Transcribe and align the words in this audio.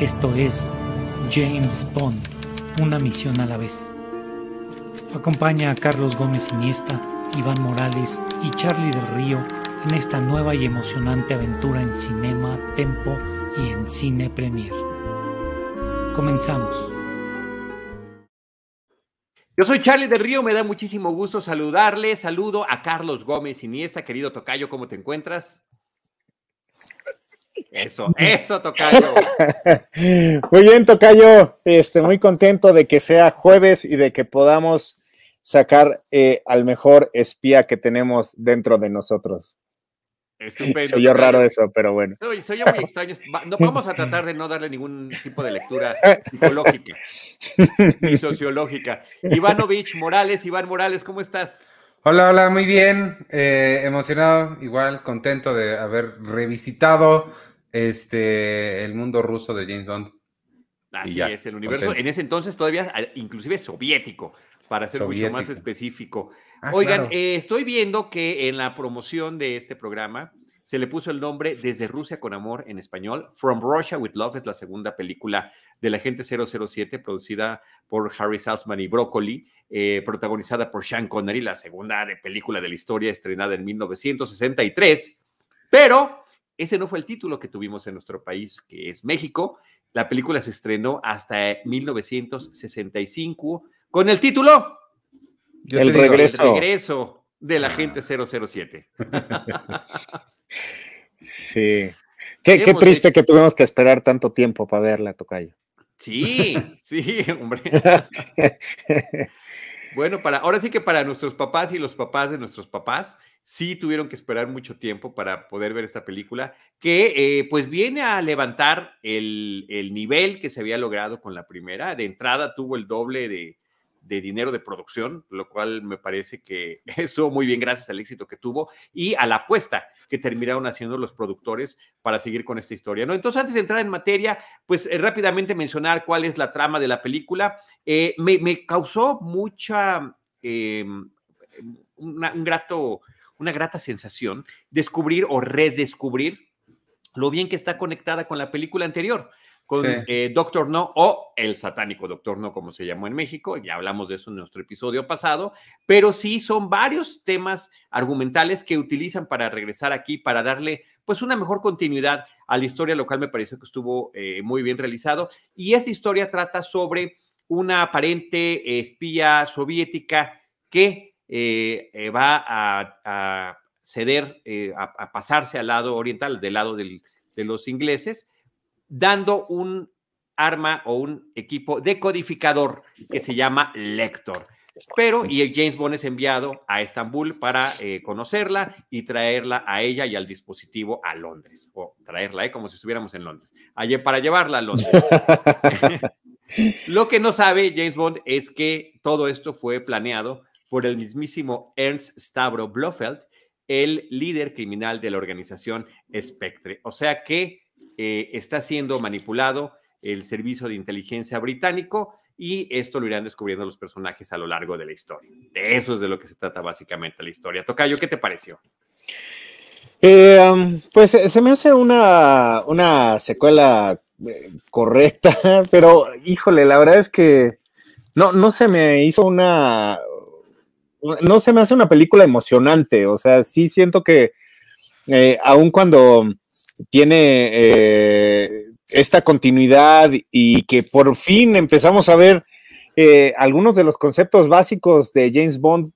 Esto 0.00 0.34
es 0.34 0.70
James 1.30 1.86
Bond, 1.92 2.18
una 2.80 2.98
misión 2.98 3.38
a 3.38 3.44
la 3.44 3.58
vez. 3.58 3.92
Acompaña 5.14 5.70
a 5.70 5.74
Carlos 5.74 6.16
Gómez 6.16 6.50
Iniesta, 6.54 6.98
Iván 7.36 7.60
Morales 7.60 8.18
y 8.42 8.48
Charlie 8.52 8.90
del 8.90 9.06
Río 9.08 9.46
en 9.86 9.94
esta 9.94 10.18
nueva 10.18 10.54
y 10.54 10.64
emocionante 10.64 11.34
aventura 11.34 11.82
en 11.82 11.94
Cinema, 11.94 12.58
Tempo 12.76 13.14
y 13.58 13.72
en 13.72 13.90
Cine 13.90 14.30
Premier. 14.30 14.72
Comenzamos. 16.16 16.74
Yo 19.54 19.64
soy 19.66 19.82
Charlie 19.82 20.08
del 20.08 20.20
Río, 20.20 20.42
me 20.42 20.54
da 20.54 20.64
muchísimo 20.64 21.12
gusto 21.12 21.42
saludarle. 21.42 22.16
Saludo 22.16 22.64
a 22.66 22.80
Carlos 22.80 23.24
Gómez 23.26 23.62
Iniesta, 23.64 24.02
querido 24.02 24.32
Tocayo, 24.32 24.70
¿cómo 24.70 24.88
te 24.88 24.96
encuentras? 24.96 25.62
Eso, 27.70 28.12
eso, 28.18 28.60
Tocayo. 28.60 29.14
Muy 30.50 30.62
bien, 30.62 30.84
Tocayo. 30.84 31.58
Este, 31.64 32.02
muy 32.02 32.18
contento 32.18 32.72
de 32.72 32.86
que 32.86 33.00
sea 33.00 33.30
jueves 33.30 33.84
y 33.84 33.96
de 33.96 34.12
que 34.12 34.24
podamos 34.24 35.02
sacar 35.42 35.88
eh, 36.10 36.42
al 36.46 36.64
mejor 36.64 37.10
espía 37.12 37.66
que 37.66 37.76
tenemos 37.76 38.34
dentro 38.36 38.78
de 38.78 38.90
nosotros. 38.90 39.56
Estupendo. 40.38 40.88
Soy 40.88 41.02
yo 41.02 41.12
raro 41.12 41.42
eso, 41.42 41.70
pero 41.74 41.92
bueno. 41.92 42.16
Soy, 42.18 42.42
soy 42.42 42.58
muy 42.58 42.84
extraño. 42.84 43.16
No, 43.46 43.56
vamos 43.58 43.86
a 43.86 43.94
tratar 43.94 44.24
de 44.24 44.34
no 44.34 44.48
darle 44.48 44.70
ningún 44.70 45.10
tipo 45.22 45.42
de 45.42 45.52
lectura 45.52 45.96
psicológica 46.22 46.96
ni 48.00 48.16
sociológica. 48.16 49.04
Ivanovich 49.22 49.94
Morales, 49.96 50.44
Iván 50.46 50.66
Morales, 50.66 51.04
¿cómo 51.04 51.20
estás? 51.20 51.66
Hola, 52.02 52.30
hola, 52.30 52.48
muy 52.48 52.64
bien. 52.64 53.26
Eh, 53.28 53.82
emocionado, 53.84 54.56
igual, 54.62 55.02
contento 55.02 55.52
de 55.52 55.76
haber 55.76 56.22
revisitado 56.22 57.30
este 57.72 58.84
el 58.84 58.94
mundo 58.94 59.22
ruso 59.22 59.54
de 59.54 59.66
James 59.66 59.86
Bond. 59.86 60.12
Así 60.92 61.20
es, 61.20 61.46
el 61.46 61.54
universo 61.54 61.94
en 61.94 62.08
ese 62.08 62.20
entonces 62.20 62.56
todavía 62.56 62.92
inclusive 63.14 63.58
soviético, 63.58 64.34
para 64.68 64.88
ser 64.88 65.04
mucho 65.04 65.30
más 65.30 65.48
específico. 65.48 66.30
Ah, 66.62 66.72
Oigan, 66.74 67.06
eh, 67.10 67.36
estoy 67.36 67.64
viendo 67.64 68.10
que 68.10 68.48
en 68.48 68.56
la 68.56 68.74
promoción 68.74 69.38
de 69.38 69.56
este 69.56 69.76
programa 69.76 70.32
se 70.70 70.78
le 70.78 70.86
puso 70.86 71.10
el 71.10 71.18
nombre 71.18 71.56
Desde 71.56 71.88
Rusia 71.88 72.20
con 72.20 72.32
Amor 72.32 72.64
en 72.68 72.78
español. 72.78 73.30
From 73.34 73.60
Russia 73.60 73.98
with 73.98 74.12
Love 74.14 74.36
es 74.36 74.46
la 74.46 74.52
segunda 74.52 74.94
película 74.94 75.52
de 75.80 75.90
la 75.90 75.96
Agente 75.96 76.22
007, 76.22 77.00
producida 77.00 77.60
por 77.88 78.12
Harry 78.16 78.38
Salzman 78.38 78.78
y 78.78 78.86
Broccoli, 78.86 79.48
eh, 79.68 80.00
protagonizada 80.06 80.70
por 80.70 80.84
Sean 80.84 81.08
Connery, 81.08 81.40
la 81.40 81.56
segunda 81.56 82.06
de 82.06 82.16
película 82.16 82.60
de 82.60 82.68
la 82.68 82.74
historia, 82.76 83.10
estrenada 83.10 83.56
en 83.56 83.64
1963. 83.64 85.18
Pero 85.72 86.24
ese 86.62 86.78
no 86.78 86.86
fue 86.86 86.98
el 86.98 87.06
título 87.06 87.38
que 87.38 87.48
tuvimos 87.48 87.86
en 87.86 87.94
nuestro 87.94 88.22
país, 88.22 88.60
que 88.60 88.90
es 88.90 89.04
México. 89.04 89.58
La 89.92 90.08
película 90.08 90.40
se 90.40 90.50
estrenó 90.50 91.00
hasta 91.02 91.56
1965 91.64 93.64
con 93.90 94.08
el 94.08 94.20
título 94.20 94.78
el 95.70 95.92
regreso. 95.92 96.42
el 96.42 96.54
regreso 96.54 97.26
de 97.38 97.60
la 97.60 97.70
gente 97.70 98.02
007. 98.02 98.88
sí. 101.20 101.90
Qué, 102.42 102.74
triste 102.78 103.12
que 103.12 103.22
tuvimos 103.22 103.54
que 103.54 103.62
esperar 103.62 104.02
tanto 104.02 104.32
tiempo 104.32 104.66
para 104.66 104.82
verla, 104.82 105.12
Tocayo. 105.12 105.54
Sí, 105.98 106.56
sí, 106.82 107.24
hombre. 107.40 107.60
bueno, 109.94 110.22
para, 110.22 110.38
ahora 110.38 110.60
sí 110.60 110.70
que 110.70 110.80
para 110.80 111.04
nuestros 111.04 111.34
papás 111.34 111.72
y 111.72 111.78
los 111.78 111.94
papás 111.94 112.30
de 112.30 112.38
nuestros 112.38 112.66
papás, 112.66 113.18
sí 113.50 113.74
tuvieron 113.74 114.08
que 114.08 114.14
esperar 114.14 114.46
mucho 114.46 114.78
tiempo 114.78 115.12
para 115.12 115.48
poder 115.48 115.74
ver 115.74 115.82
esta 115.82 116.04
película, 116.04 116.54
que 116.78 117.40
eh, 117.40 117.48
pues 117.50 117.68
viene 117.68 118.00
a 118.00 118.22
levantar 118.22 118.94
el, 119.02 119.66
el, 119.68 119.92
nivel 119.92 120.40
que 120.40 120.48
se 120.48 120.60
había 120.60 120.78
logrado 120.78 121.20
con 121.20 121.34
la 121.34 121.48
primera. 121.48 121.96
De 121.96 122.04
entrada 122.04 122.54
tuvo 122.54 122.76
el 122.76 122.86
doble 122.86 123.28
de, 123.28 123.58
de 124.02 124.20
dinero 124.20 124.52
de 124.52 124.60
producción, 124.60 125.24
lo 125.30 125.48
cual 125.48 125.82
me 125.82 125.98
parece 125.98 126.42
que 126.42 126.78
estuvo 126.96 127.28
muy 127.32 127.44
bien 127.44 127.58
gracias 127.58 127.90
al 127.90 127.98
éxito 127.98 128.28
que 128.28 128.36
tuvo 128.36 128.70
y 128.92 129.16
a 129.16 129.26
la 129.26 129.34
apuesta 129.34 129.88
que 130.08 130.18
terminaron 130.18 130.64
haciendo 130.68 130.96
los 130.96 131.12
productores 131.12 131.76
para 132.02 132.20
seguir 132.20 132.44
con 132.44 132.56
esta 132.56 132.74
historia. 132.74 133.04
¿no? 133.04 133.14
Entonces, 133.14 133.40
antes 133.40 133.54
de 133.54 133.62
entrar 133.62 133.80
en 133.80 133.88
materia, 133.88 134.38
pues 134.64 134.86
eh, 134.86 134.96
rápidamente 134.96 135.56
mencionar 135.56 136.04
cuál 136.04 136.24
es 136.24 136.38
la 136.38 136.52
trama 136.52 136.78
de 136.78 136.86
la 136.86 137.02
película. 137.02 137.56
Eh, 137.84 138.14
me, 138.18 138.64
causó 138.64 139.18
mucha, 139.20 140.16
eh, 140.40 140.84
un 141.96 142.44
grato, 142.44 143.00
una 143.40 143.52
grata 143.52 143.78
sensación 143.78 144.44
descubrir 144.70 145.26
o 145.28 145.40
redescubrir 145.40 146.50
lo 147.14 147.30
bien 147.30 147.48
que 147.48 147.56
está 147.56 147.76
conectada 147.78 148.28
con 148.28 148.38
la 148.38 148.52
película 148.52 148.84
anterior 148.84 149.30
con 149.70 149.86
eh, 149.86 150.32
Doctor 150.34 150.68
No 150.68 150.92
o 150.96 151.32
el 151.36 151.54
satánico 151.54 152.08
Doctor 152.08 152.38
No, 152.38 152.50
como 152.50 152.72
se 152.72 152.84
llamó 152.84 153.06
en 153.06 153.12
México. 153.12 153.56
Ya 153.56 153.76
hablamos 153.76 154.08
de 154.08 154.16
eso 154.16 154.30
en 154.30 154.36
nuestro 154.38 154.62
episodio 154.62 155.06
pasado, 155.06 155.52
pero 155.86 156.12
sí 156.12 156.40
son 156.40 156.68
varios 156.68 157.22
temas 157.22 157.70
argumentales 157.88 158.64
que 158.64 158.78
utilizan 158.78 159.28
para 159.28 159.48
regresar 159.48 159.92
aquí, 159.92 160.18
para 160.18 160.42
darle 160.42 160.82
pues 161.04 161.22
una 161.22 161.36
mejor 161.36 161.60
continuidad 161.60 162.24
a 162.48 162.58
la 162.58 162.64
historia, 162.64 162.96
lo 162.96 163.06
cual 163.06 163.20
me 163.20 163.28
pareció 163.28 163.60
que 163.60 163.66
estuvo 163.66 164.10
eh, 164.12 164.42
muy 164.42 164.64
bien 164.64 164.76
realizado. 164.76 165.28
Y 165.54 165.74
esa 165.74 165.88
historia 165.88 166.28
trata 166.28 166.64
sobre 166.64 167.18
una 167.46 167.82
aparente 167.82 168.80
espía 168.80 169.46
soviética 169.46 170.42
que 170.68 171.09
eh, 171.32 172.10
va 172.14 172.44
a, 172.46 173.58
ceder, 173.82 174.42
a, 174.76 175.12
pasarse 175.12 175.58
al 175.58 175.68
lado 175.68 175.94
oriental, 175.94 176.40
del 176.40 176.54
lado 176.54 176.74
de 176.74 177.00
los 177.36 177.68
ingleses, 177.68 178.28
dando 178.88 179.46
un 179.46 179.90
arma 180.36 180.82
o 180.86 180.94
un 180.94 181.30
equipo 181.34 181.80
decodificador 181.80 182.82
que 183.10 183.20
se 183.20 183.34
llama 183.34 183.72
Lector. 183.74 184.46
Pero, 184.96 185.26
y 185.26 185.52
James 185.54 185.76
Bond 185.76 185.94
es 185.94 186.04
enviado 186.04 186.64
a 186.66 186.80
Estambul 186.80 187.38
para 187.38 187.66
eh, 187.80 188.00
conocerla 188.02 188.76
y 188.88 189.02
traerla 189.02 189.64
a 189.66 189.82
ella 189.82 190.06
y 190.06 190.16
al 190.16 190.26
dispositivo 190.26 191.00
a 191.04 191.14
Londres, 191.14 191.70
o 191.74 191.96
traerla, 192.04 192.46
¿eh? 192.46 192.50
como 192.50 192.68
si 192.68 192.76
estuviéramos 192.76 193.12
en 193.14 193.24
Londres, 193.24 193.52
allí 193.74 193.98
para 193.98 194.20
llevarla 194.20 194.58
a 194.58 194.62
Londres. 194.62 194.88
Lo 196.88 197.08
que 197.08 197.20
no 197.20 197.32
sabe 197.32 197.72
James 197.76 197.94
Bond 197.94 198.20
es 198.24 198.50
que 198.50 199.00
todo 199.02 199.28
esto 199.28 199.54
fue 199.54 199.80
planeado 199.80 200.44
por 200.70 200.86
el 200.86 200.96
mismísimo 200.96 201.72
Ernst 201.76 202.16
Stavro 202.18 202.68
Blofeld, 202.68 203.18
el 203.68 204.06
líder 204.10 204.54
criminal 204.54 205.00
de 205.00 205.10
la 205.10 205.18
organización 205.18 205.86
Spectre. 206.18 206.80
O 206.84 206.92
sea 206.92 207.22
que 207.22 207.64
eh, 207.98 208.30
está 208.32 208.62
siendo 208.62 208.98
manipulado 209.00 209.72
el 210.00 210.24
servicio 210.24 210.68
de 210.68 210.74
inteligencia 210.76 211.38
británico 211.40 212.14
y 212.38 212.68
esto 212.70 213.00
lo 213.00 213.06
irán 213.06 213.24
descubriendo 213.24 213.66
los 213.66 213.76
personajes 213.76 214.32
a 214.32 214.38
lo 214.38 214.46
largo 214.46 214.78
de 214.78 214.86
la 214.86 214.92
historia. 214.92 215.30
De 215.52 215.76
eso 215.76 215.94
es 215.94 216.00
de 216.00 216.08
lo 216.08 216.18
que 216.18 216.28
se 216.28 216.36
trata 216.36 216.62
básicamente 216.62 217.22
la 217.22 217.30
historia. 217.30 217.64
Tocayo, 217.64 217.98
¿qué 217.98 218.06
te 218.06 218.16
pareció? 218.16 218.60
Eh, 220.00 220.78
pues 220.92 221.14
eh, 221.14 221.28
se 221.28 221.40
me 221.42 221.50
hace 221.50 221.72
una, 221.72 222.62
una 222.66 223.18
secuela 223.18 224.00
correcta, 224.70 225.36
pero 225.70 226.06
híjole, 226.24 226.64
la 226.64 226.78
verdad 226.78 226.98
es 226.98 227.08
que 227.08 227.58
no, 228.14 228.32
no 228.32 228.52
se 228.52 228.68
me 228.68 229.04
hizo 229.04 229.24
una, 229.24 229.98
no 231.22 231.40
se 231.40 231.52
me 231.52 231.60
hace 231.60 231.74
una 231.74 231.88
película 231.88 232.24
emocionante, 232.24 233.06
o 233.06 233.18
sea, 233.18 233.42
sí 233.42 233.68
siento 233.68 234.02
que 234.02 234.32
eh, 235.06 235.38
aun 235.44 235.70
cuando 235.70 236.24
tiene 236.90 237.50
eh, 237.52 238.64
esta 238.88 239.22
continuidad 239.22 240.10
y 240.30 240.62
que 240.62 240.82
por 240.82 241.14
fin 241.16 241.56
empezamos 241.56 242.08
a 242.08 242.16
ver 242.16 242.44
eh, 242.96 243.32
algunos 243.36 243.76
de 243.76 243.84
los 243.84 243.96
conceptos 243.98 244.48
básicos 244.48 245.12
de 245.12 245.30
James 245.32 245.58
Bond, 245.58 245.92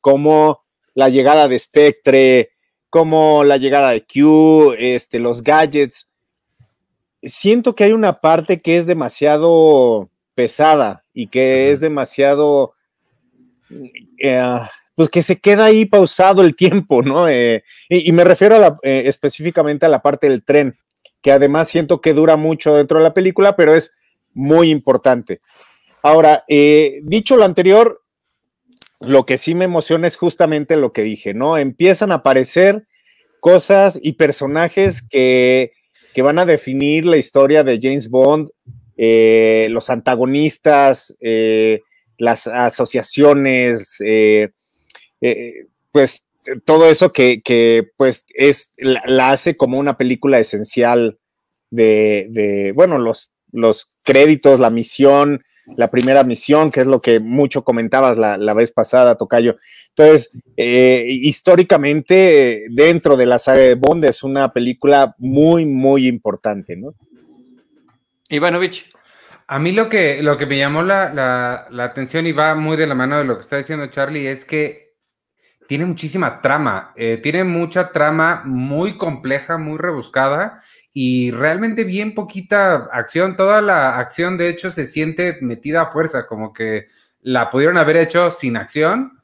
como 0.00 0.62
la 0.94 1.08
llegada 1.08 1.48
de 1.48 1.58
Spectre, 1.58 2.50
como 2.90 3.44
la 3.44 3.56
llegada 3.56 3.90
de 3.90 4.04
Q, 4.04 4.74
este, 4.78 5.18
los 5.18 5.42
gadgets, 5.42 6.10
siento 7.22 7.74
que 7.74 7.84
hay 7.84 7.92
una 7.92 8.20
parte 8.20 8.58
que 8.58 8.76
es 8.76 8.86
demasiado 8.86 10.10
pesada 10.34 11.04
y 11.12 11.28
que 11.28 11.70
es 11.70 11.80
demasiado 11.80 12.73
eh, 14.18 14.58
pues 14.94 15.08
que 15.08 15.22
se 15.22 15.40
queda 15.40 15.66
ahí 15.66 15.84
pausado 15.84 16.42
el 16.42 16.54
tiempo, 16.54 17.02
¿no? 17.02 17.28
Eh, 17.28 17.64
y, 17.88 18.12
me 18.12 18.24
refiero 18.24 18.78
eh, 18.82 19.02
específicamente 19.06 19.86
a 19.86 19.88
la 19.88 20.02
parte 20.02 20.28
del 20.28 20.44
tren, 20.44 20.74
que 21.22 21.32
además 21.32 21.68
siento 21.68 22.00
que 22.00 22.14
dura 22.14 22.36
mucho 22.36 22.74
dentro 22.74 22.98
de 22.98 23.04
la 23.04 23.14
película, 23.14 23.56
pero 23.56 23.74
es 23.74 23.92
muy 24.32 24.70
importante. 24.70 25.40
Ahora, 26.02 26.44
dicho 26.48 27.36
lo 27.36 27.44
anterior, 27.44 28.02
lo 29.00 29.24
que 29.24 29.38
sí 29.38 29.54
me 29.54 29.64
emociona 29.64 30.06
es 30.06 30.16
justamente 30.16 30.76
lo 30.76 30.92
que 30.92 31.02
dije, 31.02 31.32
¿no? 31.32 31.56
Empiezan 31.56 32.12
a 32.12 32.16
aparecer 32.16 32.86
cosas 33.40 33.98
y 34.00 34.12
personajes 34.12 35.02
que, 35.02 35.72
van 36.18 36.38
a 36.38 36.46
definir 36.46 37.06
la 37.06 37.16
historia 37.16 37.64
de 37.64 37.80
James 37.82 38.10
Bond, 38.10 38.50
los 38.96 39.90
antagonistas, 39.90 41.16
eh, 41.20 41.80
las 42.18 42.46
asociaciones, 42.46 43.98
pues 45.92 46.26
todo 46.64 46.88
eso 46.88 47.12
que, 47.12 47.88
pues 47.96 48.24
es, 48.34 48.72
la, 48.78 49.30
hace 49.30 49.56
como 49.56 49.78
una 49.78 49.96
película 49.96 50.38
esencial 50.38 51.18
de, 51.70 52.72
bueno, 52.74 52.98
los, 52.98 53.32
los 53.52 53.88
créditos, 54.04 54.60
la 54.60 54.70
misión, 54.70 55.44
la 55.76 55.88
primera 55.88 56.24
misión, 56.24 56.70
que 56.70 56.80
es 56.80 56.86
lo 56.86 57.00
que 57.00 57.20
mucho 57.20 57.64
comentabas 57.64 58.18
la, 58.18 58.54
vez 58.54 58.70
pasada, 58.70 59.16
Tocayo. 59.16 59.56
Entonces, 59.90 60.30
eh, 60.56 61.04
históricamente, 61.08 62.66
dentro 62.70 63.16
de 63.16 63.26
la 63.26 63.38
saga 63.38 63.60
de 63.60 63.74
Bond 63.74 64.04
es 64.04 64.22
una 64.22 64.52
película 64.52 65.14
muy, 65.18 65.64
muy 65.64 66.06
importante, 66.06 66.76
¿no? 66.76 66.94
Ivanovich. 68.28 68.86
A 69.46 69.58
mí 69.58 69.72
lo 69.72 69.88
que, 69.88 70.22
lo 70.22 70.38
que 70.38 70.46
me 70.46 70.56
llamó 70.56 70.82
la, 70.82 71.12
la, 71.70 71.84
atención 71.84 72.26
y 72.26 72.32
va 72.32 72.54
muy 72.54 72.76
de 72.76 72.86
la 72.86 72.94
mano 72.94 73.18
de 73.18 73.24
lo 73.24 73.34
que 73.36 73.42
está 73.42 73.58
diciendo 73.58 73.86
Charlie 73.88 74.26
es 74.26 74.44
que 74.44 74.94
tiene 75.68 75.84
muchísima 75.84 76.40
trama, 76.40 76.92
eh, 76.96 77.18
tiene 77.22 77.44
mucha 77.44 77.92
trama 77.92 78.42
muy 78.44 78.96
compleja, 78.96 79.58
muy 79.58 79.78
rebuscada 79.78 80.60
y 80.92 81.30
realmente 81.30 81.84
bien 81.84 82.14
poquita 82.14 82.88
acción. 82.92 83.36
Toda 83.36 83.60
la 83.60 83.98
acción, 83.98 84.36
de 84.38 84.48
hecho, 84.48 84.70
se 84.70 84.86
siente 84.86 85.38
metida 85.40 85.82
a 85.82 85.86
fuerza, 85.86 86.26
como 86.26 86.52
que 86.52 86.88
la 87.20 87.50
pudieron 87.50 87.76
haber 87.78 87.96
hecho 87.96 88.30
sin 88.30 88.56
acción. 88.56 89.20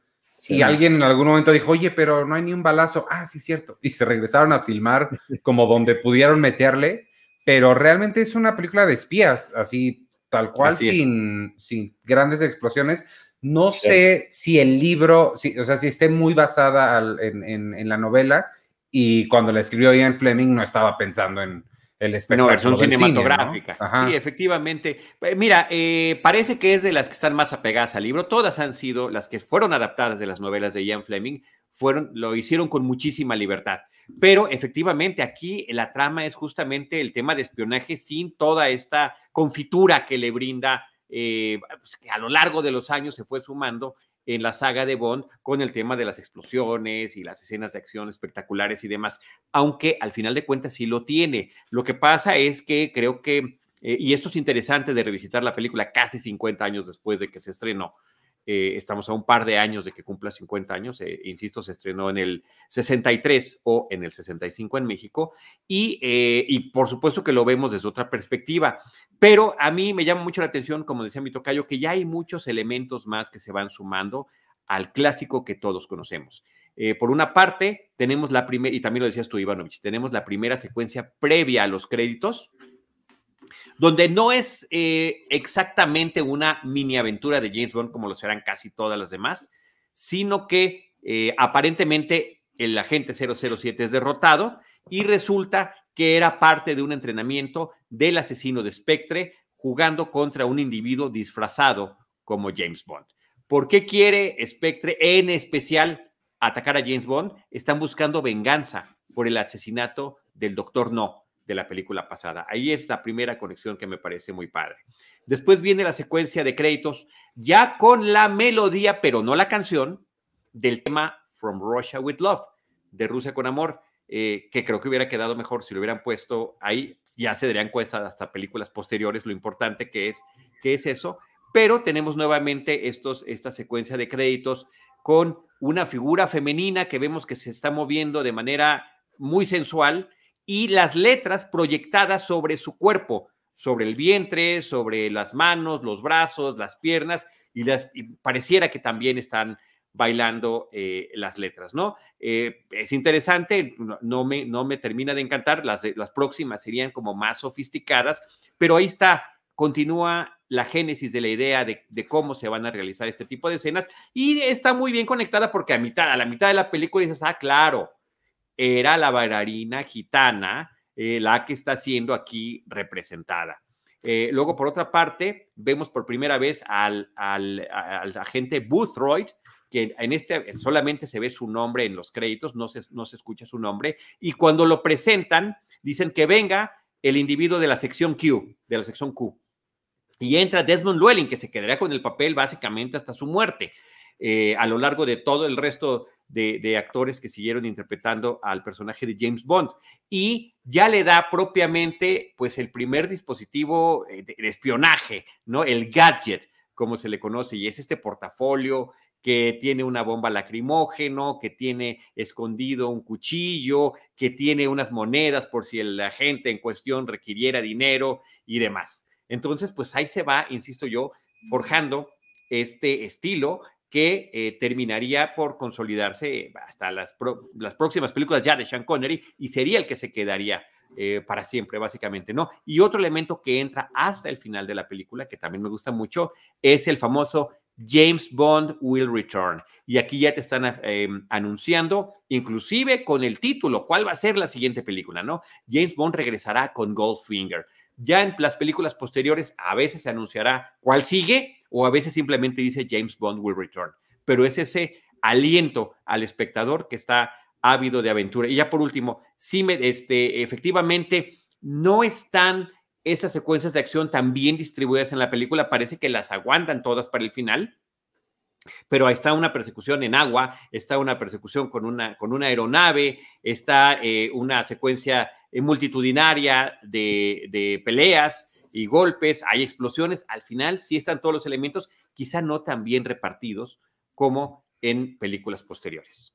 Y 0.48 0.62
alguien 0.62 0.94
en 0.94 1.02
algún 1.02 1.26
momento 1.26 1.52
dijo, 1.52 1.72
oye, 1.72 1.90
pero 1.90 2.26
no 2.26 2.34
hay 2.34 2.42
ni 2.42 2.54
un 2.54 2.62
balazo. 2.62 3.06
Ah, 3.10 3.26
sí, 3.26 3.38
cierto. 3.38 3.78
Y 3.82 3.90
se 3.90 4.06
regresaron 4.06 4.54
a 4.54 4.60
filmar 4.60 5.10
como 5.42 5.66
donde 5.66 5.96
pudieron 5.96 6.40
meterle. 6.40 7.08
Pero 7.44 7.74
realmente 7.74 8.22
es 8.22 8.34
una 8.34 8.56
película 8.56 8.86
de 8.86 8.94
espías, 8.94 9.52
así 9.54 10.09
tal 10.30 10.52
cual, 10.52 10.76
sin, 10.76 11.54
sin 11.58 11.96
grandes 12.04 12.40
explosiones. 12.40 13.04
No 13.42 13.72
sé 13.72 14.26
si 14.30 14.58
el 14.60 14.78
libro, 14.78 15.34
si, 15.36 15.58
o 15.58 15.64
sea, 15.64 15.76
si 15.76 15.88
esté 15.88 16.08
muy 16.08 16.34
basada 16.34 16.98
en, 17.20 17.42
en, 17.42 17.74
en 17.74 17.88
la 17.88 17.96
novela, 17.96 18.46
y 18.90 19.28
cuando 19.28 19.52
la 19.52 19.60
escribió 19.60 19.94
Ian 19.94 20.18
Fleming 20.18 20.54
no 20.54 20.62
estaba 20.62 20.98
pensando 20.98 21.42
en 21.42 21.64
el 22.00 22.14
espectáculo. 22.14 22.44
No, 22.44 22.50
versión 22.50 22.78
cinematográfica. 22.78 24.06
Sí, 24.08 24.14
efectivamente. 24.14 25.00
Eh, 25.20 25.36
mira, 25.36 25.68
eh, 25.70 26.18
parece 26.22 26.58
que 26.58 26.74
es 26.74 26.82
de 26.82 26.92
las 26.92 27.08
que 27.08 27.14
están 27.14 27.34
más 27.34 27.52
apegadas 27.52 27.94
al 27.94 28.04
libro. 28.04 28.26
Todas 28.26 28.58
han 28.58 28.74
sido 28.74 29.10
las 29.10 29.28
que 29.28 29.38
fueron 29.38 29.72
adaptadas 29.72 30.18
de 30.18 30.26
las 30.26 30.40
novelas 30.40 30.74
de 30.74 30.84
Ian 30.84 31.04
Fleming. 31.04 31.42
Fueron, 31.74 32.10
lo 32.14 32.34
hicieron 32.34 32.68
con 32.68 32.84
muchísima 32.84 33.36
libertad. 33.36 33.80
Pero 34.18 34.48
efectivamente 34.48 35.22
aquí 35.22 35.66
la 35.70 35.92
trama 35.92 36.26
es 36.26 36.34
justamente 36.34 37.00
el 37.00 37.12
tema 37.12 37.34
de 37.34 37.42
espionaje 37.42 37.96
sin 37.96 38.36
toda 38.36 38.68
esta 38.68 39.14
confitura 39.32 40.06
que 40.06 40.18
le 40.18 40.30
brinda, 40.30 40.86
eh, 41.08 41.60
pues, 41.78 41.96
que 41.96 42.10
a 42.10 42.18
lo 42.18 42.28
largo 42.28 42.62
de 42.62 42.70
los 42.70 42.90
años 42.90 43.14
se 43.14 43.24
fue 43.24 43.40
sumando 43.40 43.94
en 44.26 44.42
la 44.42 44.52
saga 44.52 44.86
de 44.86 44.94
Bond 44.94 45.24
con 45.42 45.60
el 45.60 45.72
tema 45.72 45.96
de 45.96 46.04
las 46.04 46.18
explosiones 46.18 47.16
y 47.16 47.24
las 47.24 47.42
escenas 47.42 47.72
de 47.72 47.78
acción 47.78 48.08
espectaculares 48.08 48.84
y 48.84 48.88
demás, 48.88 49.20
aunque 49.52 49.98
al 50.00 50.12
final 50.12 50.34
de 50.34 50.44
cuentas 50.44 50.74
sí 50.74 50.86
lo 50.86 51.04
tiene. 51.04 51.50
Lo 51.70 51.84
que 51.84 51.94
pasa 51.94 52.36
es 52.36 52.62
que 52.62 52.92
creo 52.94 53.22
que, 53.22 53.58
eh, 53.82 53.96
y 53.98 54.12
esto 54.12 54.28
es 54.28 54.36
interesante 54.36 54.94
de 54.94 55.02
revisitar 55.02 55.42
la 55.42 55.54
película 55.54 55.90
casi 55.92 56.18
50 56.18 56.64
años 56.64 56.86
después 56.86 57.18
de 57.20 57.28
que 57.28 57.40
se 57.40 57.50
estrenó, 57.50 57.94
eh, 58.52 58.76
estamos 58.76 59.08
a 59.08 59.12
un 59.12 59.24
par 59.24 59.44
de 59.44 59.60
años 59.60 59.84
de 59.84 59.92
que 59.92 60.02
cumpla 60.02 60.32
50 60.32 60.74
años, 60.74 61.00
eh, 61.02 61.20
insisto, 61.22 61.62
se 61.62 61.70
estrenó 61.70 62.10
en 62.10 62.18
el 62.18 62.44
63 62.68 63.60
o 63.62 63.86
en 63.92 64.02
el 64.02 64.10
65 64.10 64.76
en 64.76 64.86
México, 64.86 65.32
y, 65.68 66.00
eh, 66.02 66.44
y, 66.48 66.70
por 66.70 66.88
supuesto 66.88 67.22
que 67.22 67.30
lo 67.30 67.44
vemos 67.44 67.70
desde 67.70 67.86
otra 67.86 68.10
perspectiva, 68.10 68.80
pero 69.20 69.54
a 69.56 69.70
mí 69.70 69.94
me 69.94 70.04
llama 70.04 70.24
mucho 70.24 70.40
la 70.40 70.48
atención, 70.48 70.82
como 70.82 71.04
decía 71.04 71.22
mi 71.22 71.30
tocayo, 71.30 71.68
que 71.68 71.78
ya 71.78 71.90
hay 71.90 72.04
muchos 72.04 72.48
elementos 72.48 73.06
más 73.06 73.30
que 73.30 73.38
se 73.38 73.52
van 73.52 73.70
sumando 73.70 74.26
al 74.66 74.92
clásico 74.92 75.44
que 75.44 75.54
todos 75.54 75.86
conocemos. 75.86 76.44
por 76.98 77.10
una 77.10 77.34
parte, 77.34 77.92
tenemos 77.96 78.32
la 78.32 78.46
primera, 78.46 78.74
y 78.74 78.80
también 78.80 79.02
lo 79.02 79.06
decías 79.06 79.28
tú, 79.28 79.38
Ivanovich, 79.38 79.80
tenemos 79.80 80.12
la 80.12 80.24
primera 80.24 80.56
secuencia 80.56 81.12
previa 81.20 81.62
a 81.62 81.66
los 81.68 81.86
créditos, 81.86 82.50
donde 83.78 84.08
no 84.08 84.32
es 84.32 84.66
eh, 84.70 85.26
exactamente 85.30 86.22
una 86.22 86.60
mini 86.64 86.96
aventura 86.96 87.40
de 87.40 87.50
James 87.50 87.72
Bond 87.72 87.90
como 87.90 88.08
lo 88.08 88.14
serán 88.14 88.42
casi 88.44 88.70
todas 88.70 88.98
las 88.98 89.10
demás, 89.10 89.48
sino 89.92 90.46
que 90.46 90.92
eh, 91.02 91.34
aparentemente 91.38 92.42
el 92.56 92.76
agente 92.76 93.14
007 93.14 93.84
es 93.84 93.90
derrotado 93.90 94.60
y 94.88 95.02
resulta 95.02 95.74
que 95.94 96.16
era 96.16 96.38
parte 96.38 96.74
de 96.74 96.82
un 96.82 96.92
entrenamiento 96.92 97.72
del 97.88 98.18
asesino 98.18 98.62
de 98.62 98.72
Spectre 98.72 99.34
jugando 99.54 100.10
contra 100.10 100.46
un 100.46 100.58
individuo 100.58 101.08
disfrazado 101.08 101.98
como 102.24 102.50
James 102.54 102.84
Bond. 102.84 103.06
¿Por 103.46 103.68
qué 103.68 103.84
quiere 103.84 104.36
Spectre 104.46 104.96
en 105.00 105.28
especial 105.28 106.12
atacar 106.38 106.76
a 106.76 106.80
James 106.80 107.04
Bond? 107.04 107.32
Están 107.50 107.78
buscando 107.78 108.22
venganza 108.22 108.96
por 109.12 109.26
el 109.26 109.36
asesinato 109.36 110.18
del 110.32 110.54
Doctor 110.54 110.92
No, 110.92 111.24
de 111.46 111.54
la 111.54 111.66
película 111.66 112.08
pasada. 112.08 112.46
Ahí 112.48 112.72
es 112.72 112.88
la 112.88 113.02
primera 113.02 113.38
conexión 113.38 113.76
que 113.76 113.86
me 113.86 113.98
parece 113.98 114.32
muy 114.32 114.46
padre. 114.46 114.76
Después 115.26 115.60
viene 115.60 115.84
la 115.84 115.92
secuencia 115.92 116.44
de 116.44 116.54
créditos, 116.54 117.06
ya 117.34 117.76
con 117.78 118.12
la 118.12 118.28
melodía, 118.28 119.00
pero 119.00 119.22
no 119.22 119.34
la 119.34 119.48
canción, 119.48 120.06
del 120.52 120.82
tema 120.82 121.26
From 121.32 121.60
Russia 121.60 122.00
with 122.00 122.20
Love, 122.20 122.42
de 122.90 123.06
Rusia 123.06 123.34
con 123.34 123.46
Amor, 123.46 123.80
eh, 124.08 124.48
que 124.50 124.64
creo 124.64 124.80
que 124.80 124.88
hubiera 124.88 125.08
quedado 125.08 125.36
mejor 125.36 125.62
si 125.62 125.74
lo 125.74 125.80
hubieran 125.80 126.02
puesto 126.02 126.56
ahí. 126.60 126.98
Ya 127.16 127.34
se 127.34 127.46
darían 127.46 127.68
cuenta 127.68 128.04
hasta 128.04 128.28
películas 128.28 128.70
posteriores 128.70 129.26
lo 129.26 129.32
importante 129.32 129.90
que 129.90 130.08
es, 130.08 130.20
que 130.62 130.74
es 130.74 130.86
eso. 130.86 131.18
Pero 131.52 131.82
tenemos 131.82 132.16
nuevamente 132.16 132.88
estos, 132.88 133.24
esta 133.26 133.50
secuencia 133.50 133.96
de 133.96 134.08
créditos 134.08 134.66
con 135.02 135.38
una 135.60 135.86
figura 135.86 136.26
femenina 136.26 136.88
que 136.88 136.98
vemos 136.98 137.26
que 137.26 137.34
se 137.34 137.50
está 137.50 137.70
moviendo 137.70 138.22
de 138.22 138.32
manera 138.32 138.84
muy 139.18 139.46
sensual 139.46 140.10
y 140.46 140.68
las 140.68 140.96
letras 140.96 141.44
proyectadas 141.44 142.26
sobre 142.26 142.56
su 142.56 142.76
cuerpo, 142.76 143.28
sobre 143.50 143.86
el 143.86 143.94
vientre, 143.94 144.62
sobre 144.62 145.10
las 145.10 145.34
manos, 145.34 145.82
los 145.82 146.02
brazos, 146.02 146.56
las 146.56 146.76
piernas, 146.76 147.26
y, 147.52 147.64
las, 147.64 147.90
pareciera 148.22 148.70
que 148.70 148.78
también 148.78 149.18
están 149.18 149.58
bailando 149.92 150.68
eh, 150.72 151.10
las 151.14 151.36
letras, 151.36 151.74
¿no? 151.74 151.96
Eh, 152.18 152.66
es 152.70 152.92
interesante, 152.92 153.74
no, 154.00 154.24
me, 154.24 154.44
no 154.44 154.64
me 154.64 154.76
termina 154.76 155.14
de 155.14 155.20
encantar, 155.20 155.64
las, 155.66 155.82
las 155.96 156.10
próximas 156.10 156.62
serían 156.62 156.90
como 156.92 157.14
más 157.14 157.40
sofisticadas, 157.40 158.22
pero 158.56 158.76
ahí 158.76 158.84
está, 158.84 159.24
continúa 159.54 160.38
la 160.48 160.64
génesis 160.64 161.12
de 161.12 161.20
la 161.20 161.28
idea 161.28 161.64
de, 161.64 161.84
de, 161.88 162.06
cómo 162.06 162.34
se 162.34 162.48
van 162.48 162.66
a 162.66 162.70
realizar 162.70 163.08
este 163.08 163.24
tipo 163.24 163.48
de 163.48 163.56
escenas 163.56 163.88
y 164.14 164.40
está 164.40 164.74
muy 164.74 164.92
bien 164.92 165.06
conectada 165.06 165.50
porque 165.50 165.74
a 165.74 165.78
mitad, 165.78 166.10
a 166.10 166.16
la 166.16 166.26
mitad 166.26 166.48
de 166.48 166.54
la 166.54 166.70
película 166.70 167.04
dices, 167.04 167.22
ah, 167.22 167.34
claro, 167.34 167.90
era 168.62 168.98
la 168.98 169.10
bailarina 169.10 169.82
gitana 169.84 170.70
eh, 170.94 171.18
la 171.18 171.46
que 171.46 171.54
está 171.54 171.76
siendo 171.76 172.12
aquí 172.12 172.62
representada. 172.66 173.62
Eh, 174.02 174.28
luego, 174.32 174.54
por 174.54 174.68
otra 174.68 174.90
parte, 174.90 175.50
vemos 175.56 175.88
por 175.88 176.04
primera 176.04 176.36
vez 176.36 176.62
al, 176.66 177.10
al, 177.16 177.66
agente 178.16 178.60
Boothroyd, 178.60 179.28
que 179.70 179.94
en 179.98 180.12
este 180.12 180.54
solamente 180.58 181.06
se 181.06 181.20
ve 181.20 181.30
su 181.30 181.48
nombre 181.48 181.86
en 181.86 181.96
los 181.96 182.12
créditos, 182.12 182.54
no 182.54 182.68
se, 182.68 182.82
no 182.90 183.06
se 183.06 183.16
escucha 183.16 183.46
su 183.46 183.58
nombre, 183.58 183.96
y 184.18 184.32
cuando 184.32 184.66
lo 184.66 184.82
presentan, 184.82 185.56
dicen 185.80 186.10
que 186.10 186.26
venga 186.26 186.72
el 187.00 187.16
individuo 187.16 187.58
de 187.58 187.66
la 187.66 187.76
sección 187.76 188.14
Q, 188.14 188.58
de 188.66 188.76
la 188.76 188.84
sección 188.84 189.12
Q. 189.12 189.40
Y 190.18 190.36
entra 190.36 190.62
Desmond 190.62 191.00
Llewellyn, 191.00 191.28
que 191.28 191.36
se 191.36 191.50
quedaría 191.50 191.78
con 191.78 191.92
el 191.92 192.02
papel 192.02 192.34
básicamente 192.34 192.98
hasta 192.98 193.14
su 193.14 193.26
muerte. 193.26 193.72
Eh, 194.20 194.54
a 194.56 194.66
lo 194.66 194.76
largo 194.76 195.06
de 195.06 195.16
todo 195.16 195.46
el 195.46 195.56
resto 195.56 196.06
de, 196.28 196.76
actores 196.76 197.20
que 197.20 197.28
siguieron 197.28 197.64
interpretando 197.64 198.38
al 198.42 198.62
personaje 198.62 199.06
de 199.06 199.16
James 199.18 199.44
Bond. 199.44 199.70
Y 200.08 200.54
ya 200.62 200.88
le 200.88 201.04
da 201.04 201.28
propiamente, 201.30 202.34
pues, 202.36 202.58
el 202.58 202.70
primer 202.70 203.08
dispositivo 203.08 204.06
eh, 204.08 204.22
de, 204.22 204.36
espionaje, 204.48 205.24
¿no? 205.46 205.64
El 205.64 205.90
gadget, 205.90 206.48
como 206.74 206.96
se 206.96 207.08
le 207.08 207.18
conoce, 207.18 207.56
y 207.56 207.66
es 207.66 207.78
este 207.78 207.96
portafolio 207.96 208.92
que 209.22 209.58
tiene 209.60 209.84
una 209.84 210.02
bomba 210.02 210.30
lacrimógeno, 210.30 211.38
que 211.40 211.50
tiene 211.50 212.00
escondido 212.14 212.88
un 212.88 213.02
cuchillo, 213.02 213.92
que 214.16 214.30
tiene 214.30 214.66
unas 214.66 214.92
monedas 214.92 215.46
por 215.46 215.64
si 215.64 215.78
el 215.78 216.00
agente 216.00 216.50
en 216.50 216.58
cuestión 216.58 217.06
requiriera 217.06 217.60
dinero 217.60 218.22
y 218.46 218.60
demás. 218.60 219.08
Entonces, 219.28 219.72
pues 219.72 219.94
ahí 219.94 220.06
se 220.06 220.22
va, 220.22 220.46
insisto 220.48 220.86
yo, 220.86 221.12
forjando 221.50 222.08
este 222.48 223.04
estilo 223.04 223.60
que 223.90 224.30
eh, 224.32 224.56
terminaría 224.60 225.34
por 225.34 225.58
consolidarse 225.58 226.52
hasta 226.66 226.90
las, 226.90 227.16
las 227.56 227.74
próximas 227.74 228.12
películas 228.12 228.42
ya 228.42 228.56
de 228.56 228.64
Sean 228.64 228.84
Connery 228.84 229.22
y 229.38 229.48
sería 229.48 229.78
el 229.78 229.86
que 229.86 229.96
se 229.96 230.12
quedaría 230.12 230.62
eh, 230.96 231.22
para 231.24 231.44
siempre, 231.44 231.78
básicamente, 231.78 232.34
¿no? 232.34 232.50
Y 232.64 232.80
otro 232.80 232.98
elemento 232.98 233.40
que 233.42 233.60
entra 233.60 233.90
hasta 233.94 234.28
el 234.28 234.38
final 234.38 234.66
de 234.66 234.74
la 234.74 234.88
película, 234.88 235.28
que 235.28 235.36
también 235.36 235.62
me 235.62 235.68
gusta 235.68 235.92
mucho, 235.92 236.32
es 236.60 236.88
el 236.88 236.96
famoso 236.96 237.50
James 237.86 238.28
Bond 238.32 238.76
will 238.80 239.12
return. 239.12 239.62
Y 239.86 239.98
aquí 239.98 240.18
ya 240.18 240.34
te 240.34 240.40
están 240.40 240.80
eh, 240.82 241.08
anunciando, 241.28 242.12
inclusive 242.28 243.04
con 243.04 243.22
el 243.22 243.38
título, 243.38 243.86
cuál 243.86 244.06
va 244.06 244.12
a 244.12 244.16
ser 244.16 244.36
la 244.36 244.48
siguiente 244.48 244.82
película, 244.82 245.22
¿no? 245.22 245.42
James 245.68 245.94
Bond 245.94 246.16
regresará 246.16 246.72
con 246.72 246.94
Goldfinger. 246.94 247.66
Ya 247.96 248.22
en 248.22 248.34
las 248.38 248.56
películas 248.56 248.94
posteriores 248.94 249.54
a 249.58 249.74
veces 249.74 250.02
se 250.02 250.10
anunciará 250.10 250.74
cuál 250.80 251.04
sigue 251.04 251.59
o 251.70 251.86
a 251.86 251.90
veces 251.90 252.12
simplemente 252.12 252.62
dice 252.62 252.86
James 252.88 253.16
Bond 253.18 253.40
will 253.40 253.56
return. 253.56 253.90
Pero 254.24 254.44
es 254.44 254.58
ese 254.58 255.02
aliento 255.22 255.94
al 256.04 256.22
espectador 256.22 256.88
que 256.88 256.96
está 256.96 257.32
ávido 257.62 258.02
de 258.02 258.10
aventura. 258.10 258.48
Y 258.48 258.56
ya 258.56 258.70
por 258.70 258.82
último, 258.82 259.22
sí, 259.36 259.62
me, 259.62 259.74
este, 259.88 260.42
efectivamente, 260.42 261.38
no 261.60 262.02
están 262.02 262.68
esas 263.04 263.32
secuencias 263.32 263.72
de 263.72 263.80
acción 263.80 264.10
tan 264.10 264.32
bien 264.32 264.56
distribuidas 264.56 265.12
en 265.12 265.18
la 265.18 265.30
película, 265.30 265.70
parece 265.70 265.98
que 265.98 266.08
las 266.08 266.32
aguantan 266.32 266.82
todas 266.82 267.08
para 267.08 267.24
el 267.24 267.30
final, 267.30 267.78
pero 268.88 269.06
ahí 269.06 269.14
está 269.14 269.32
una 269.32 269.52
persecución 269.52 270.02
en 270.02 270.14
agua, 270.14 270.58
está 270.70 270.98
una 270.98 271.18
persecución 271.18 271.70
con 271.70 271.86
una, 271.86 272.16
con 272.16 272.32
una 272.32 272.46
aeronave, 272.46 273.20
está 273.42 273.98
eh, 274.02 274.30
una 274.34 274.64
secuencia 274.64 275.30
eh, 275.50 275.62
multitudinaria 275.62 276.78
de, 276.82 277.46
de, 277.50 277.80
peleas 277.82 278.50
y 278.72 278.86
golpes, 278.86 279.42
hay 279.46 279.62
explosiones, 279.62 280.24
al 280.28 280.42
final 280.42 280.78
sí 280.78 280.96
están 280.96 281.20
todos 281.20 281.34
los 281.34 281.46
elementos, 281.46 281.88
quizá 282.14 282.42
no 282.42 282.62
tan 282.62 282.84
bien 282.84 283.04
repartidos 283.04 283.80
como 284.14 284.62
en 284.80 285.18
películas 285.18 285.62
posteriores. 285.62 286.34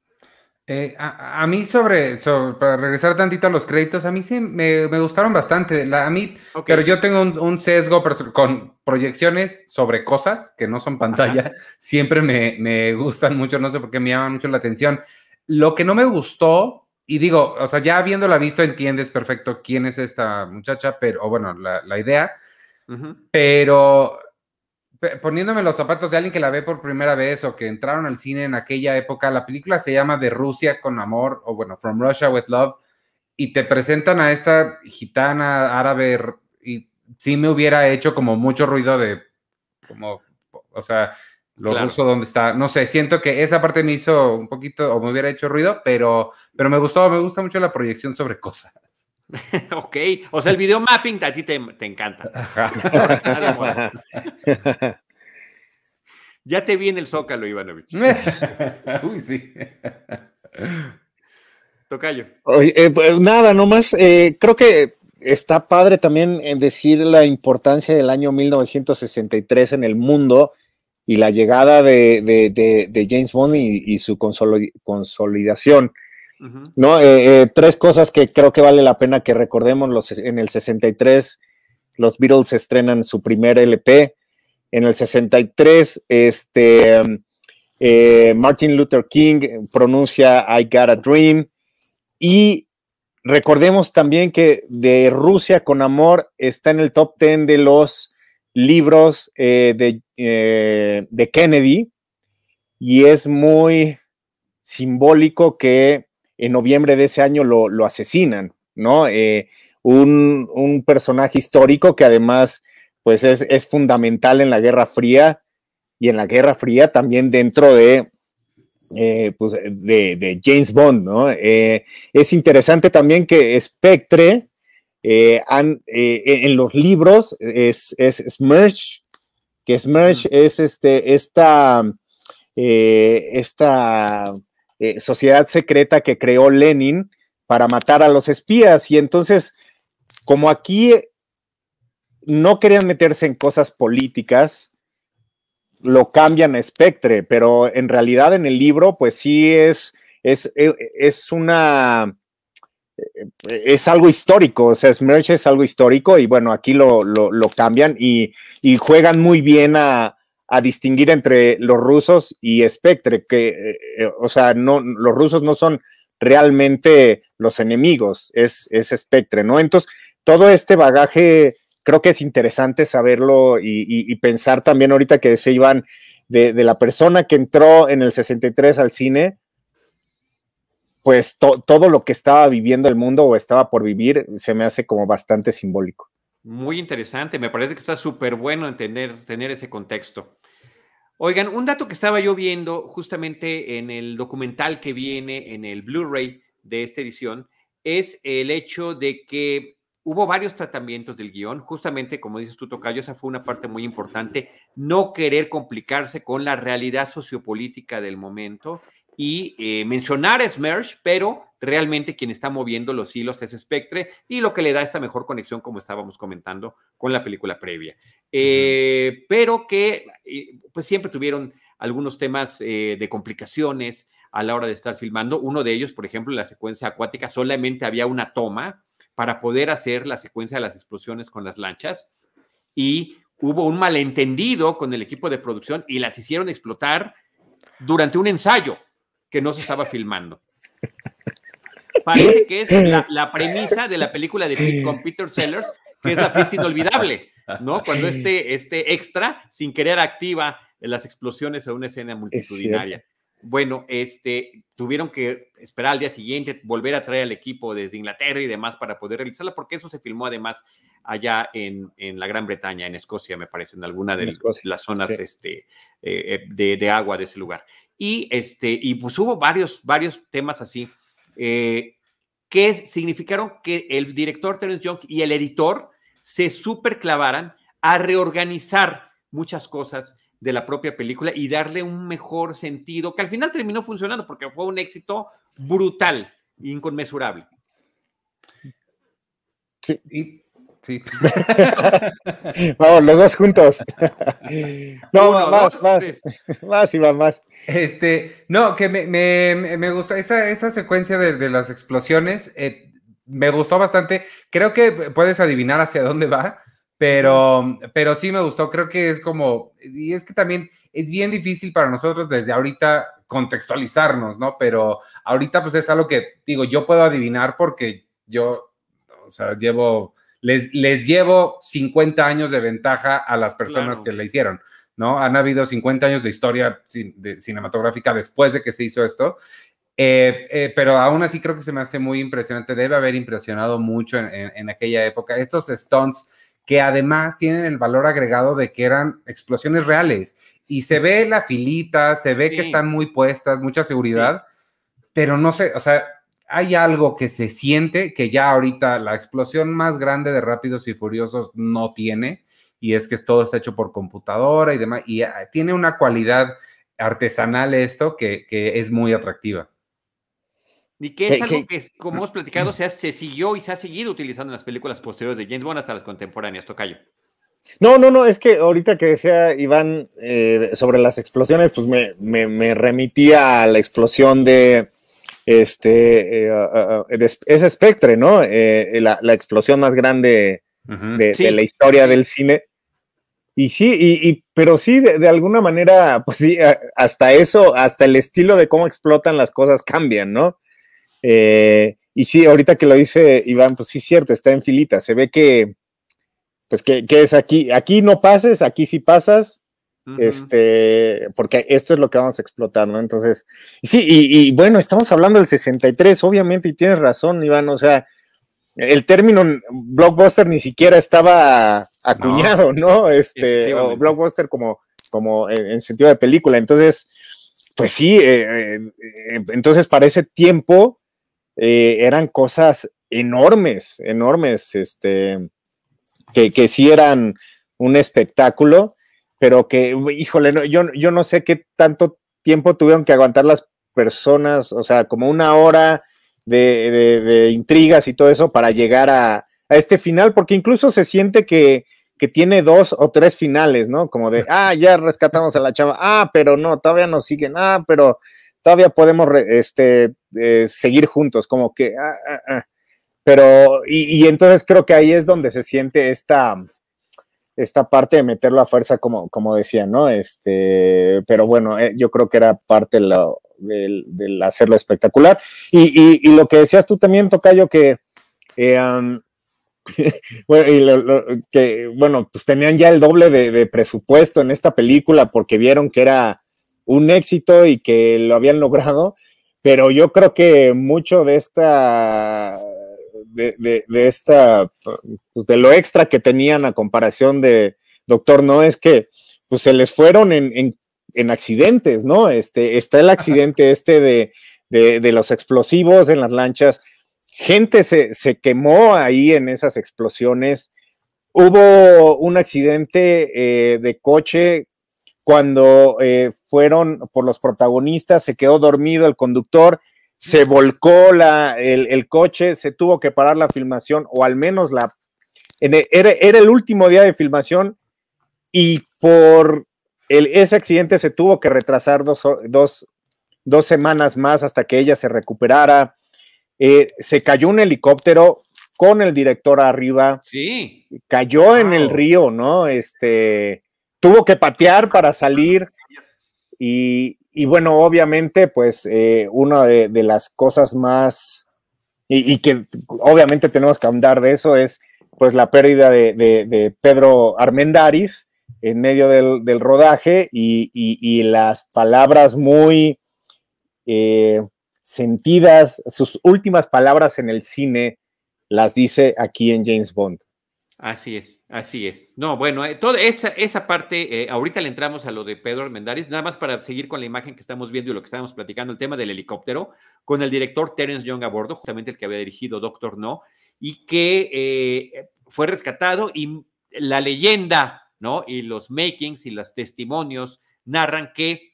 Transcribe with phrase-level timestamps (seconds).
[0.67, 2.17] Eh, a, mí sobre,
[2.59, 5.87] para regresar tantito a los créditos, a mí sí me, gustaron bastante.
[5.93, 11.51] a mí, pero yo tengo un, sesgo con proyecciones sobre cosas que no son pantalla.
[11.77, 14.99] Siempre me, me, gustan mucho, no sé por qué me llaman mucho la atención.
[15.45, 19.85] Lo que no me gustó, y digo, o sea, ya habiéndola visto entiendes perfecto quién
[19.85, 22.33] es esta muchacha, pero, o bueno, la, la idea,
[23.31, 24.19] pero
[25.21, 28.17] poniéndome los zapatos de alguien que la ve por primera vez o que entraron al
[28.17, 32.01] cine en aquella época, la película se llama De Rusia con amor o bueno, From
[32.01, 32.75] Russia with Love
[33.37, 38.97] y te presentan a esta gitana árabe y sí me hubiera hecho como mucho ruido
[38.97, 39.21] de
[39.87, 40.21] como,
[40.71, 41.15] o sea,
[41.57, 44.99] lo ruso donde está, no sé, siento que esa parte me hizo un poquito o
[44.99, 48.73] me hubiera hecho ruido, pero, pero me gustó, me gusta mucho la proyección sobre cosas.
[49.75, 49.97] ok,
[50.31, 52.31] o sea, el video mapping a ti te, encanta.
[56.43, 57.93] ya te vi en el Zócalo, Ivanovich.
[59.03, 59.53] Uy, sí.
[61.87, 62.27] Tocayo.
[62.61, 68.09] Eh, pues, nada, nomás, eh, creo que está padre también en decir la importancia del
[68.09, 70.51] año 1963 en el mundo
[71.05, 75.93] y la llegada de, James Bond y, su consolidación.
[76.75, 76.99] ¿no?
[76.99, 79.89] Eh, eh, tres cosas que creo que vale la pena que recordemos.
[79.89, 81.39] Los, en el 63,
[81.97, 84.15] los Beatles estrenan su primer LP.
[84.71, 87.01] En el 63, este,
[87.79, 91.45] eh, Martin Luther King pronuncia I Got a Dream.
[92.17, 92.67] Y
[93.23, 98.14] recordemos también que de Rusia con Amor está en el top 10 de los
[98.55, 101.89] libros de, de Kennedy.
[102.79, 103.99] Y es muy
[104.65, 106.05] simbólico que
[106.37, 109.07] en noviembre de ese año lo, asesinan, ¿no?
[109.07, 109.49] Eh,
[109.83, 112.63] un, personaje histórico que además,
[113.03, 115.41] pues es, fundamental en la Guerra Fría
[115.99, 118.07] y en la Guerra Fría también dentro de,
[118.95, 121.31] eh, pues, de, James Bond, ¿no?
[121.31, 124.45] Eh, es interesante también que Spectre,
[125.07, 129.01] en los libros, es, es Smerch,
[129.65, 131.83] que Smerch es este, esta,
[132.55, 134.31] esta
[134.79, 137.09] eh, sociedad secreta que creó Lenin
[137.45, 138.91] para matar a los espías.
[138.91, 139.55] Y entonces,
[140.25, 140.93] como aquí
[142.25, 144.71] no querían meterse en cosas políticas,
[145.81, 149.93] lo cambian a Spectre, pero en realidad en el libro, pues sí es,
[150.23, 152.17] es, e, es una
[153.49, 157.01] es algo histórico, o sea, Smerch es algo histórico y bueno, aquí lo,
[157.55, 160.15] cambian y, y, juegan muy bien a,
[160.47, 165.43] a distinguir entre los rusos y Spectre, que, eh, eh, o sea, no, los rusos
[165.43, 165.81] no son
[166.19, 169.59] realmente los enemigos, es, es Spectre, ¿no?
[169.59, 169.89] Entonces,
[170.23, 175.85] todo este bagaje creo que es interesante saberlo y, pensar también ahorita que se iban
[176.29, 179.37] de, la persona que entró en el 63 al cine,
[181.05, 184.87] pues todo lo que estaba viviendo el mundo o estaba por vivir se me hace
[184.87, 186.09] como bastante simbólico.
[186.41, 190.39] Muy interesante, me parece que está súper bueno entender, tener ese contexto.
[191.19, 195.83] Oigan, un dato que estaba yo viendo justamente en el documental que viene en el
[195.83, 197.47] Blu-ray de esta edición
[197.83, 203.01] es el hecho de que hubo varios tratamientos del guion, justamente como dices tú, Tocayo,
[203.01, 208.81] esa fue una parte muy importante, no querer complicarse con la realidad sociopolítica del momento
[209.17, 214.41] y eh, mencionar a Smersh, pero realmente quien está moviendo los hilos es Spectre y
[214.41, 217.95] lo que le da esta mejor conexión, como estábamos comentando, con la película previa.
[218.31, 224.73] Eh, pero que eh, pues siempre tuvieron algunos temas de complicaciones a la hora de
[224.73, 225.39] estar filmando.
[225.39, 229.69] Uno de ellos, por ejemplo, en la secuencia acuática solamente había una toma para poder
[229.69, 232.13] hacer la secuencia de las explosiones con las lanchas
[232.73, 237.15] y hubo un malentendido con el equipo de producción y las hicieron explotar
[237.79, 238.77] durante un ensayo
[239.35, 240.39] que no se estaba filmando.
[242.05, 245.67] parece que es la, la premisa de la película de Pete- con Peter Sellers,
[246.01, 247.81] que es la fiesta inolvidable, ¿no?
[247.83, 253.03] Cuando este, este extra, sin querer, activa las explosiones a una escena multitudinaria.
[253.41, 258.41] Bueno, este, tuvieron que esperar al día siguiente, volver a traer al equipo desde Inglaterra
[258.41, 260.63] y demás para poder realizarla, porque eso se filmó además
[261.03, 264.29] allá en, en la Gran Bretaña, en Escocia, me parece, en alguna de En
[264.63, 265.21] las zonas sí.
[265.21, 265.65] este, eh,
[266.01, 267.65] eh, de, de agua de ese lugar.
[267.97, 270.89] Y, este, y pues hubo varios, varios temas así
[271.37, 271.95] eh,
[272.49, 279.67] que significaron que el director Terence Young y el editor se superclavaran a reorganizar muchas
[279.67, 284.27] cosas de la propia película y darle un mejor sentido, que al final terminó funcionando
[284.27, 287.47] porque fue un éxito brutal, inconmensurable.
[290.09, 290.44] Y-
[290.85, 291.01] sí.
[292.79, 293.83] Vamos, los dos juntos.
[295.11, 296.21] No, Uno, más, dos, más, tres.
[296.63, 297.41] más, Iván, más.
[297.67, 302.91] Este, no, que me, me, me- gustó esa, esa secuencia de, de las explosiones, eh,
[303.25, 304.23] me gustó bastante.
[304.51, 306.59] Creo que puedes adivinar hacia dónde va,
[306.97, 308.69] pero, pero sí me gustó.
[308.69, 313.07] Creo que es como, y es que también es bien difícil para nosotros desde ahorita
[313.27, 314.55] contextualizarnos, ¿no?
[314.59, 318.71] Pero ahorita pues es algo que digo, yo puedo adivinar porque yo,
[319.25, 320.13] o sea, llevo,
[320.45, 324.03] les, les llevo 50 años de ventaja a las personas Claro.
[324.03, 324.59] que la hicieron.
[324.97, 325.17] ¿no?
[325.19, 329.37] Han habido 50 años de historia cin- de- cinematográfica después de que se hizo esto,
[329.97, 333.79] eh, eh, pero aún así creo que se me hace muy impresionante, debe haber impresionado
[333.79, 335.35] mucho en, en- en aquella época.
[335.37, 340.37] Estos stunts que además tienen el valor agregado de que eran explosiones reales
[340.67, 344.43] y se ve la filita, se ve que están muy puestas, mucha seguridad,
[345.13, 346.05] pero no sé, o sea,
[346.47, 350.93] hay algo que se siente que ya ahorita la explosión más grande de Rápidos y
[350.93, 352.43] Furiosos no tiene,
[352.79, 356.49] y es que todo está hecho por computadora y demás, y ah, tiene una cualidad
[356.97, 359.69] artesanal esto que, que es muy atractiva.
[360.99, 363.75] Y que es algo que- como hemos platicado, se, ha- se siguió y se ha
[363.75, 366.97] seguido utilizando en las películas posteriores de James Bond hasta las contemporáneas, Tocayo.
[367.79, 372.13] No, no, no, es que ahorita que decía Iván eh, sobre las explosiones, pues me,
[372.19, 374.89] me, me remitía a la explosión de
[375.45, 378.41] este, eh, ah, ah, de- es Spectre, ¿no?
[378.43, 381.43] Eh, la, la explosión más grande de, Sí.
[381.45, 382.63] de la historia del cine.
[383.55, 386.57] Y sí, y, y- pero sí, de, de alguna manera, pues sí,
[386.95, 390.57] hasta eso, hasta el estilo de cómo explotan las cosas cambian, ¿no?
[391.23, 395.13] Eh, y sí, ahorita que lo dice Iván, pues sí, cierto, está en filita, se
[395.13, 395.75] ve que,
[396.69, 399.63] pues que, que es aquí, aquí no pases, aquí sí pasas,
[400.19, 402.99] Este, porque esto es lo que vamos a explotar, ¿no?
[402.99, 403.47] Entonces,
[403.81, 407.77] y sí, y, y bueno, estamos hablando del 63, obviamente, y tienes razón, Iván, o
[407.77, 408.05] sea,
[408.75, 413.09] el término blockbuster ni siquiera estaba acuñado, ¿no?
[413.09, 416.57] Este, o blockbuster como, como en, en sentido de película.
[416.57, 417.07] Entonces,
[417.75, 418.79] pues sí, eh, eh,
[419.49, 420.99] entonces para ese tiempo
[421.55, 425.49] eh, eran cosas enormes, enormes, este,
[426.33, 427.33] que, que sí eran
[427.77, 428.93] un espectáculo,
[429.39, 433.65] pero que, híjole, no, yo, yo no sé qué tanto tiempo tuvieron que aguantar las
[433.93, 435.99] personas, o sea, como una hora
[436.45, 440.91] de, de- de intrigas y todo eso para llegar a, a este final, porque incluso
[440.91, 441.85] se siente que,
[442.17, 444.09] que tiene dos o tres finales, ¿no?
[444.09, 447.83] Como de, ah, ya rescatamos a la chava, ah, pero no, todavía nos siguen, ah,
[447.87, 448.19] pero
[448.61, 452.63] todavía podemos este, eh, seguir juntos, como que, ah, ah, ah.
[453.23, 456.55] Pero, y, y entonces creo que ahí es donde se siente esta,
[457.55, 460.09] esta parte de meterlo a fuerza, como, como decía, ¿no?
[460.09, 465.37] Este, pero bueno, eh, yo creo que era parte lo- del, hacerlo espectacular.
[465.71, 467.97] Y, y- lo que decías tú también, Tocayo, que,
[468.57, 468.77] eh,
[470.47, 475.89] bueno, que, bueno, pues tenían ya el doble de presupuesto en esta película porque vieron
[475.89, 476.41] que era
[476.85, 479.15] un éxito y que lo habían logrado,
[479.65, 482.55] pero yo creo que mucho de esta,
[483.33, 484.71] de, de- de esta,
[485.33, 487.75] pues de lo extra que tenían a comparación de
[488.05, 489.07] Doctor No es que
[489.49, 490.77] pues se les fueron en, en-
[491.15, 492.29] en accidentes, ¿no?
[492.29, 494.33] Este, está el accidente este de,
[494.69, 496.79] de- de los explosivos en las lanchas,
[497.31, 500.71] gente se, se quemó ahí en esas explosiones,
[501.31, 503.31] hubo un accidente
[503.73, 504.67] eh, de coche
[505.25, 509.81] cuando eh, fueron por los protagonistas, se quedó dormido el conductor,
[510.17, 514.71] se volcó la, el, el coche, se tuvo que parar la filmación, o al menos
[514.71, 514.87] la...
[515.59, 517.75] el- era, era el último día de filmación
[518.53, 519.65] y por
[520.07, 522.87] el, ese accidente se tuvo que retrasar dos, dos,
[523.43, 525.95] dos semanas más hasta que ella se recuperara.
[526.59, 528.43] Eh, se cayó un helicóptero
[528.77, 530.85] con el director arriba Sí.
[531.07, 532.67] cayó en el río, ¿no?
[532.67, 533.64] Este,
[534.05, 535.71] tuvo que patear para salir
[536.59, 541.47] y, bueno, obviamente, pues eh, una de, las cosas más
[542.07, 544.79] y, que obviamente tenemos que ahondar de eso, es
[545.17, 548.27] pues la pérdida de, Pedro Armendaris
[548.61, 552.99] en medio del, rodaje y, las palabras muy
[553.87, 554.43] eh,
[554.83, 557.97] sentidas, sus últimas palabras en el cine
[558.49, 560.24] las dice aquí en James Bond.
[560.77, 562.17] Así es, así es.
[562.17, 565.63] No, bueno, eh, toda esa, esa parte, eh, ahorita le entramos a lo de Pedro
[565.63, 568.33] Armendáriz, nada más para seguir con la imagen que estamos viendo y lo que estábamos
[568.33, 569.71] platicando, el tema del helicóptero,
[570.03, 573.21] con el director Terence Young a bordo, justamente el que había dirigido Doctor No,
[573.57, 578.25] y que eh, fue rescatado y la leyenda, ¿no?
[578.27, 581.53] Y los makings y los testimonios narran que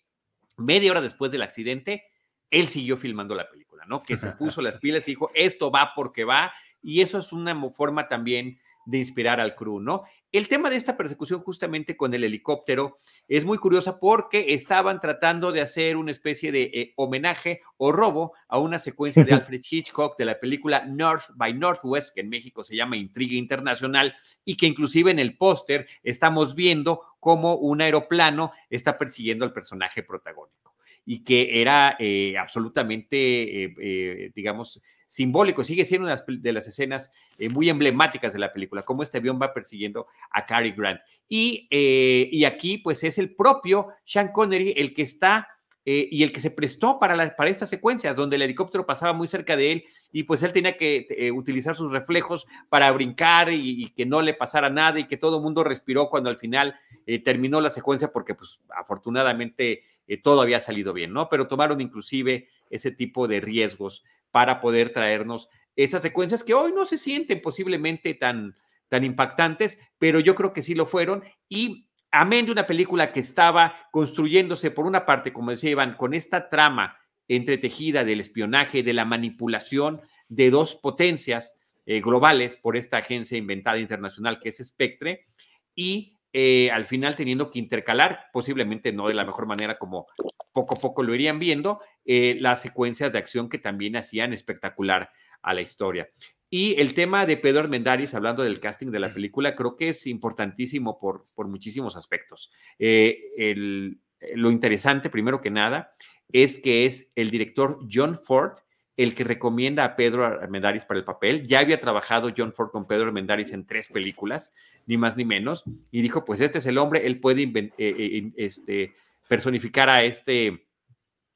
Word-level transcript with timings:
media 0.57 0.89
hora 0.89 1.01
después 1.01 1.31
del 1.31 1.43
accidente, 1.43 2.05
él 2.49 2.67
siguió 2.67 2.97
filmando 2.97 3.35
la 3.35 3.47
película, 3.49 3.83
¿no? 3.87 4.01
Que 4.01 4.17
se 4.17 4.31
puso 4.31 4.61
las 4.61 4.79
pilas 4.79 5.07
y 5.07 5.11
dijo, 5.11 5.29
esto 5.35 5.69
va 5.69 5.93
porque 5.95 6.23
va, 6.23 6.51
y 6.81 7.01
eso 7.01 7.19
es 7.19 7.31
una 7.31 7.55
forma 7.71 8.07
también 8.07 8.59
de 8.85 8.97
inspirar 8.97 9.39
al 9.39 9.55
crew, 9.55 9.79
¿no? 9.79 10.03
El 10.31 10.47
tema 10.47 10.69
de 10.69 10.77
esta 10.77 10.95
persecución 10.95 11.41
justamente 11.41 11.97
con 11.97 12.13
el 12.13 12.23
helicóptero 12.23 12.99
es 13.27 13.43
muy 13.43 13.57
curiosa 13.57 13.99
porque 13.99 14.53
estaban 14.53 15.01
tratando 15.01 15.51
de 15.51 15.59
hacer 15.59 15.97
una 15.97 16.11
especie 16.11 16.53
de 16.53 16.71
eh, 16.73 16.93
homenaje 16.95 17.61
o 17.75 17.91
robo 17.91 18.33
a 18.47 18.57
una 18.57 18.79
secuencia 18.79 19.25
de 19.25 19.33
Alfred 19.33 19.61
Hitchcock 19.69 20.17
de 20.17 20.25
la 20.25 20.39
película 20.39 20.85
North 20.85 21.25
by 21.35 21.53
Northwest, 21.53 22.13
que 22.15 22.21
en 22.21 22.29
México 22.29 22.63
se 22.63 22.77
llama 22.77 22.95
Intriga 22.95 23.35
Internacional, 23.35 24.15
y 24.45 24.55
que 24.55 24.67
inclusive 24.67 25.11
en 25.11 25.19
el 25.19 25.37
póster 25.37 25.87
estamos 26.01 26.55
viendo 26.55 27.01
cómo 27.19 27.55
un 27.55 27.81
aeroplano 27.81 28.53
está 28.69 28.97
persiguiendo 28.97 29.43
al 29.43 29.51
personaje 29.51 30.01
protagónico 30.01 30.61
y 31.05 31.23
que 31.23 31.61
era 31.61 31.95
eh, 31.99 32.37
absolutamente, 32.37 33.63
eh, 33.63 34.31
digamos, 34.35 34.81
simbólico, 35.11 35.65
sigue 35.65 35.83
siendo 35.83 36.07
una 36.07 36.23
de 36.25 36.53
las 36.53 36.67
escenas 36.69 37.11
eh, 37.37 37.49
muy 37.49 37.69
emblemáticas 37.69 38.31
de 38.31 38.39
la 38.39 38.53
película, 38.53 38.83
cómo 38.83 39.03
este 39.03 39.17
avión 39.17 39.37
va 39.41 39.53
persiguiendo 39.53 40.07
a 40.31 40.45
Cary 40.45 40.71
Grant. 40.71 41.01
Y, 41.27 41.67
eh, 41.69 42.29
y 42.31 42.45
aquí, 42.45 42.77
pues 42.77 43.03
es 43.03 43.17
el 43.17 43.35
propio 43.35 43.89
Sean 44.05 44.31
Connery 44.31 44.73
el 44.77 44.93
que 44.93 45.01
está 45.01 45.49
eh, 45.83 46.07
y 46.09 46.23
el 46.23 46.31
que 46.31 46.39
se 46.39 46.49
prestó 46.49 46.97
para, 46.97 47.35
para 47.35 47.49
estas 47.49 47.67
secuencias, 47.67 48.15
donde 48.15 48.37
el 48.37 48.43
helicóptero 48.43 48.85
pasaba 48.85 49.11
muy 49.11 49.27
cerca 49.27 49.57
de 49.57 49.73
él 49.73 49.83
y 50.13 50.23
pues 50.23 50.43
él 50.43 50.53
tenía 50.53 50.77
que 50.77 51.31
utilizar 51.35 51.75
sus 51.75 51.91
reflejos 51.91 52.47
para 52.69 52.89
brincar 52.91 53.51
y, 53.51 53.89
que 53.89 54.05
no 54.05 54.21
le 54.21 54.33
pasara 54.33 54.69
nada 54.69 54.97
y 54.97 55.07
que 55.07 55.17
todo 55.17 55.37
el 55.37 55.43
mundo 55.43 55.63
respiró 55.65 56.09
cuando 56.09 56.29
al 56.29 56.37
final 56.37 56.75
terminó 57.23 57.59
la 57.59 57.69
secuencia 57.69 58.11
porque 58.11 58.35
pues 58.35 58.59
afortunadamente 58.75 59.83
todo 60.21 60.41
había 60.41 60.59
salido 60.59 60.91
bien, 60.91 61.13
¿no? 61.13 61.29
Pero 61.29 61.47
tomaron 61.47 61.79
inclusive 61.79 62.49
ese 62.71 62.91
tipo 62.91 63.27
de 63.27 63.41
riesgos 63.41 64.03
para 64.31 64.61
poder 64.61 64.93
traernos 64.93 65.49
esas 65.75 66.01
secuencias 66.01 66.43
que 66.43 66.53
hoy 66.53 66.73
no 66.73 66.85
se 66.85 66.97
sienten 66.97 67.41
posiblemente 67.41 68.13
tan, 68.13 68.55
tan 68.89 69.03
impactantes, 69.03 69.79
pero 69.97 70.19
yo 70.19 70.35
creo 70.35 70.53
que 70.53 70.63
sí 70.63 70.75
lo 70.75 70.85
fueron. 70.85 71.23
Y 71.47 71.87
amén 72.11 72.45
de 72.45 72.51
una 72.51 72.67
película 72.67 73.11
que 73.11 73.19
estaba 73.19 73.75
construyéndose, 73.91 74.71
por 74.71 74.85
una 74.85 75.05
parte, 75.05 75.31
como 75.31 75.51
decía 75.51 75.71
Iván, 75.71 75.95
con 75.95 76.13
esta 76.13 76.49
trama 76.49 76.97
entretejida 77.27 78.03
del 78.03 78.19
espionaje, 78.19 78.83
de 78.83 78.93
la 78.93 79.05
manipulación 79.05 80.01
de 80.27 80.49
dos 80.49 80.75
potencias 80.75 81.57
eh, 81.85 82.01
globales 82.01 82.57
por 82.57 82.75
esta 82.75 82.97
agencia 82.97 83.37
inventada 83.37 83.79
internacional 83.79 84.39
que 84.39 84.49
es 84.49 84.57
Spectre, 84.57 85.27
y 85.73 86.17
eh, 86.33 86.71
al 86.71 86.85
final 86.85 87.15
teniendo 87.15 87.51
que 87.51 87.59
intercalar, 87.59 88.25
posiblemente 88.31 88.93
no 88.93 89.07
de 89.07 89.13
la 89.13 89.25
mejor 89.25 89.45
manera 89.45 89.75
como 89.75 90.07
poco 90.53 90.75
a 90.75 90.81
poco 90.81 91.03
lo 91.03 91.13
irían 91.15 91.39
viendo, 91.39 91.79
eh, 92.05 92.37
las 92.39 92.61
secuencias 92.61 93.11
de 93.11 93.19
acción 93.19 93.49
que 93.49 93.57
también 93.57 93.95
hacían 93.95 94.33
espectacular 94.33 95.11
a 95.41 95.53
la 95.53 95.61
historia. 95.61 96.09
Y 96.49 96.79
el 96.79 96.93
tema 96.93 97.25
de 97.25 97.37
Pedro 97.37 97.61
Armendáriz, 97.61 98.13
hablando 98.13 98.43
del 98.43 98.59
casting 98.59 98.91
de 98.91 98.99
la 98.99 99.13
película, 99.13 99.55
creo 99.55 99.77
que 99.77 99.89
es 99.89 100.05
importantísimo 100.05 100.99
por, 100.99 101.21
por 101.35 101.49
muchísimos 101.49 101.95
aspectos. 101.95 102.51
Eh, 102.77 103.95
lo 104.35 104.51
interesante, 104.51 105.09
primero 105.09 105.41
que 105.41 105.49
nada, 105.49 105.93
es 106.31 106.59
que 106.59 106.85
es 106.85 107.09
el 107.15 107.29
director 107.29 107.79
John 107.89 108.17
Ford, 108.17 108.57
el 109.03 109.15
que 109.15 109.23
recomienda 109.23 109.83
a 109.83 109.95
Pedro 109.95 110.25
Armendáriz 110.25 110.85
para 110.85 110.99
el 110.99 111.05
papel. 111.05 111.47
Ya 111.47 111.59
había 111.59 111.79
trabajado 111.79 112.31
John 112.35 112.53
Ford 112.53 112.71
con 112.71 112.87
Pedro 112.87 113.07
Armendáriz 113.07 113.51
en 113.51 113.65
tres 113.65 113.87
películas, 113.87 114.53
ni 114.85 114.97
más 114.97 115.17
ni 115.17 115.25
menos, 115.25 115.63
y 115.91 116.01
dijo, 116.01 116.25
pues 116.25 116.41
este 116.41 116.59
es 116.59 116.65
el 116.65 116.77
hombre, 116.77 117.05
él 117.05 117.19
puede 117.19 117.43
eh, 117.43 117.73
eh, 117.77 118.31
este, 118.37 118.93
personificar 119.27 119.89
a 119.89 120.03
este 120.03 120.67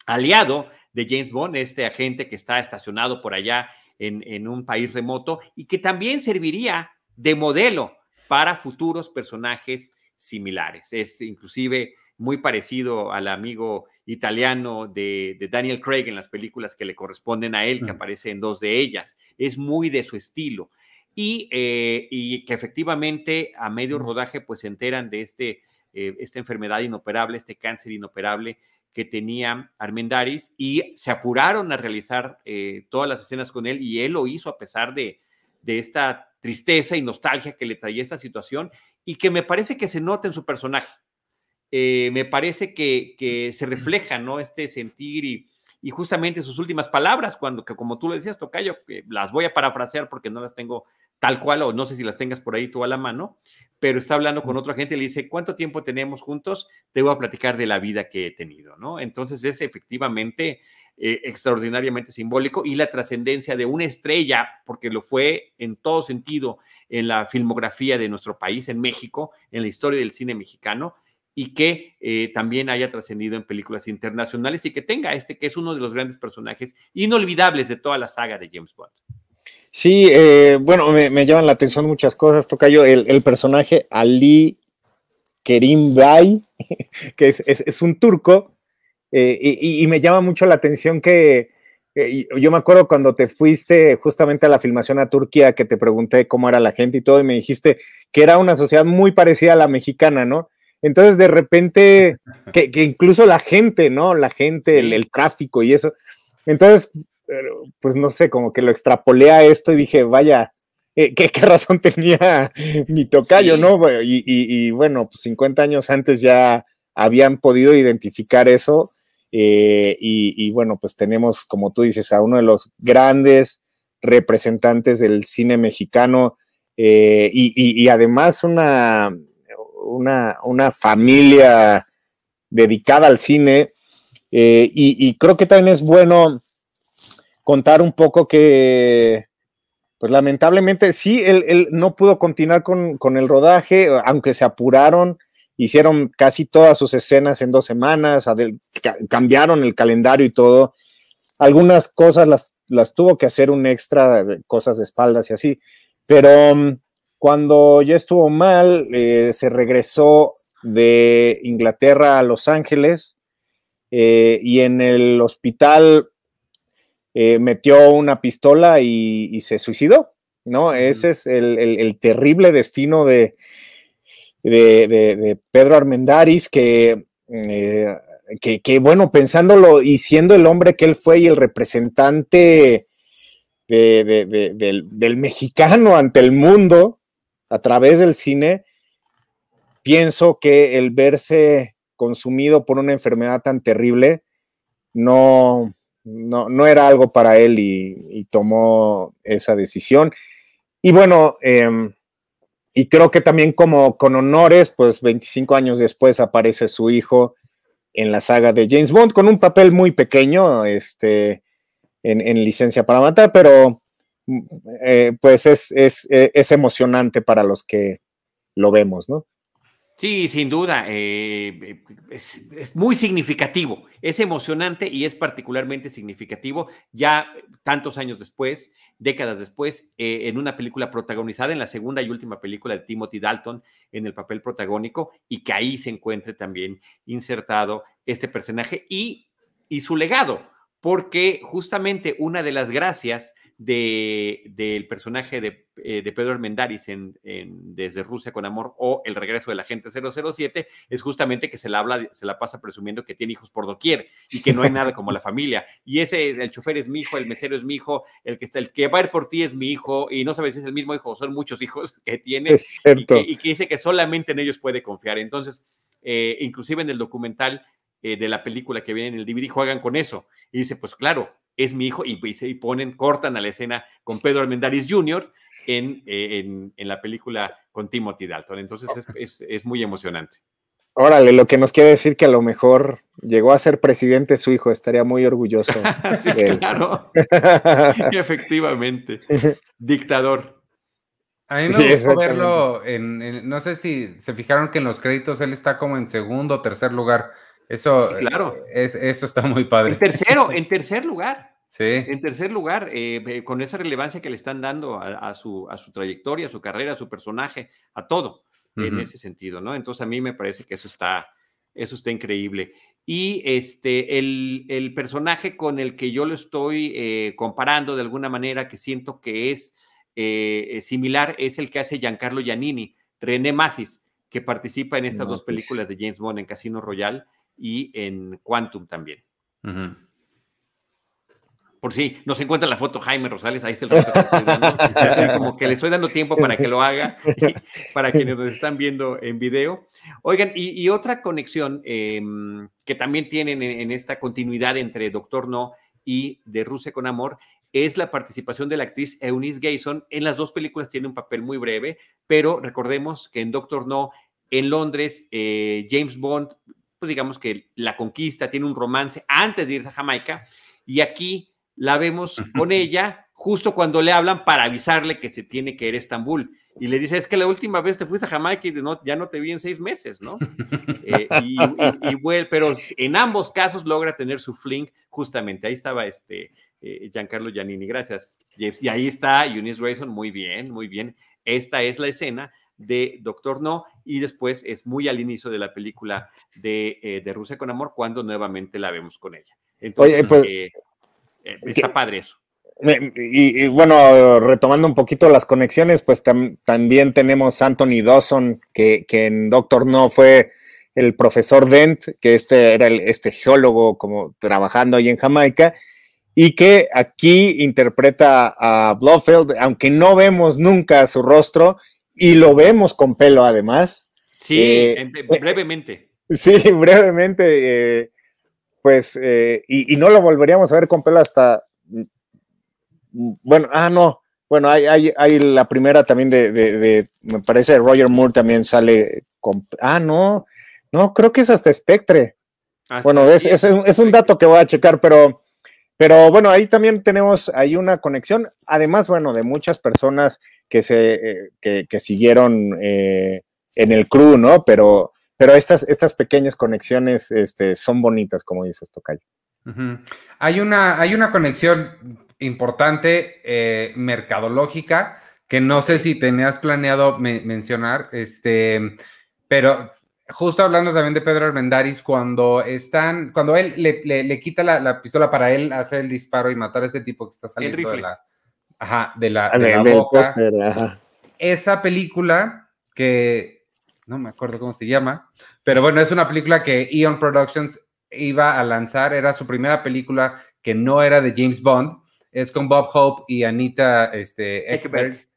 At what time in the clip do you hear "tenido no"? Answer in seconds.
58.31-58.99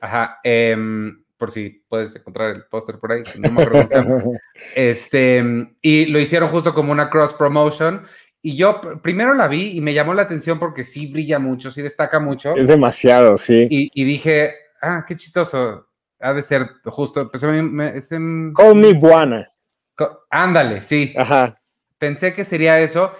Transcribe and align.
Ajá, 0.00 0.38
em, 0.44 1.22
por 1.38 1.50
si 1.50 1.84
puedes 1.88 2.14
encontrar 2.16 2.54
el 2.54 2.64
póster 2.64 2.98
por 2.98 3.12
ahí, 3.12 3.22
no 3.42 3.50
me. 3.52 3.66
Este, 4.74 5.42
y 5.82 6.06
lo 6.06 6.18
hicieron 6.20 6.48
justo 6.48 6.74
como 6.74 6.92
una 6.92 7.10
cross 7.10 7.32
promotion. 7.34 8.02
Y 8.42 8.56
yo 8.56 8.80
pr- 8.80 9.00
primero 9.00 9.34
la 9.34 9.48
vi 9.48 9.76
y 9.76 9.80
me 9.80 9.92
llamó 9.94 10.14
la 10.14 10.22
atención 10.22 10.58
porque 10.58 10.84
sí 10.84 11.06
brilla 11.08 11.38
mucho, 11.38 11.70
sí 11.70 11.82
destaca 11.82 12.20
mucho. 12.20 12.54
Es 12.54 12.68
demasiado, 12.68 13.38
sí. 13.38 13.66
Y, 13.70 13.90
y 13.94 14.04
dije, 14.04 14.54
ah, 14.82 15.04
qué 15.06 15.16
chistoso. 15.16 15.88
Ha 16.20 16.32
de 16.32 16.42
ser 16.42 16.68
justo. 16.84 17.28
Pues, 17.30 17.42
me- 17.42 17.62
me- 17.62 17.96
es 17.96 18.12
en- 18.12 18.52
Call 18.54 18.76
me 18.76 18.92
Buana. 18.92 19.50
ándale, 20.30 20.82
sí. 20.82 21.12
Ajá. 21.16 21.60
Pensé 21.98 22.34
que 22.34 22.44
sería 22.44 22.78
eso, 22.80 23.12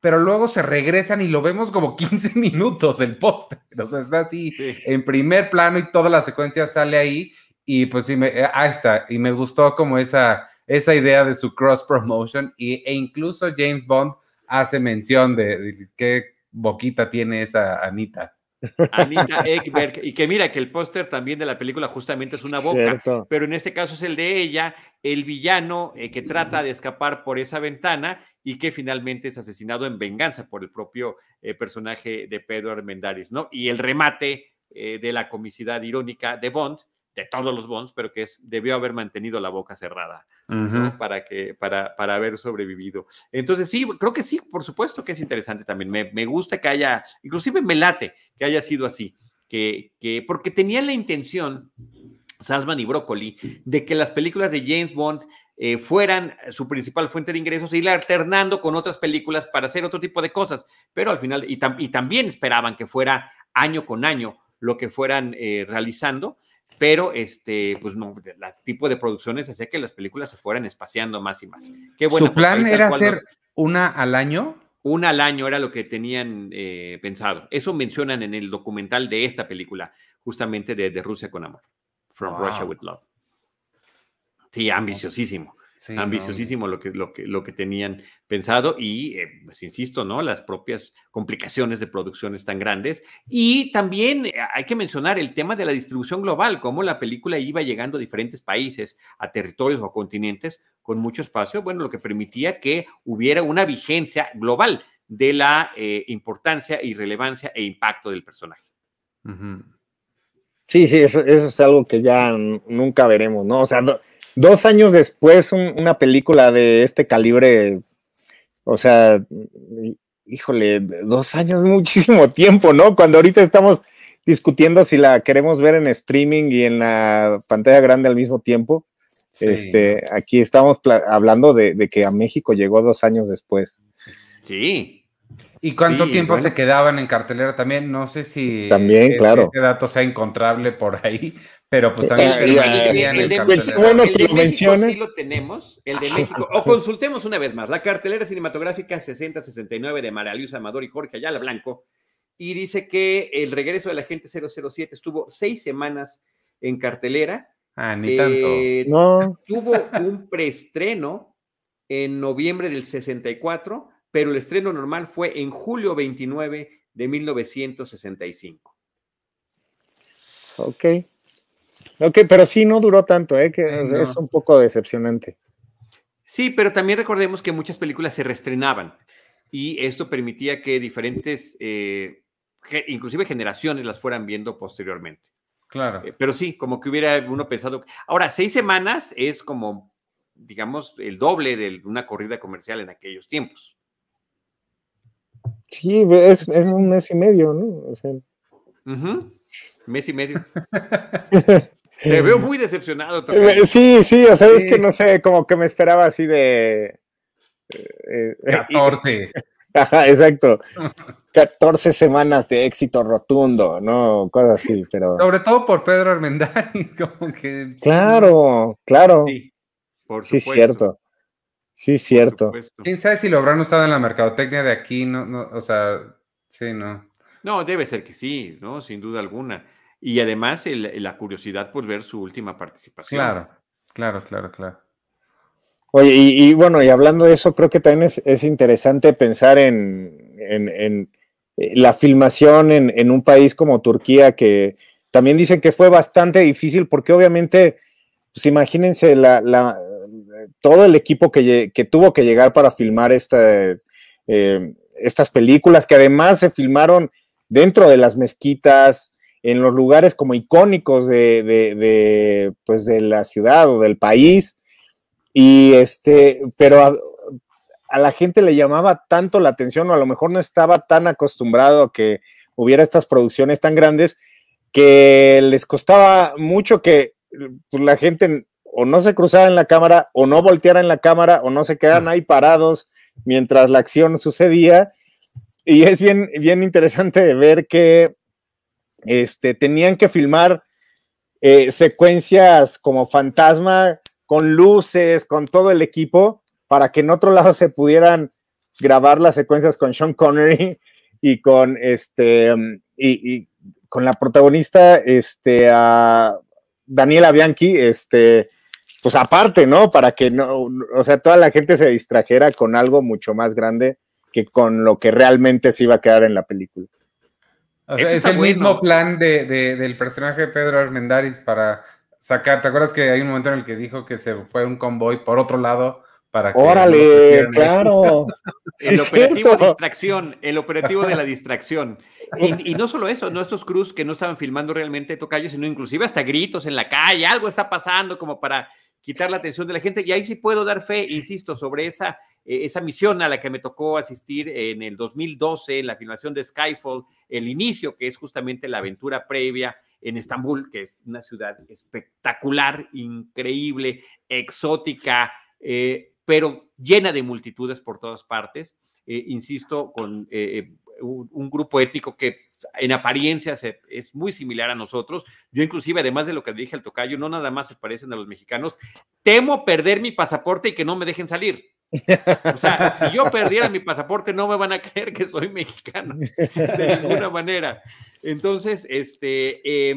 pero 0.00 0.18
luego 0.18 0.48
se 0.48 0.60
regresan 0.60 1.22
y 1.22 1.28
lo 1.28 1.40
vemos 1.40 1.70
como 1.70 1.96
15 1.96 2.38
minutos 2.38 3.00
el 3.00 3.16
póster. 3.16 3.60
O 3.82 3.86
sea, 3.86 4.00
está 4.00 4.20
así 4.20 4.52
Sí. 4.52 4.76
en 4.84 5.04
primer 5.04 5.48
plano 5.48 5.78
y 5.78 5.90
toda 5.90 6.10
la 6.10 6.20
secuencia 6.22 6.66
sale 6.66 6.98
ahí. 6.98 7.32
Y 7.64 7.86
pues 7.86 8.06
sí, 8.06 8.16
me, 8.16 8.28
eh, 8.28 8.48
ahí 8.52 8.70
está. 8.70 9.06
Y 9.08 9.18
me 9.18 9.32
gustó 9.32 9.74
como 9.74 9.98
esa, 9.98 10.48
esa 10.66 10.94
idea 10.94 11.24
de 11.24 11.34
su 11.34 11.54
cross 11.54 11.82
promotion. 11.82 12.52
Y, 12.56 12.82
e 12.84 12.92
incluso 12.94 13.46
James 13.56 13.86
Bond 13.86 14.14
hace 14.46 14.78
mención 14.78 15.34
de, 15.36 15.58
de 15.58 15.88
qué 15.96 16.24
boquita 16.50 17.10
tiene 17.10 17.42
esa 17.42 17.84
Anita. 17.84 18.34
Anita 18.92 19.42
Ekberg. 19.46 20.00
Y 20.02 20.12
que 20.12 20.26
mira 20.26 20.50
que 20.50 20.58
el 20.58 20.70
póster 20.70 21.08
también 21.08 21.38
de 21.38 21.46
la 21.46 21.58
película 21.58 21.88
justamente 21.88 22.36
es 22.36 22.44
una 22.44 22.60
boca. 22.60 22.82
Cierto. 22.82 23.26
pero 23.28 23.44
en 23.44 23.52
este 23.52 23.72
caso 23.72 23.94
es 23.94 24.02
el 24.02 24.16
de 24.16 24.38
ella, 24.38 24.74
el 25.02 25.24
villano 25.24 25.92
eh, 25.96 26.10
que 26.10 26.22
trata 26.22 26.62
de 26.62 26.70
escapar 26.70 27.24
por 27.24 27.38
esa 27.38 27.58
ventana 27.58 28.24
y 28.42 28.58
que 28.58 28.72
finalmente 28.72 29.28
es 29.28 29.38
asesinado 29.38 29.86
en 29.86 29.98
venganza 29.98 30.48
por 30.48 30.62
el 30.62 30.70
propio 30.70 31.16
eh, 31.42 31.54
personaje 31.54 32.26
de 32.28 32.40
Pedro 32.40 32.72
Armendáriz, 32.72 33.32
¿no? 33.32 33.48
Y 33.50 33.68
el 33.68 33.78
remate 33.78 34.46
eh, 34.70 34.98
de 34.98 35.12
la 35.12 35.28
comicidad 35.28 35.82
irónica 35.82 36.36
de 36.36 36.50
Bond, 36.50 36.78
de 37.14 37.26
todos 37.30 37.54
los 37.54 37.66
Bonds, 37.68 37.92
pero 37.92 38.12
que 38.12 38.22
es, 38.22 38.40
debió 38.42 38.74
haber 38.74 38.92
mantenido 38.92 39.38
la 39.40 39.48
boca 39.48 39.76
cerrada, 39.76 40.26
¿no? 40.48 40.98
Para, 40.98 41.24
que, 41.24 41.54
para, 41.54 41.94
para 41.96 42.16
haber 42.16 42.36
sobrevivido. 42.38 43.06
Entonces, 43.30 43.70
sí, 43.70 43.86
creo 44.00 44.12
que 44.12 44.22
sí, 44.22 44.40
por 44.50 44.62
supuesto 44.64 45.02
que 45.04 45.12
es 45.12 45.20
interesante 45.20 45.64
también. 45.64 45.90
Me, 45.90 46.10
me 46.12 46.26
gusta 46.26 46.60
que 46.60 46.68
haya, 46.68 47.04
inclusive 47.22 47.62
me 47.62 47.74
late 47.74 48.14
que 48.36 48.44
haya 48.44 48.60
sido 48.60 48.84
así, 48.84 49.14
que, 49.48 49.92
que 50.00 50.24
porque 50.26 50.50
tenían 50.50 50.86
la 50.86 50.92
intención 50.92 51.70
Salzman 52.40 52.80
y 52.80 52.84
Broccoli, 52.84 53.36
de 53.64 53.84
que 53.84 53.94
las 53.94 54.10
películas 54.10 54.50
de 54.50 54.60
James 54.66 54.92
Bond 54.92 55.22
eh, 55.56 55.78
fueran 55.78 56.36
su 56.50 56.66
principal 56.66 57.08
fuente 57.08 57.32
de 57.32 57.38
ingresos 57.38 57.72
e 57.72 57.78
ir 57.78 57.88
alternando 57.88 58.60
con 58.60 58.74
otras 58.74 58.98
películas 58.98 59.46
para 59.46 59.66
hacer 59.66 59.84
otro 59.84 60.00
tipo 60.00 60.20
de 60.20 60.32
cosas. 60.32 60.66
Pero 60.92 61.12
al 61.12 61.20
final, 61.20 61.44
y, 61.48 61.58
tam- 61.58 61.76
y 61.78 61.88
también 61.90 62.26
esperaban 62.26 62.74
que 62.76 62.88
fuera 62.88 63.30
año 63.54 63.86
con 63.86 64.04
año 64.04 64.36
lo 64.58 64.76
que 64.76 64.90
fueran 64.90 65.34
eh, 65.38 65.64
realizando, 65.68 66.36
pero 66.78 67.12
este, 67.12 67.76
pues 67.80 67.94
no, 67.94 68.12
el 68.24 68.34
tipo 68.64 68.88
de 68.88 68.96
producciones 68.96 69.48
hacía 69.48 69.66
que 69.70 69.78
las 69.78 69.92
películas 69.92 70.30
se 70.30 70.36
fueran 70.36 70.64
espaciando 70.66 71.20
más 71.20 71.42
y 71.42 71.46
más. 71.46 71.70
Qué 71.96 72.06
bueno, 72.08 72.26
Su 72.26 72.32
pues, 72.32 72.42
plan 72.44 72.66
era 72.66 72.88
hacer 72.88 73.14
nos- 73.14 73.22
una 73.54 73.86
al 73.86 74.14
año. 74.14 74.60
una 74.82 75.10
al 75.10 75.20
año 75.20 75.46
era 75.48 75.58
lo 75.58 75.70
que 75.70 75.84
tenían 75.84 76.50
eh, 76.52 76.98
pensado. 77.00 77.46
Eso 77.50 77.72
mencionan 77.72 78.22
en 78.22 78.34
el 78.34 78.50
documental 78.50 79.08
de 79.08 79.24
esta 79.24 79.46
película, 79.48 79.92
justamente 80.24 80.74
de, 80.74 80.90
de 80.90 81.02
Rusia 81.02 81.30
con 81.30 81.44
amor. 81.44 81.62
From 82.12 82.34
Wow. 82.36 82.46
Russia 82.46 82.64
with 82.64 82.78
Love. 82.82 83.00
Sí, 84.50 84.70
ambiciosísimo, 84.70 85.56
Sí, 85.84 85.92
no, 85.92 86.00
ambiciosísimo 86.00 86.66
lo, 86.66 86.80
que, 86.80 86.92
lo, 86.92 87.12
que, 87.12 87.26
lo 87.26 87.42
que 87.42 87.52
tenían 87.52 88.02
pensado 88.26 88.74
y, 88.78 89.18
eh, 89.18 89.28
pues 89.44 89.62
insisto, 89.62 90.02
¿no? 90.02 90.22
Las 90.22 90.40
propias 90.40 90.94
complicaciones 91.10 91.78
de 91.78 91.86
producciones 91.86 92.46
tan 92.46 92.58
grandes. 92.58 93.02
Y 93.28 93.70
también 93.70 94.24
eh, 94.24 94.32
hay 94.54 94.64
que 94.64 94.76
mencionar 94.76 95.18
el 95.18 95.34
tema 95.34 95.56
de 95.56 95.66
la 95.66 95.72
distribución 95.72 96.22
global, 96.22 96.58
cómo 96.58 96.82
la 96.82 96.98
película 96.98 97.38
iba 97.38 97.60
llegando 97.60 97.98
a 97.98 98.00
diferentes 98.00 98.40
países, 98.40 98.96
a 99.18 99.30
territorios 99.30 99.82
o 99.82 99.84
a 99.84 99.92
continentes 99.92 100.64
con 100.80 101.00
mucho 101.00 101.20
espacio, 101.20 101.60
bueno, 101.60 101.82
lo 101.82 101.90
que 101.90 101.98
permitía 101.98 102.60
que 102.60 102.86
hubiera 103.04 103.42
una 103.42 103.66
vigencia 103.66 104.30
global 104.36 104.82
de 105.06 105.34
la 105.34 105.70
eh, 105.76 106.02
importancia 106.06 106.82
y 106.82 106.94
relevancia 106.94 107.52
e 107.54 107.62
impacto 107.62 108.10
del 108.10 108.24
personaje. 108.24 108.62
Sí, 110.62 110.86
sí, 110.86 110.96
eso, 110.96 111.20
eso 111.20 111.48
es 111.48 111.60
algo 111.60 111.84
que 111.84 112.00
ya 112.00 112.32
nunca 112.32 113.06
veremos, 113.06 113.44
¿no? 113.44 113.60
O 113.60 113.66
sea, 113.66 113.82
do- 113.82 114.00
dos 114.36 114.66
años 114.66 114.92
después, 114.92 115.52
un- 115.52 115.74
una 115.80 115.98
película 115.98 116.50
de 116.52 116.82
este 116.82 117.06
calibre, 117.06 117.80
o 118.64 118.76
sea, 118.78 119.24
hí- 119.82 119.98
híjole, 120.26 120.80
dos 120.80 121.34
años 121.34 121.60
es 121.60 121.64
muchísimo 121.64 122.28
tiempo, 122.34 122.72
¿no? 122.72 122.94
Cuando 122.96 123.18
ahorita 123.18 123.42
estamos 123.42 123.82
discutiendo 124.26 124.84
si 124.84 124.96
la 124.96 125.20
queremos 125.20 125.60
ver 125.60 125.74
en 125.74 125.86
streaming 125.86 126.50
y 126.50 126.62
en 126.64 126.78
la 126.78 127.38
pantalla 127.46 127.80
grande 127.80 128.08
al 128.08 128.16
mismo 128.16 128.38
tiempo. 128.38 128.86
Sí, 129.32 129.46
este, 129.46 130.00
aquí 130.12 130.40
estamos 130.40 130.78
hablando 131.08 131.52
de, 131.54 131.74
de 131.74 131.88
que 131.88 132.04
a 132.04 132.10
México 132.12 132.52
llegó 132.52 132.80
dos 132.82 133.02
años 133.04 133.28
después. 133.28 133.80
Sí, 134.44 135.03
¿Y 135.66 135.74
cuánto 135.74 136.04
Sí, 136.04 136.12
tiempo 136.12 136.34
bueno. 136.34 136.42
se 136.46 136.52
quedaban 136.52 136.98
en 136.98 137.06
cartelera 137.06 137.56
también? 137.56 137.90
No 137.90 138.06
sé 138.06 138.24
si 138.24 138.66
También, 138.68 139.04
ese- 139.04 139.16
claro. 139.16 139.44
ese 139.50 139.62
dato 139.62 139.86
sea 139.86 140.02
encontrable 140.02 140.72
por 140.72 140.98
ahí, 141.02 141.34
pero 141.70 141.94
pues 141.94 142.06
también 142.06 142.32
Ah, 142.32 142.38
El- 142.40 143.28
de. 143.30 143.44
México- 143.46 143.80
Bueno 143.80 144.02
el 144.02 144.12
que 144.12 144.22
de 144.24 144.28
lo 144.28 144.34
México 144.34 144.70
menciones. 144.72 144.92
Sí 144.92 144.96
lo 145.00 145.14
tenemos, 145.14 145.80
el 145.86 145.98
de 146.00 146.10
México. 146.10 146.46
O 146.52 146.62
consultemos 146.64 147.24
una 147.24 147.38
vez 147.38 147.54
más 147.54 147.70
la 147.70 147.80
cartelera 147.82 148.26
cinematográfica 148.26 149.00
6069 149.00 150.02
de 150.02 150.10
María 150.12 150.34
Luisa 150.34 150.58
Amador 150.58 150.84
y 150.84 150.88
Jorge 150.88 151.16
Ayala 151.16 151.38
Blanco. 151.38 151.84
Y 152.36 152.52
dice 152.52 152.86
que 152.86 153.30
el 153.32 153.50
regreso 153.52 153.88
de 153.88 153.94
la 153.94 154.02
gente 154.02 154.28
007 154.28 154.94
estuvo 154.94 155.24
seis 155.28 155.62
semanas 155.62 156.22
en 156.60 156.78
cartelera. 156.78 157.48
Ah, 157.74 157.96
ni 157.96 158.18
tanto. 158.18 158.34
Eh, 158.36 158.84
No, 158.86 159.38
Tuvo 159.46 159.72
un 159.98 160.28
preestreno 160.28 161.28
en 161.88 162.20
noviembre 162.20 162.68
del 162.68 162.84
64, 162.84 163.88
pero 164.14 164.30
el 164.30 164.36
estreno 164.36 164.72
normal 164.72 165.08
fue 165.08 165.40
en 165.40 165.50
julio 165.50 165.96
29 165.96 166.70
de 166.92 167.08
1965. 167.08 168.76
ok. 170.58 170.84
Ok, 171.98 172.18
pero 172.28 172.46
sí, 172.46 172.64
no 172.64 172.78
duró 172.78 173.04
tanto, 173.04 173.36
¿eh? 173.36 173.50
Que 173.50 173.82
no. 173.82 173.96
es 173.96 174.16
un 174.16 174.28
poco 174.28 174.56
decepcionante. 174.60 175.36
Sí, 176.22 176.50
pero 176.50 176.72
también 176.72 176.96
recordemos 176.96 177.42
que 177.42 177.50
muchas 177.50 177.76
películas 177.76 178.14
se 178.14 178.22
reestrenaban 178.22 178.96
y 179.50 179.84
esto 179.84 180.08
permitía 180.08 180.62
que 180.62 180.78
diferentes, 180.78 181.56
eh, 181.58 182.22
inclusive 182.86 183.24
generaciones, 183.24 183.84
las 183.84 183.98
fueran 183.98 184.26
viendo 184.26 184.54
posteriormente. 184.54 185.28
Claro. 185.66 186.06
Eh, 186.06 186.14
pero 186.16 186.32
sí, 186.32 186.56
como 186.56 186.78
que 186.78 186.88
hubiera 186.88 187.18
uno 187.28 187.48
pensado. 187.48 187.84
Ahora, 188.06 188.30
seis 188.30 188.52
semanas 188.52 189.12
es 189.16 189.42
como, 189.42 189.92
digamos, 190.36 190.94
el 190.98 191.18
doble 191.18 191.56
de 191.56 191.82
una 191.84 192.06
corrida 192.06 192.38
comercial 192.38 192.78
en 192.78 192.90
aquellos 192.90 193.26
tiempos. 193.26 193.76
Sí, 195.80 196.06
es, 196.10 196.48
es 196.48 196.66
un 196.66 196.88
mes 196.88 197.10
y 197.10 197.14
medio, 197.14 197.52
¿no? 197.52 197.90
O 197.90 197.94
sea, 197.96 198.10
Mes 199.86 200.08
y 200.08 200.12
medio. 200.12 200.44
Te 202.02 202.20
veo 202.22 202.38
muy 202.38 202.58
decepcionado. 202.58 203.24
Tocayo. 203.24 203.64
sí, 203.66 204.02
sí, 204.02 204.24
o 204.26 204.34
sea, 204.36 204.48
es 204.48 204.62
Sí. 204.62 204.68
que 204.68 204.78
no 204.78 204.92
sé, 204.92 205.20
como 205.22 205.46
que 205.46 205.56
me 205.56 205.66
esperaba 205.66 206.06
así 206.06 206.26
de... 206.26 206.98
eh, 207.70 207.86
eh, 208.06 208.36
14. 208.46 209.30
Ajá, 209.76 210.06
exacto. 210.08 210.60
14 211.32 211.92
semanas 211.92 212.48
de 212.48 212.64
éxito 212.66 213.02
rotundo, 213.02 213.80
¿no? 213.80 214.28
Cosas 214.30 214.54
así, 214.54 214.84
pero... 214.90 215.16
Sobre 215.18 215.40
todo 215.40 215.66
por 215.66 215.82
Pedro 215.82 216.12
Armendáriz, 216.12 216.90
como 217.18 217.32
que... 217.32 217.74
sí, 217.76 217.76
Claro, 217.82 218.78
claro. 218.84 219.24
Sí, 219.26 219.52
por 220.06 220.24
Sí, 220.24 220.38
supuesto. 220.40 220.52
cierto. 220.54 221.00
Sí, 221.74 221.98
cierto. 221.98 222.52
¿Quién 222.82 222.98
sabe 222.98 223.18
si 223.18 223.28
lo 223.28 223.36
habrán 223.38 223.60
usado 223.60 223.84
en 223.84 223.90
la 223.90 223.98
mercadotecnia 223.98 224.62
de 224.62 224.72
aquí? 224.72 225.04
No, 225.04 225.26
no, 225.26 225.50
o 225.52 225.60
sea, 225.60 226.00
Sí, 226.48 226.72
no. 226.72 227.04
No, 227.42 227.64
debe 227.64 227.84
ser 227.84 228.04
que 228.04 228.12
sí, 228.12 228.58
¿no? 228.60 228.80
Sin 228.80 229.00
duda 229.00 229.18
alguna. 229.18 229.66
Y 230.00 230.20
además 230.20 230.66
el- 230.68 231.02
la 231.02 231.16
curiosidad 231.16 231.72
por 231.72 231.84
ver 231.84 232.04
su 232.04 232.20
última 232.22 232.56
participación. 232.56 233.18
Claro, 233.18 233.48
claro, 233.92 234.22
claro, 234.24 234.52
claro. 234.52 234.78
Oye, 235.90 236.14
y, 236.14 236.50
y 236.50 236.54
bueno, 236.54 236.80
y 236.80 236.88
hablando 236.90 237.24
de 237.24 237.34
eso, 237.34 237.52
creo 237.54 237.68
que 237.70 237.80
también 237.80 238.04
es, 238.04 238.18
es 238.24 238.44
interesante 238.44 239.12
pensar 239.14 239.58
en, 239.58 240.32
en- 240.38 240.68
en, 240.68 241.10
eh, 241.56 241.72
la 241.74 241.92
filmación 241.92 242.70
en, 242.70 242.92
en 242.96 243.10
un 243.10 243.22
país 243.22 243.56
como 243.56 243.80
Turquía, 243.82 244.36
que 244.36 244.76
también 245.10 245.36
dicen 245.36 245.60
que 245.60 245.72
fue 245.72 245.88
bastante 245.88 246.38
difícil, 246.40 246.86
porque 246.86 247.12
obviamente, 247.12 247.78
pues 248.32 248.46
imagínense 248.46 249.16
la, 249.16 249.40
la- 249.40 249.76
todo 250.60 250.84
el 250.84 250.94
equipo 250.94 251.30
que, 251.30 251.70
tuvo 251.90 252.12
que 252.12 252.24
llegar 252.24 252.52
para 252.52 252.70
filmar 252.70 253.12
esta, 253.12 253.76
eh, 254.26 254.74
estas 254.98 255.30
películas, 255.30 255.86
que 255.86 255.94
además 255.94 256.40
se 256.40 256.50
filmaron 256.50 257.10
dentro 257.48 257.88
de 257.88 257.96
las 257.96 258.16
mezquitas, 258.16 259.12
en 259.42 259.60
los 259.60 259.74
lugares 259.74 260.14
como 260.14 260.32
icónicos 260.32 261.06
de, 261.06 262.54
pues 262.64 262.86
de 262.86 263.00
la 263.02 263.24
ciudad 263.24 263.68
o 263.68 263.78
del 263.78 263.98
país. 263.98 264.58
Y 265.34 265.74
este, 265.74 266.40
pero 266.56 266.82
a, 266.82 266.96
a 267.88 267.98
la 267.98 268.10
gente 268.10 268.40
le 268.40 268.56
llamaba 268.56 269.04
tanto 269.08 269.40
la 269.40 269.50
atención, 269.50 269.90
o 269.90 269.94
a 269.94 269.98
lo 269.98 270.06
mejor 270.06 270.30
no 270.30 270.40
estaba 270.40 270.86
tan 270.86 271.06
acostumbrado 271.06 271.82
a 271.82 271.92
que 271.92 272.20
hubiera 272.56 272.82
estas 272.82 273.06
producciones 273.06 273.60
tan 273.60 273.74
grandes, 273.74 274.16
que 274.72 275.40
les 275.42 275.66
costaba 275.66 276.34
mucho 276.36 276.82
que 276.82 277.14
pues, 277.70 277.82
la 277.82 277.96
gente 277.96 278.46
o 278.76 278.84
no 278.84 279.02
se 279.02 279.14
cruzara 279.14 279.46
en 279.46 279.54
la 279.54 279.66
cámara, 279.66 280.10
o 280.12 280.26
no 280.26 280.42
volteara 280.42 280.80
en 280.80 280.88
la 280.88 280.98
cámara, 280.98 281.40
o 281.44 281.50
no 281.50 281.62
se 281.62 281.78
quedaran 281.78 282.08
ahí 282.08 282.22
parados 282.22 282.88
mientras 283.24 283.70
la 283.70 283.78
acción 283.78 284.18
sucedía. 284.18 284.92
Y 285.64 285.84
es 285.84 286.00
bien, 286.00 286.28
bien 286.40 286.62
interesante 286.62 287.34
ver 287.34 287.66
que 287.68 288.10
este, 289.04 289.54
tenían 289.54 289.96
que 289.96 290.08
filmar 290.08 290.64
eh, 291.40 291.70
secuencias 291.70 292.78
como 292.78 293.06
fantasma, 293.06 294.00
con 294.26 294.54
luces, 294.54 295.24
con 295.24 295.46
todo 295.46 295.70
el 295.70 295.80
equipo, 295.80 296.42
para 296.66 296.90
que 296.90 297.00
en 297.00 297.10
otro 297.10 297.30
lado 297.30 297.54
se 297.54 297.68
pudieran 297.68 298.32
grabar 298.80 299.20
las 299.20 299.36
secuencias 299.36 299.78
con 299.78 299.94
Sean 299.94 300.14
Connery 300.14 300.80
y 301.20 301.40
con 301.40 301.78
este 301.80 302.52
y, 302.96 303.34
y 303.34 303.48
con 303.88 304.04
la 304.04 304.14
protagonista, 304.14 304.96
este, 304.96 305.70
a 305.70 306.36
Daniela 306.86 307.30
Bianchi, 307.30 307.78
este, 307.78 308.48
pues 309.04 309.14
aparte, 309.14 309.66
¿no? 309.66 309.90
Para 309.90 310.12
que 310.12 310.30
no, 310.30 310.68
o 310.96 311.04
sea, 311.04 311.18
toda 311.18 311.36
la 311.36 311.50
gente 311.52 311.76
se 311.76 311.86
distrajera 311.90 312.50
con 312.52 312.74
algo 312.74 313.02
mucho 313.02 313.34
más 313.34 313.54
grande 313.54 313.98
que 314.32 314.46
con 314.46 314.82
lo 314.82 314.98
que 314.98 315.10
realmente 315.12 315.70
se 315.72 315.84
iba 315.84 315.96
a 315.96 316.00
quedar 316.00 316.24
en 316.24 316.34
la 316.34 316.42
película. 316.42 316.86
O 317.86 317.96
sea, 317.98 318.06
Eso 318.08 318.16
es 318.16 318.24
el 318.24 318.38
bueno. 318.38 318.48
mismo 318.54 318.80
plan 318.80 319.18
de, 319.18 319.44
de- 319.44 319.76
del 319.76 319.96
personaje 319.96 320.40
de 320.40 320.48
Pedro 320.48 320.78
Armendáriz 320.78 321.38
para 321.38 321.84
sacar. 322.18 322.62
¿Te 322.62 322.68
acuerdas 322.68 322.94
que 322.94 323.10
hay 323.10 323.20
un 323.20 323.28
momento 323.28 323.52
en 323.52 323.58
el 323.58 323.64
que 323.66 323.76
dijo 323.76 324.06
que 324.06 324.16
se 324.16 324.34
fue 324.36 324.64
un 324.64 324.76
convoy 324.76 325.22
por 325.22 325.38
otro 325.38 325.58
lado 325.58 326.02
para 326.30 326.54
que. 326.54 326.58
Órale, 326.60 327.46
claro. 327.52 328.26
El 328.80 328.98
Sí, 328.98 329.02
operativo 329.06 329.48
cierto. 329.50 329.66
distracción, 329.66 330.36
el 330.42 330.58
operativo 330.58 331.04
de 331.06 331.14
la 331.14 331.22
distracción. 331.24 331.98
Y, 332.40 332.70
y 332.72 332.74
no 332.74 332.88
solo 332.88 333.06
eso, 333.06 333.30
no 333.30 333.40
estos 333.40 333.64
crews 333.64 333.92
que 333.92 334.04
no 334.04 334.12
estaban 334.14 334.36
filmando 334.36 334.74
realmente 334.74 335.16
tocayo, 335.16 335.48
sino 335.48 335.66
inclusive 335.66 336.04
hasta 336.04 336.22
gritos 336.24 336.66
en 336.66 336.74
la 336.74 336.88
calle, 336.88 337.24
algo 337.26 337.46
está 337.46 337.70
pasando 337.70 338.18
como 338.18 338.40
para 338.40 338.68
quitar 339.04 339.30
la 339.30 339.36
atención 339.36 339.66
de 339.66 339.74
la 339.74 339.80
gente. 339.80 340.02
Y 340.04 340.12
ahí 340.12 340.24
sí 340.24 340.34
puedo 340.34 340.64
dar 340.64 340.80
fe, 340.80 341.04
insisto, 341.08 341.56
sobre 341.56 341.86
esa, 341.86 342.18
eh, 342.44 342.64
esa 342.64 342.80
misión 342.80 343.20
a 343.20 343.28
la 343.28 343.40
que 343.40 343.50
me 343.50 343.58
tocó 343.58 343.98
asistir 343.98 344.48
en 344.48 344.82
el 344.82 344.96
2012, 344.96 345.80
en 345.80 345.86
la 345.86 345.96
filmación 345.96 346.32
de 346.32 346.42
Skyfall, 346.42 347.04
el 347.28 347.46
inicio, 347.46 347.96
que 347.96 348.06
es 348.06 348.16
justamente 348.16 348.66
la 348.66 348.78
aventura 348.78 349.28
previa 349.28 349.76
en 350.00 350.16
Estambul, 350.16 350.70
que 350.70 350.82
es 350.82 350.94
una 351.04 351.22
ciudad 351.22 351.58
espectacular, 351.68 352.88
increíble, 352.92 354.02
exótica, 354.28 355.32
eh, 355.60 356.14
pero 356.24 356.70
llena 356.78 357.12
de 357.12 357.22
multitudes 357.22 357.80
por 357.80 357.98
todas 357.98 358.24
partes. 358.24 358.78
Eh, 359.06 359.22
insisto, 359.26 359.92
con 359.92 360.26
un, 361.00 361.50
grupo 361.50 361.80
étnico 361.80 362.16
que 362.16 362.36
en 362.74 362.92
apariencia 362.92 363.58
es 363.88 364.14
muy 364.14 364.32
similar 364.32 364.70
a 364.70 364.74
nosotros. 364.74 365.24
Yo 365.50 365.62
inclusive, 365.62 366.00
además 366.00 366.26
de 366.26 366.32
lo 366.32 366.42
que 366.42 366.52
dije 366.52 366.76
al 366.76 366.82
tocayo, 366.82 367.18
no 367.18 367.28
nada 367.28 367.50
más 367.50 367.68
se 367.68 367.74
parecen 367.74 368.12
a 368.12 368.16
los 368.16 368.26
mexicanos, 368.26 368.78
temo 369.22 369.64
perder 369.64 370.00
mi 370.00 370.12
pasaporte 370.12 370.68
y 370.68 370.74
que 370.74 370.84
no 370.84 370.96
me 370.96 371.06
dejen 371.06 371.28
salir. 371.28 371.64
O 372.54 372.58
sea, 372.58 372.96
si 372.96 373.14
yo 373.14 373.24
perdiera 373.30 373.68
mi 373.68 373.80
pasaporte, 373.80 374.32
no 374.32 374.48
me 374.48 374.56
van 374.56 374.72
a 374.72 374.80
creer 374.80 375.12
que 375.12 375.28
soy 375.28 375.48
mexicano 375.48 376.16
de 376.16 376.98
ninguna 377.00 377.30
manera. 377.30 377.82
Entonces, 378.22 378.86
este, 378.88 379.90
eh, 379.90 379.96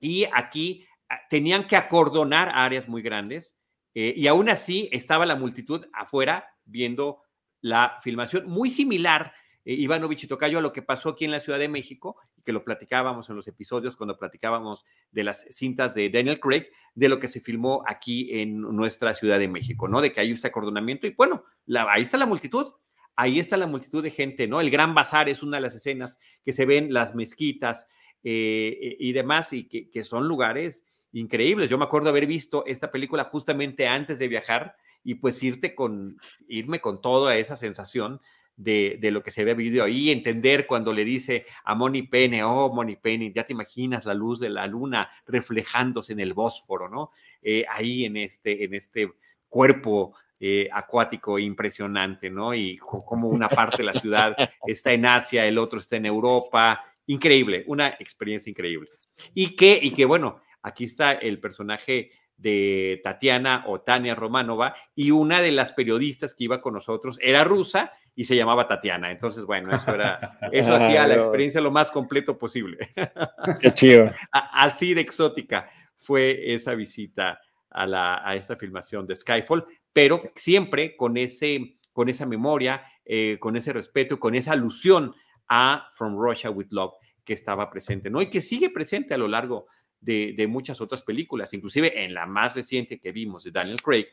y 0.00 0.26
aquí 0.32 0.86
tenían 1.30 1.66
que 1.66 1.76
acordonar 1.76 2.50
áreas 2.54 2.88
muy 2.88 3.02
grandes 3.02 3.56
eh, 3.94 4.14
y 4.16 4.26
aún 4.26 4.48
así 4.48 4.88
estaba 4.92 5.26
la 5.26 5.36
multitud 5.36 5.86
afuera 5.92 6.48
viendo 6.64 7.22
la 7.60 8.00
filmación, 8.02 8.48
muy 8.48 8.70
similar, 8.70 9.32
eh, 9.64 9.74
Ivanovich 9.74 10.24
y 10.24 10.26
Tocayo, 10.26 10.58
a 10.58 10.62
lo 10.62 10.72
que 10.72 10.82
pasó 10.82 11.10
aquí 11.10 11.24
en 11.24 11.30
la 11.30 11.40
Ciudad 11.40 11.58
de 11.58 11.68
México, 11.68 12.14
que 12.44 12.52
lo 12.52 12.64
platicábamos 12.64 13.28
en 13.30 13.36
los 13.36 13.46
episodios 13.48 13.96
cuando 13.96 14.16
platicábamos 14.16 14.84
de 15.10 15.24
las 15.24 15.46
cintas 15.50 15.94
de 15.94 16.10
Daniel 16.10 16.40
Craig, 16.40 16.66
de 16.94 17.08
lo 17.08 17.20
que 17.20 17.28
se 17.28 17.40
filmó 17.40 17.82
aquí 17.86 18.40
en 18.40 18.60
nuestra 18.60 19.14
Ciudad 19.14 19.38
de 19.38 19.48
México, 19.48 19.88
¿no? 19.88 20.00
De 20.00 20.12
que 20.12 20.20
hay 20.20 20.32
este 20.32 20.48
acordonamiento 20.48 21.06
y 21.06 21.14
bueno, 21.14 21.44
ahí 21.88 22.02
está 22.02 22.16
la 22.16 22.26
multitud. 22.26 22.72
Ahí 23.14 23.38
está 23.38 23.58
la 23.58 23.66
multitud 23.66 24.02
de 24.02 24.10
gente, 24.10 24.48
¿no? 24.48 24.60
El 24.62 24.70
Gran 24.70 24.94
Bazar 24.94 25.28
es 25.28 25.42
una 25.42 25.58
de 25.58 25.60
las 25.60 25.74
escenas 25.74 26.18
que 26.46 26.54
se 26.54 26.64
ven, 26.64 26.94
las 26.94 27.14
mezquitas 27.14 27.86
eh, 28.24 28.96
y 28.98 29.12
demás, 29.12 29.52
y 29.52 29.68
que, 29.68 29.90
que 29.90 30.02
son 30.02 30.26
lugares 30.26 30.86
increíbles. 31.12 31.68
Yo 31.68 31.76
me 31.76 31.84
acuerdo 31.84 32.08
haber 32.08 32.26
visto 32.26 32.64
esta 32.66 32.90
película 32.90 33.24
justamente 33.24 33.86
antes 33.86 34.18
de 34.18 34.28
viajar 34.28 34.76
y 35.04 35.16
pues 35.16 35.42
irte 35.42 35.74
con, 35.74 36.18
irme 36.48 36.80
con 36.80 37.00
toda 37.00 37.36
esa 37.36 37.56
sensación 37.56 38.20
de, 38.56 38.98
de, 39.00 39.10
lo 39.10 39.22
que 39.22 39.30
se 39.30 39.42
había 39.42 39.54
vivido 39.54 39.84
ahí, 39.84 40.10
entender 40.10 40.66
cuando 40.66 40.92
le 40.92 41.04
dice 41.04 41.46
a 41.64 41.74
Moni 41.74 42.02
Penny, 42.02 42.42
oh, 42.42 42.72
Moni 42.72 42.96
Penny, 42.96 43.32
ya 43.32 43.44
te 43.44 43.52
imaginas 43.52 44.04
la 44.04 44.14
luz 44.14 44.40
de 44.40 44.50
la 44.50 44.66
luna 44.66 45.10
reflejándose 45.26 46.12
en 46.12 46.20
el 46.20 46.34
Bósforo, 46.34 46.88
¿no? 46.88 47.10
Eh, 47.40 47.64
ahí 47.68 48.04
en 48.04 48.16
este, 48.16 48.64
en 48.64 48.74
este 48.74 49.12
cuerpo 49.48 50.14
eh, 50.40 50.68
acuático 50.72 51.38
impresionante, 51.38 52.30
¿no? 52.30 52.54
Y 52.54 52.78
como 52.78 53.28
una 53.28 53.48
parte 53.48 53.78
de 53.78 53.84
la 53.84 53.92
ciudad 53.92 54.34
está 54.66 54.92
en 54.92 55.06
Asia, 55.06 55.46
el 55.46 55.58
otro 55.58 55.78
está 55.78 55.96
en 55.96 56.06
Europa, 56.06 56.82
increíble, 57.06 57.64
una 57.66 57.88
experiencia 57.98 58.50
increíble. 58.50 58.88
Y 59.34 59.54
que, 59.54 59.78
y 59.80 59.92
que 59.92 60.04
bueno, 60.04 60.40
aquí 60.62 60.84
está 60.84 61.12
el 61.12 61.38
personaje 61.38 62.10
de 62.36 63.00
Tatiana 63.04 63.64
o 63.68 63.82
Tania 63.82 64.14
Romanova 64.14 64.74
y 64.96 65.12
una 65.12 65.40
de 65.40 65.52
las 65.52 65.72
periodistas 65.72 66.34
que 66.34 66.44
iba 66.44 66.60
con 66.60 66.74
nosotros 66.74 67.18
era 67.22 67.44
rusa 67.44 67.92
y 68.14 68.24
se 68.24 68.36
llamaba 68.36 68.68
Tatiana. 68.68 69.10
Entonces, 69.10 69.44
bueno, 69.44 69.74
eso 69.74 69.94
era, 69.94 70.36
eso 70.52 70.74
hacía 70.74 71.06
la 71.06 71.14
experiencia 71.14 71.60
lo 71.60 71.70
más 71.70 71.90
completo 71.90 72.38
posible. 72.38 72.78
Qué 73.60 73.72
chido. 73.72 74.12
Así 74.30 74.94
de 74.94 75.00
exótica 75.00 75.70
fue 75.98 76.54
esa 76.54 76.74
visita 76.74 77.40
a, 77.70 77.86
la, 77.86 78.26
a 78.26 78.36
esta 78.36 78.56
filmación 78.56 79.06
de 79.06 79.16
Skyfall, 79.16 79.64
pero 79.92 80.20
siempre 80.34 80.96
con, 80.96 81.16
ese, 81.16 81.78
con 81.92 82.08
esa 82.08 82.26
memoria, 82.26 82.84
eh, 83.04 83.38
con 83.40 83.56
ese 83.56 83.72
respeto, 83.72 84.18
con 84.18 84.34
esa 84.34 84.52
alusión 84.52 85.14
a 85.48 85.88
From 85.92 86.16
Russia 86.18 86.50
with 86.50 86.68
Love 86.70 86.94
que 87.24 87.32
estaba 87.32 87.70
presente, 87.70 88.10
¿no? 88.10 88.20
Y 88.20 88.30
que 88.30 88.40
sigue 88.40 88.70
presente 88.70 89.14
a 89.14 89.18
lo 89.18 89.28
largo 89.28 89.66
de, 90.00 90.34
de, 90.36 90.46
muchas 90.48 90.80
otras 90.80 91.02
películas, 91.02 91.54
inclusive 91.54 92.04
en 92.04 92.14
la 92.14 92.26
más 92.26 92.56
reciente 92.56 92.98
que 92.98 93.12
vimos 93.12 93.44
de 93.44 93.52
Daniel 93.52 93.80
Craig, 93.82 94.06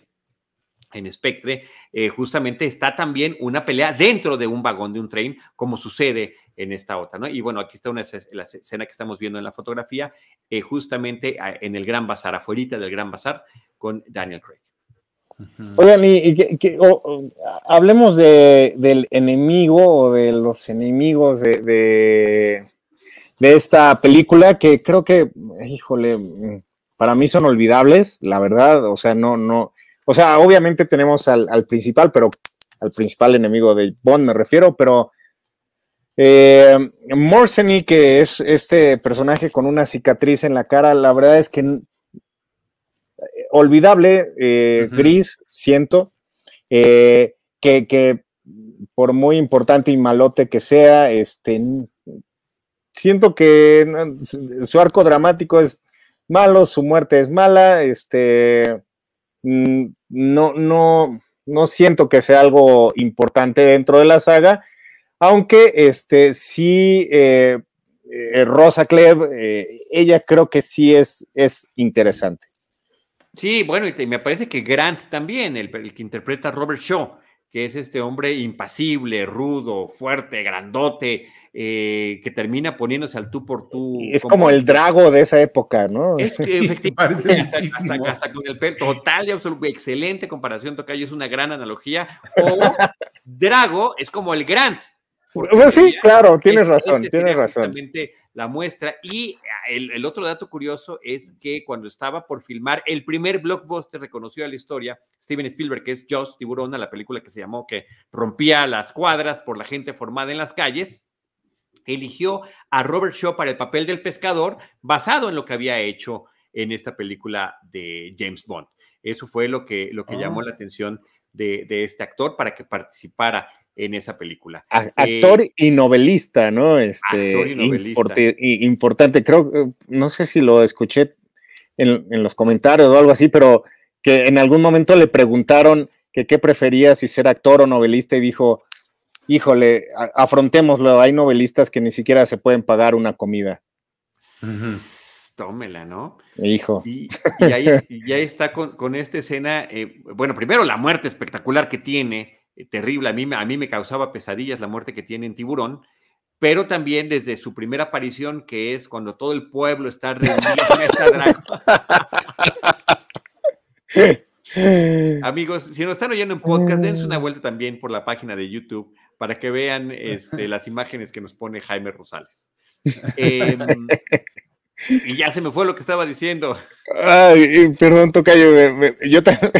en 0.94 1.12
Spectre, 1.12 1.64
eh, 1.94 2.10
justamente 2.10 2.66
está 2.66 2.96
también 2.96 3.36
una 3.40 3.66
pelea 3.66 3.94
dentro 3.94 4.38
de 4.38 4.48
un 4.48 4.64
vagón 4.64 4.94
de 4.94 5.00
un 5.00 5.10
tren, 5.10 5.38
como 5.56 5.78
sucede 5.78 6.36
en 6.56 6.74
esta 6.74 6.98
otra, 6.98 7.20
¿no? 7.20 7.28
Y 7.28 7.42
bueno, 7.42 7.60
aquí 7.60 7.76
está 7.76 7.90
una 7.90 8.04
la 8.32 8.44
escena 8.44 8.86
que 8.86 8.92
estamos 8.92 9.20
viendo 9.20 9.38
en 9.38 9.46
la 9.46 9.52
fotografía, 9.52 10.14
eh, 10.50 10.62
justamente 10.62 11.38
en 11.62 11.76
el 11.76 11.86
Gran 11.86 12.08
Bazar, 12.08 12.36
afuera 12.36 12.78
del 12.78 12.92
Gran 12.92 13.12
Bazar, 13.12 13.44
con 13.78 14.04
Daniel 14.08 14.42
Craig. 14.42 14.60
Oigan, 15.78 16.04
y, 16.04 16.36
hablemos 17.66 18.18
de, 18.18 18.74
del 18.78 19.08
enemigo 19.10 19.88
o 19.88 20.12
de 20.12 20.34
los 20.34 20.68
enemigos 20.68 21.40
de, 21.40 22.66
de 23.40 23.54
esta 23.54 24.02
película 24.02 24.60
que 24.60 24.82
creo 24.84 25.04
que, 25.04 25.32
híjole, 25.66 26.64
para 26.98 27.16
mí 27.16 27.30
son 27.30 27.46
olvidables, 27.46 28.20
la 28.22 28.40
verdad, 28.40 28.86
o 28.86 28.98
sea, 28.98 29.16
no, 29.16 29.38
no, 29.38 29.74
o 30.10 30.14
sea, 30.16 30.39
obviamente 30.39 30.86
tenemos 30.86 31.28
al, 31.28 31.45
al 31.51 31.68
principal, 31.68 32.12
pero 32.12 32.32
al 32.82 32.89
principal 32.89 33.36
enemigo 33.36 33.76
de 33.76 33.93
Bond 34.01 34.26
me 34.26 34.34
refiero, 34.34 34.76
pero 34.76 35.12
eh, 36.18 36.76
Morseny, 37.16 37.84
que 37.84 38.20
es 38.20 38.39
este 38.39 38.97
personaje 38.97 39.51
con 39.51 39.68
una 39.68 39.86
cicatriz 39.86 40.43
en 40.43 40.55
la 40.55 40.64
cara, 40.64 40.95
la 40.95 41.14
verdad 41.14 41.38
es 41.38 41.47
que 41.49 41.76
olvidable, 43.51 44.34
eh, 44.39 44.88
uh 44.89 44.91
-huh. 44.91 44.97
gris, 44.97 45.38
siento, 45.51 46.10
eh, 46.72 47.36
que, 47.62 47.86
que, 47.86 48.24
por 48.95 49.14
muy 49.14 49.38
importante 49.38 49.91
y 49.91 49.97
malote 49.97 50.49
que 50.49 50.60
sea, 50.60 51.12
este, 51.12 51.62
siento 52.93 53.36
que 53.36 53.86
su 54.66 54.80
arco 54.80 55.03
dramático 55.03 55.62
es 55.62 55.84
malo, 56.28 56.66
su 56.66 56.82
muerte 56.82 57.20
es 57.20 57.30
mala, 57.30 57.84
este, 57.84 58.82
mm, 59.43 59.99
no, 60.10 60.53
no, 60.53 61.22
no 61.45 61.68
siento 61.68 62.10
que 62.10 62.22
sea 62.22 62.41
algo 62.41 62.91
importante 62.95 63.62
dentro 63.62 63.99
de 63.99 64.05
la 64.05 64.20
saga, 64.20 64.66
aunque 65.20 65.74
este, 65.76 66.34
sí, 66.34 67.07
eh, 67.12 67.60
eh, 68.12 68.45
Rosa 68.45 68.86
Klebb, 68.86 69.32
eh, 69.34 69.68
ella 69.91 70.20
creo 70.20 70.49
que 70.49 70.62
sí 70.62 70.95
es, 70.95 71.28
es 71.34 71.72
interesante. 71.76 72.47
Sí, 73.36 73.64
bueno, 73.64 73.88
y 73.88 74.07
me 74.07 74.20
parece 74.20 74.49
que 74.49 74.62
Grant 74.62 75.03
también, 75.10 75.55
el, 75.55 75.74
el 75.76 75.93
que 75.93 76.01
interpreta 76.01 76.49
a 76.49 76.51
Robert 76.51 76.82
Shaw, 76.82 77.20
que 77.52 77.66
es 77.66 77.76
este 77.76 78.02
hombre 78.02 78.34
impasible, 78.34 79.26
rudo, 79.26 79.88
fuerte, 79.88 80.43
grandote, 80.43 81.28
eh, 81.54 82.22
que 82.24 82.32
termina 82.32 82.78
poniéndose 82.78 83.18
al 83.18 83.32
tú 83.32 83.45
por 83.45 83.70
tú. 83.70 84.00
Es 84.12 84.22
como, 84.24 84.50
el 84.50 84.66
drago 84.66 85.10
de 85.10 85.22
esa 85.22 85.41
época, 85.41 85.88
¿no? 85.88 86.18
Es 86.20 86.36
que 86.36 86.60
efectivamente, 86.60 87.72
hasta, 88.08 88.32
con 88.32 88.45
el 88.45 88.60
pelo, 88.60 88.78
total 88.78 89.28
y 89.28 89.32
absoluto, 89.32 89.66
excelente 89.66 90.28
comparación, 90.28 90.76
Tocayo, 90.76 91.04
es 91.04 91.12
una 91.12 91.28
gran 91.28 91.52
analogía. 91.52 92.08
O 92.41 92.60
Drago 93.26 93.95
es 93.97 94.12
como 94.12 94.34
el 94.34 94.45
Grant. 94.45 94.82
Pues 95.34 95.74
sí, 95.74 95.93
claro, 96.02 96.39
tienes 96.39 96.68
razón, 96.68 97.04
tienes 97.04 97.36
razón 97.36 97.72
la 98.40 98.48
muestra. 98.48 98.96
Y 99.04 99.36
ah, 99.36 99.70
el, 99.70 100.06
otro 100.06 100.26
dato 100.26 100.50
curioso 100.50 100.98
es 101.04 101.34
que 101.42 101.66
cuando 101.66 101.90
estaba 101.90 102.26
por 102.26 102.42
filmar 102.42 102.82
el 102.86 103.04
primer 103.04 103.40
blockbuster 103.40 104.00
reconocido 104.00 104.46
a 104.46 104.50
la 104.50 104.56
historia, 104.56 104.98
Steven 105.22 105.46
Spielberg, 105.48 105.84
que 105.84 105.92
es 105.92 106.08
Joss 106.10 106.38
Tiburona, 106.38 106.78
la 106.78 106.90
película 106.90 107.20
que 107.20 107.30
se 107.30 107.42
llamó 107.42 107.68
que 107.68 107.86
rompía 108.14 108.66
las 108.66 108.94
cuadras 108.94 109.42
por 109.42 109.58
la 109.58 109.66
gente 109.66 109.94
formada 109.94 110.32
en 110.32 110.38
las 110.38 110.54
calles, 110.54 111.06
eligió 111.86 112.44
a 112.70 112.82
Robert 112.82 113.14
Shaw 113.14 113.36
para 113.36 113.52
el 113.52 113.58
papel 113.58 113.86
del 113.86 114.02
pescador, 114.02 114.58
basado 114.82 115.28
en 115.28 115.36
lo 115.36 115.44
que 115.44 115.54
había 115.56 115.82
hecho 115.82 116.24
en 116.54 116.72
esta 116.72 116.96
película 116.96 117.58
de 117.64 118.16
James 118.18 118.46
Bond. 118.46 118.68
Eso 119.04 119.28
fue 119.28 119.50
lo 119.50 119.66
que, 119.66 119.90
lo 119.92 120.06
que 120.06 120.16
llamó 120.16 120.40
ah. 120.40 120.46
la 120.46 120.52
atención 120.52 121.02
de, 121.34 121.66
de, 121.68 121.84
este 121.84 122.04
actor 122.04 122.38
para 122.38 122.56
que 122.56 122.64
participara 122.64 123.50
en 123.80 123.94
esa 123.94 124.18
película. 124.18 124.64
actor 124.70 125.42
eh, 125.42 125.54
y 125.56 125.72
novelista, 125.72 126.52
¿no? 126.52 126.80
Este, 126.80 127.30
actor 127.30 127.48
y 127.48 127.56
novelista. 127.56 128.02
importante, 128.42 129.24
creo, 129.24 129.52
eh, 129.56 129.70
no 129.88 130.10
sé 130.10 130.26
si 130.26 130.42
lo 130.42 130.64
escuché 130.64 131.16
en, 131.78 132.06
los 132.22 132.36
comentarios 132.36 132.90
o 132.90 132.98
algo 132.98 133.12
así, 133.12 133.30
pero 133.30 133.64
que 134.02 134.28
en 134.28 134.38
algún 134.38 134.62
momento 134.62 134.96
le 134.96 135.08
preguntaron 135.08 135.90
que 136.12 136.28
qué 136.28 136.40
prefería, 136.40 136.96
si 136.96 137.08
ser 137.08 137.28
actor 137.28 137.62
o 137.62 137.68
novelista, 137.68 138.18
y 138.18 138.20
dijo, 138.20 138.64
híjole, 139.28 139.84
afrontémoslo, 140.16 141.00
hay 141.00 141.14
novelistas 141.14 141.70
que 141.70 141.82
ni 141.82 141.92
siquiera 141.92 142.26
se 142.26 142.38
pueden 142.38 142.64
pagar 142.64 142.96
una 142.96 143.14
comida. 143.14 143.62
Tómela, 145.36 145.86
¿no? 145.86 146.18
Hijo. 146.36 146.84
Y, 146.86 147.08
ahí, 147.40 147.70
está 148.12 148.52
con, 148.52 148.96
esta 148.96 149.20
escena, 149.20 149.66
eh, 149.72 150.02
bueno, 150.04 150.34
primero 150.34 150.66
la 150.66 150.76
muerte 150.76 151.08
espectacular 151.08 151.70
que 151.70 151.78
tiene, 151.78 152.39
terrible. 152.66 153.10
A 153.10 153.14
mí, 153.14 153.28
a 153.32 153.45
mí 153.45 153.57
me 153.57 153.70
causaba 153.70 154.12
pesadillas 154.12 154.60
la 154.60 154.68
muerte 154.68 154.93
que 154.93 155.03
tiene 155.03 155.26
en 155.26 155.36
Tiburón, 155.36 155.82
pero 156.39 156.68
también 156.68 157.10
desde 157.10 157.36
su 157.36 157.53
primera 157.53 157.86
aparición, 157.86 158.45
que 158.45 158.74
es 158.74 158.88
cuando 158.88 159.16
todo 159.16 159.34
el 159.34 159.49
pueblo 159.49 159.89
está 159.89 160.14
reunido 160.14 160.39
en 160.76 160.82
esta 160.82 161.41
Amigos, 165.24 165.70
si 165.74 165.84
nos 165.84 165.93
están 165.93 166.12
oyendo 166.12 166.34
en 166.34 166.39
podcast, 166.39 166.82
dense 166.82 167.03
una 167.03 167.18
vuelta 167.18 167.41
también 167.41 167.80
por 167.80 167.91
la 167.91 168.05
página 168.05 168.36
de 168.36 168.49
YouTube 168.49 168.95
para 169.18 169.38
que 169.38 169.51
vean 169.51 169.91
este, 169.91 170.47
las 170.47 170.66
imágenes 170.66 171.12
que 171.12 171.22
nos 171.22 171.34
pone 171.34 171.60
Jaime 171.60 171.91
Rosales. 171.91 172.51
Em, 173.18 173.88
y 174.89 175.18
ya 175.18 175.32
se 175.32 175.41
me 175.41 175.51
fue 175.51 175.66
lo 175.66 175.76
que 175.76 175.82
estaba 175.82 176.05
diciendo. 176.05 176.57
Ay, 176.95 177.74
perdón, 177.78 178.12
Tocayo, 178.12 178.49
yo 179.05 179.22
también 179.22 179.51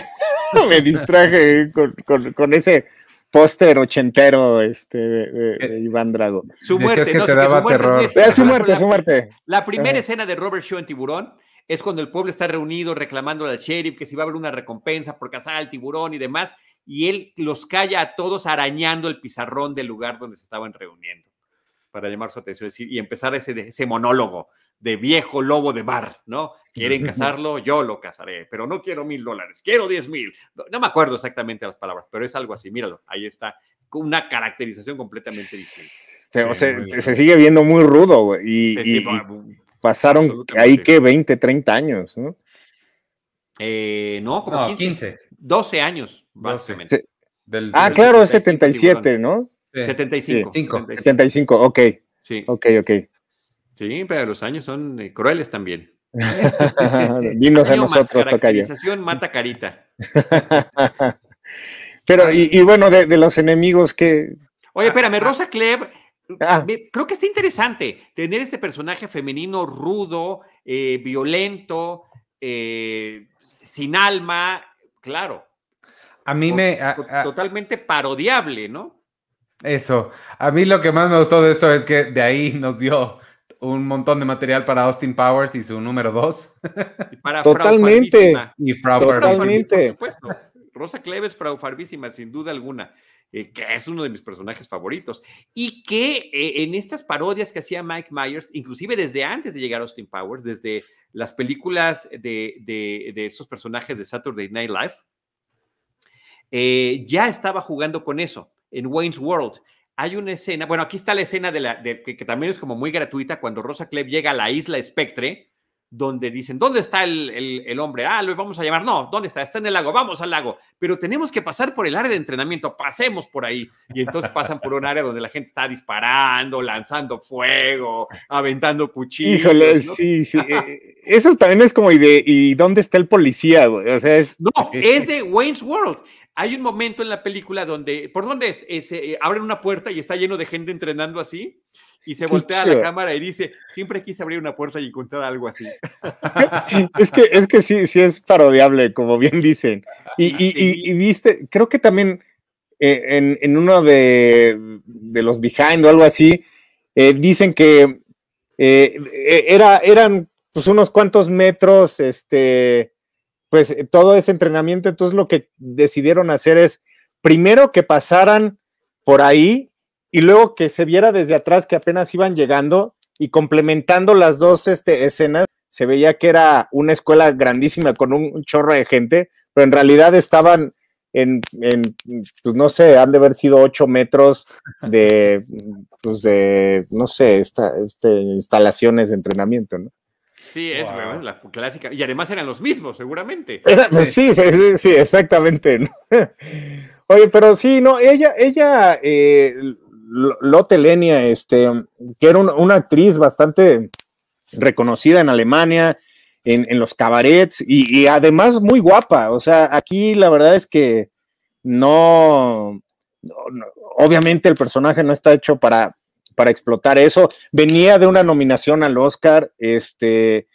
me 0.70 0.82
distraje 0.82 1.72
con, 1.72 2.54
ese 2.54 2.88
póster 3.32 3.78
ochentero 3.78 4.62
este, 4.62 4.98
de, 4.98 5.56
eh, 5.60 5.80
Iván 5.82 6.12
Drago. 6.12 6.44
Su 6.60 6.80
muerte, 6.80 7.14
no, 7.14 7.26
te 7.26 7.36
daba 7.36 7.64
terror. 7.64 8.10
su 8.34 8.46
muerte, 8.46 8.76
su 8.76 8.88
muerte. 8.88 9.30
La 9.46 9.66
primera 9.66 10.00
escena 10.00 10.26
de 10.26 10.36
Robert 10.36 10.64
Shaw 10.64 10.80
en 10.80 10.86
Tiburón 10.86 11.34
es 11.70 11.84
cuando 11.84 12.02
el 12.02 12.10
pueblo 12.10 12.32
está 12.32 12.48
reunido 12.48 12.96
reclamando 12.96 13.46
al 13.46 13.60
sheriff 13.60 13.96
que 13.96 14.08
si 14.08 14.16
va 14.16 14.24
a 14.24 14.26
haber 14.26 14.36
una 14.36 14.50
recompensa 14.50 15.14
por 15.14 15.30
cazar 15.30 15.56
al 15.56 15.70
tiburón 15.70 16.16
y 16.16 16.18
demás, 16.18 16.56
y 16.84 17.10
él 17.10 17.32
los 17.38 17.68
calla 17.68 18.02
a 18.02 18.16
todos 18.16 18.48
arañando 18.48 19.08
el 19.08 19.22
pizarrón 19.22 19.76
del 19.76 19.86
lugar 19.86 20.18
donde 20.18 20.36
se 20.36 20.44
estaban 20.44 20.74
reuniendo 20.74 21.30
para 21.92 22.10
llamar 22.10 22.32
su 22.32 22.40
atención 22.40 22.72
y 22.80 22.98
empezar 22.98 23.36
ese, 23.36 23.52
ese 23.52 23.86
monólogo 23.86 24.50
de 24.80 24.96
viejo 24.96 25.44
lobo 25.44 25.72
de 25.72 25.84
bar, 25.84 26.22
¿no? 26.26 26.54
Quieren 26.80 27.06
casarlo, 27.06 27.60
yo 27.60 27.84
lo 27.84 28.00
casaré, 28.00 28.46
pero 28.46 28.66
no 28.66 28.82
quiero 28.82 29.06
mil 29.06 29.24
dólares, 29.24 29.62
quiero 29.64 29.88
diez 29.88 30.08
mil. 30.08 30.34
No, 30.72 30.80
me 30.80 30.88
acuerdo 30.88 31.16
exactamente 31.16 31.66
las 31.66 31.78
palabras, 31.78 32.06
pero 32.12 32.26
es 32.26 32.36
algo 32.36 32.54
así, 32.54 32.72
míralo, 32.72 33.02
ahí 33.08 33.26
está, 33.26 33.56
con 33.88 34.06
una 34.06 34.30
caracterización 34.30 34.98
completamente 34.98 35.58
distinta. 35.58 36.54
se, 36.54 37.16
sigue 37.16 37.36
viendo 37.36 37.64
muy 37.64 37.84
rudo, 37.84 38.24
güey, 38.24 38.42
y, 38.46 39.06
pasaron 39.82 40.46
ahí 40.58 40.78
que 40.80 41.00
20, 41.00 41.38
30 41.38 41.74
años, 41.74 42.18
¿no? 42.18 42.36
Eh, 43.60 44.22
no, 44.24 44.44
como 44.44 44.74
15, 44.74 45.20
12 45.32 45.82
años, 45.82 46.26
básicamente. 46.34 47.06
ah, 47.74 47.92
claro, 47.94 48.24
es 48.24 48.30
77, 48.30 49.20
¿no? 49.20 49.50
75. 49.74 50.52
75, 50.52 51.62
ok. 51.62 51.80
Sí. 52.22 52.44
Ok, 52.48 52.66
ok. 52.80 52.92
Sí, 53.76 54.06
pero 54.06 54.26
los 54.26 54.44
años 54.44 54.66
son 54.66 55.00
eh, 55.00 55.14
crueles 55.14 55.50
también. 55.50 55.94
Dinos 57.36 57.70
a 57.70 57.76
nosotros, 57.76 58.26
Caracterización 58.26 59.02
mata 59.02 59.32
carita. 59.32 59.86
pero, 62.06 62.32
y, 62.32 62.62
bueno, 62.64 62.90
de, 62.90 63.18
los 63.18 63.38
enemigos 63.38 63.94
que. 63.94 64.36
Oye, 64.74 64.88
espérame, 64.88 65.16
ah, 65.16 65.18
ah. 65.18 65.20
Rosa 65.20 65.50
Klebb, 65.50 65.90
ah. 66.42 66.66
creo 66.92 67.06
que 67.06 67.14
está 67.14 67.26
interesante 67.26 68.12
tener 68.16 68.42
este 68.42 68.58
personaje 68.58 69.08
femenino 69.08 69.66
rudo, 69.66 70.42
eh, 70.66 71.00
violento, 71.04 72.06
eh, 72.42 73.28
sin 73.62 73.96
alma, 73.96 74.62
claro. 75.02 75.46
A 76.26 76.34
mí 76.34 76.52
me. 76.52 76.80
totalmente 77.24 77.78
parodiable, 77.78 78.68
¿no? 78.68 79.00
Eso. 79.62 80.12
A 80.38 80.52
mí 80.52 80.66
lo 80.66 80.80
que 80.82 80.92
más 80.92 81.10
me 81.10 81.18
gustó 81.18 81.42
de 81.42 81.52
eso 81.52 81.72
es 81.74 81.84
que 81.86 82.06
de 82.06 82.22
ahí 82.22 82.54
nos 82.54 82.80
dio 82.80 83.20
un 83.60 83.86
montón 83.86 84.20
de 84.20 84.26
material 84.26 84.66
para 84.66 84.84
Austin 84.84 85.16
Powers 85.16 85.56
y 85.56 85.64
su 85.64 85.80
número 85.80 86.12
dos. 86.12 86.54
Para 87.22 87.44
Totalmente. 87.44 88.34
y 88.58 88.74
Frau 88.74 89.00
Totalmente. 89.00 89.98
Rosa 90.74 91.02
Cleves, 91.02 91.36
Frau 91.36 91.58
Farbísima, 91.58 92.10
sin 92.10 92.32
duda 92.32 92.52
alguna. 92.52 92.94
Eh, 93.32 93.52
que 93.52 93.64
es 93.76 93.88
uno 93.88 94.02
de 94.02 94.10
mis 94.10 94.24
personajes 94.24 94.68
favoritos, 94.68 95.22
y 95.54 95.84
que 95.84 96.32
eh, 96.34 96.64
en 96.64 96.74
estas 96.74 97.04
parodias 97.04 97.52
que 97.52 97.60
hacía 97.60 97.84
Mike 97.84 98.10
Myers, 98.10 98.50
inclusive 98.54 98.96
desde 98.96 99.24
antes 99.24 99.54
de 99.54 99.60
llegar 99.60 99.82
a 99.82 99.84
Austin 99.84 100.08
Powers, 100.08 100.44
desde 100.44 100.84
las 101.14 101.32
películas 101.34 102.10
de, 102.12 102.56
de, 102.62 103.12
de 103.14 103.26
esos 103.28 103.46
personajes 103.48 104.00
de 104.00 104.06
Saturday 104.06 104.50
Night 104.50 104.72
Live, 104.72 104.94
eh, 106.50 107.04
ya 107.06 107.28
estaba 107.28 107.62
jugando 107.62 108.04
con 108.04 108.20
eso 108.20 108.52
en 108.72 108.88
Wayne's 108.88 109.20
World 109.20 109.62
hay 110.00 110.16
una 110.16 110.32
escena, 110.32 110.66
bueno, 110.66 110.82
aquí 110.82 110.96
está 110.96 111.14
la 111.14 111.24
escena 111.24 111.52
de 111.52 111.60
la, 111.60 111.84
que, 111.84 112.16
también 112.26 112.52
es 112.52 112.58
como 112.58 112.74
muy 112.74 112.90
gratuita, 112.90 113.42
cuando 113.42 113.62
Rosa 113.62 113.90
Klebb 113.90 114.08
llega 114.08 114.32
a 114.32 114.34
la 114.34 114.50
isla 114.50 114.82
Spectre, 114.82 115.50
donde 115.90 116.32
dicen, 116.32 116.58
¿dónde 116.58 116.80
está 116.80 117.04
el, 117.04 117.78
hombre? 117.82 118.06
Ah, 118.06 118.24
lo 118.24 118.34
vamos 118.34 118.58
a 118.60 118.64
llamar. 118.64 118.86
No, 118.86 119.10
¿dónde 119.12 119.28
está? 119.28 119.42
Está 119.42 119.58
en 119.58 119.66
el 119.66 119.74
lago, 119.74 119.92
vamos 119.92 120.22
al 120.22 120.30
lago. 120.30 120.58
Pero 120.78 120.98
tenemos 121.00 121.34
que 121.34 121.42
pasar 121.42 121.74
por 121.74 121.86
el 121.86 121.96
área 121.96 122.10
de 122.10 122.16
entrenamiento, 122.16 122.78
pasemos 122.78 123.28
por 123.28 123.44
ahí. 123.44 123.68
Y 123.94 124.02
entonces 124.02 124.32
pasan 124.32 124.62
por 124.62 124.74
un 124.74 124.86
área 124.86 125.04
donde 125.04 125.20
la 125.20 125.28
gente 125.28 125.50
está 125.50 125.68
disparando, 125.68 126.62
lanzando 126.62 127.20
fuego, 127.20 128.08
aventando 128.30 128.90
cuchillos. 128.94 129.42
Híjole, 129.42 129.82
sí, 129.82 130.24
sí. 130.24 130.38
Eh, 130.38 131.02
eso 131.04 131.36
también 131.36 131.62
es 131.62 131.74
como, 131.74 131.92
¿y, 131.92 131.98
de, 131.98 132.24
¿y 132.26 132.54
dónde 132.54 132.80
está 132.80 132.98
el 132.98 133.08
policía? 133.08 133.70
O 133.70 134.00
sea, 134.00 134.18
es... 134.18 134.40
No, 134.40 134.52
es 134.74 135.08
de 135.08 135.24
Wayne's 135.24 135.62
World. 135.62 135.98
Hay 136.40 136.56
un 136.56 136.62
momento 136.62 137.04
en 137.04 137.10
la 137.10 137.22
película 137.22 137.66
donde, 137.66 138.08
¿por 138.08 138.26
dónde 138.26 138.48
es? 138.48 138.66
se 138.88 139.12
eh, 139.12 139.18
abren 139.20 139.44
una 139.44 139.60
puerta 139.60 139.92
y 139.92 140.00
está 140.00 140.16
lleno 140.16 140.38
de 140.38 140.46
gente 140.46 140.72
entrenando 140.72 141.20
así 141.20 141.62
y 142.06 142.16
se 142.16 142.28
voltea 142.28 142.62
a 142.62 142.66
la 142.66 142.82
cámara 142.82 143.14
y 143.14 143.20
dice, 143.20 143.52
siempre 143.68 144.06
quise 144.06 144.24
abrir 144.24 144.40
una 144.40 144.56
puerta 144.56 144.80
y 144.80 144.86
encontrar 144.86 145.22
algo 145.24 145.50
así. 145.50 145.66
es 146.98 147.12
que, 147.12 147.28
es 147.30 147.46
que 147.46 147.62
sí, 147.62 147.86
sí 147.88 148.00
es 148.00 148.22
parodiable, 148.22 148.94
como 148.94 149.18
bien 149.18 149.42
dicen. 149.42 149.84
Y, 150.18 150.94
viste, 150.94 151.46
creo 151.50 151.68
que 151.68 151.78
también 151.78 152.24
eh, 152.80 153.36
en, 153.42 153.58
uno 153.58 153.82
de, 153.82 154.80
los 154.86 155.42
behind 155.42 155.86
o 155.86 155.90
algo 155.90 156.04
así, 156.04 156.46
eh, 156.96 157.14
dicen 157.16 157.54
que 157.54 158.00
era, 158.58 159.80
eran 159.80 160.30
pues 160.54 160.68
unos 160.68 160.90
cuantos 160.90 161.30
metros, 161.30 162.00
este, 162.00 162.94
pues 163.50 163.72
eh, 163.72 163.88
todo 163.90 164.16
ese 164.16 164.32
entrenamiento, 164.32 164.90
entonces 164.90 165.16
lo 165.16 165.28
que 165.28 165.50
decidieron 165.58 166.30
hacer 166.30 166.58
es 166.58 166.84
primero 167.22 167.72
que 167.72 167.84
pasaran 167.84 168.60
por 169.04 169.22
ahí 169.22 169.72
y 170.12 170.22
luego 170.22 170.56
que 170.56 170.70
se 170.70 170.86
viera 170.86 171.12
desde 171.12 171.36
atrás 171.36 171.68
que 171.68 171.76
apenas 171.76 172.14
iban 172.14 172.36
llegando 172.36 172.96
y 173.18 173.30
complementando 173.30 174.14
las 174.14 174.40
dos 174.40 174.68
este, 174.68 175.06
escenas, 175.06 175.46
se 175.70 175.86
veía 175.86 176.18
que 176.18 176.30
era 176.30 176.70
una 176.72 176.94
escuela 176.94 177.32
grandísima 177.32 177.94
con 177.94 178.14
un, 178.14 178.44
chorro 178.44 178.74
de 178.74 178.86
gente, 178.86 179.30
pero 179.54 179.66
en 179.66 179.72
realidad 179.72 180.16
estaban 180.16 180.74
en, 181.12 181.42
pues 182.44 182.56
no 182.56 182.70
sé, 182.70 182.98
han 182.98 183.12
de 183.12 183.18
haber 183.18 183.34
sido 183.34 183.58
ocho 183.58 183.88
metros 183.88 184.48
de, 184.82 185.46
pues 186.02 186.22
de, 186.22 186.86
no 186.92 187.08
sé, 187.08 187.42
esta, 187.42 187.72
este, 187.86 188.10
instalaciones 188.22 189.10
de 189.10 189.16
entrenamiento, 189.16 189.80
¿no? 189.80 189.92
Sí, 190.52 190.72
es 190.72 190.88
la 190.88 191.42
clásica. 191.52 191.94
Y 191.94 192.02
además 192.02 192.30
eran 192.30 192.46
los 192.46 192.62
mismos, 192.62 192.98
seguramente. 192.98 193.62
Pues 193.92 194.14
sí, 194.14 194.34
sí, 194.34 194.78
sí, 194.78 194.90
exactamente. 194.92 195.90
Oye, 197.08 197.28
pero 197.30 197.56
sí, 197.56 197.82
no, 197.82 198.00
ella, 198.00 198.34
ella, 198.38 199.00
eh, 199.02 199.56
Lotte 200.42 200.78
Lenia, 200.78 201.26
este, 201.26 201.70
que 202.20 202.30
era 202.30 202.40
una 202.40 202.76
actriz 202.76 203.18
bastante 203.18 203.90
reconocida 204.54 205.20
en 205.22 205.30
Alemania, 205.30 205.98
en, 206.44 206.80
los 206.80 206.96
cabarets, 206.96 207.64
y, 207.66 208.08
además 208.08 208.60
muy 208.62 208.80
guapa. 208.80 209.32
O 209.32 209.42
sea, 209.42 209.70
aquí 209.72 210.16
la 210.16 210.30
verdad 210.30 210.56
es 210.56 210.66
que 210.66 211.10
no, 211.62 212.82
obviamente 213.98 214.50
el 214.50 214.56
personaje 214.56 215.04
no 215.04 215.14
está 215.14 215.34
hecho 215.34 215.58
para, 215.58 215.96
para 216.40 216.52
explotar 216.52 216.98
eso. 216.98 217.28
Venía 217.52 218.00
de 218.00 218.08
una 218.08 218.24
nominación 218.24 218.82
al 218.82 218.98
Oscar, 218.98 219.52
este, 219.58 220.48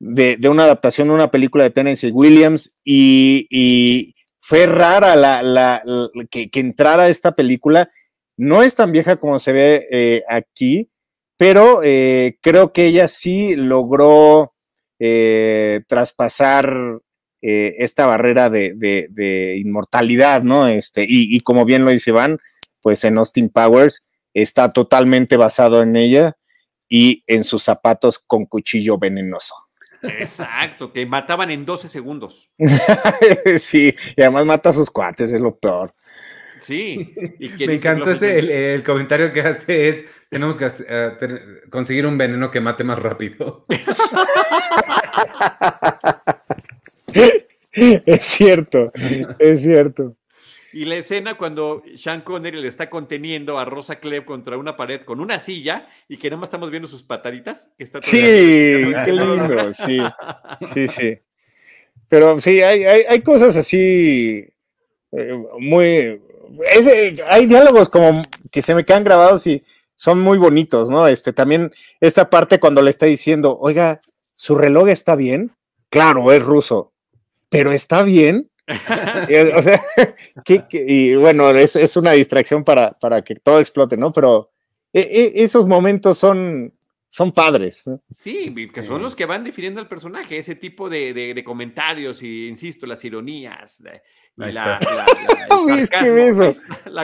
de, 0.00 0.48
una 0.48 0.64
adaptación 0.64 1.06
de 1.06 1.14
una 1.14 1.30
película 1.30 1.62
de 1.62 1.70
Tennessee 1.70 2.10
Williams, 2.10 2.76
y, 2.84 4.16
fue 4.40 4.66
rara 4.66 5.14
la, 5.14 5.82
que, 6.28 6.50
entrara 6.54 7.08
esta 7.08 7.36
película. 7.36 7.92
No 8.36 8.64
es 8.64 8.74
tan 8.74 8.90
vieja 8.90 9.14
como 9.14 9.38
se 9.38 9.52
ve 9.52 9.86
eh, 9.88 10.24
aquí, 10.28 10.90
pero 11.36 11.82
eh, 11.84 12.36
creo 12.42 12.72
que 12.72 12.86
ella 12.86 13.06
sí 13.06 13.54
logró 13.54 14.52
eh, 14.98 15.82
traspasar 15.86 16.98
esta 17.40 18.06
barrera 18.06 18.50
de, 18.50 19.60
inmortalidad, 19.60 20.42
¿no? 20.42 20.66
Este, 20.66 21.04
y, 21.04 21.36
y, 21.36 21.38
como 21.38 21.64
bien 21.64 21.84
lo 21.84 21.92
dice 21.92 22.10
Iván, 22.10 22.40
pues 22.82 23.04
en 23.04 23.16
Austin 23.18 23.48
Powers 23.48 24.03
está 24.34 24.70
totalmente 24.70 25.36
basado 25.36 25.82
en 25.82 25.96
ella 25.96 26.34
y 26.88 27.24
en 27.26 27.44
sus 27.44 27.62
zapatos 27.62 28.18
con 28.18 28.46
cuchillo 28.46 28.98
venenoso. 28.98 29.54
Exacto, 30.02 30.92
que 30.92 31.06
mataban 31.06 31.50
en 31.50 31.64
12 31.64 31.88
segundos. 31.88 32.50
sí, 33.58 33.94
y 34.16 34.20
además 34.20 34.44
mata 34.44 34.68
a 34.68 34.74
sus 34.74 34.90
cuates, 34.90 35.30
es 35.30 35.40
lo 35.40 35.56
peor. 35.56 35.94
Sí, 36.60 37.14
me 37.38 37.74
encanta 37.74 38.12
ese, 38.12 38.74
el, 38.74 38.82
comentario 38.82 39.32
que 39.34 39.42
hace 39.42 39.88
es, 39.88 40.04
tenemos 40.30 40.56
que 40.56 40.70
eh, 40.88 41.12
conseguir 41.70 42.06
un 42.06 42.16
veneno 42.16 42.50
que 42.50 42.60
mate 42.60 42.84
más 42.84 42.98
rápido. 42.98 43.66
es 47.12 48.22
cierto, 48.22 48.90
es 49.38 49.62
cierto. 49.62 50.10
Y 50.74 50.86
la 50.86 50.96
escena 50.96 51.38
cuando 51.38 51.84
Sean 51.96 52.22
Connery 52.22 52.60
le 52.60 52.66
está 52.66 52.90
conteniendo 52.90 53.60
a 53.60 53.64
Rosa 53.64 54.00
Klebb 54.00 54.24
contra 54.24 54.58
una 54.58 54.76
pared 54.76 55.02
con 55.02 55.20
una 55.20 55.38
silla 55.38 55.88
y 56.08 56.16
que 56.16 56.28
nada 56.28 56.40
más 56.40 56.48
estamos 56.48 56.68
viendo 56.70 56.88
sus 56.88 57.04
pataditas. 57.04 57.70
sí, 58.02 58.18
qué 58.20 59.12
lindo, 59.12 59.72
sí, 59.72 60.00
sí, 60.74 60.88
sí. 60.88 61.18
Pero 62.08 62.40
sí, 62.40 62.60
hay, 62.60 63.20
cosas 63.22 63.56
así 63.56 64.48
eh, 65.12 65.44
muy... 65.60 66.20
hay 67.30 67.46
diálogos 67.46 67.88
como 67.88 68.20
que 68.50 68.60
se 68.60 68.74
me 68.74 68.84
quedan 68.84 69.04
grabados 69.04 69.46
y 69.46 69.62
son 69.94 70.20
muy 70.20 70.38
bonitos, 70.38 70.90
¿no? 70.90 71.06
Este, 71.06 71.32
también 71.32 71.72
esta 72.00 72.30
parte 72.30 72.58
cuando 72.58 72.82
le 72.82 72.90
está 72.90 73.06
diciendo, 73.06 73.56
oiga, 73.60 74.00
¿su 74.32 74.56
reloj 74.56 74.88
está 74.88 75.14
bien? 75.14 75.52
Claro, 75.88 76.32
es 76.32 76.42
ruso, 76.42 76.92
pero 77.48 77.70
está 77.70 78.02
bien 78.02 78.50
o 79.56 79.62
sea, 79.62 79.82
y 80.72 81.14
bueno, 81.16 81.50
es, 81.50 81.96
una 81.96 82.12
distracción 82.12 82.64
para, 82.64 82.92
para, 82.92 83.22
que 83.22 83.36
todo 83.36 83.60
explote, 83.60 83.96
¿no? 83.96 84.12
Pero 84.12 84.50
e, 84.92 85.00
e, 85.00 85.42
esos 85.42 85.66
momentos 85.66 86.18
son, 86.18 86.72
son 87.08 87.32
padres. 87.32 87.84
Sí, 88.10 88.52
que 88.72 88.82
son 88.82 89.02
los 89.02 89.14
que 89.14 89.26
van 89.26 89.44
definiendo 89.44 89.80
al 89.80 89.86
personaje, 89.86 90.38
ese 90.38 90.54
tipo 90.54 90.88
de, 90.88 91.42
comentarios 91.44 92.22
y, 92.22 92.48
insisto, 92.48 92.86
las 92.86 93.04
ironías. 93.04 93.82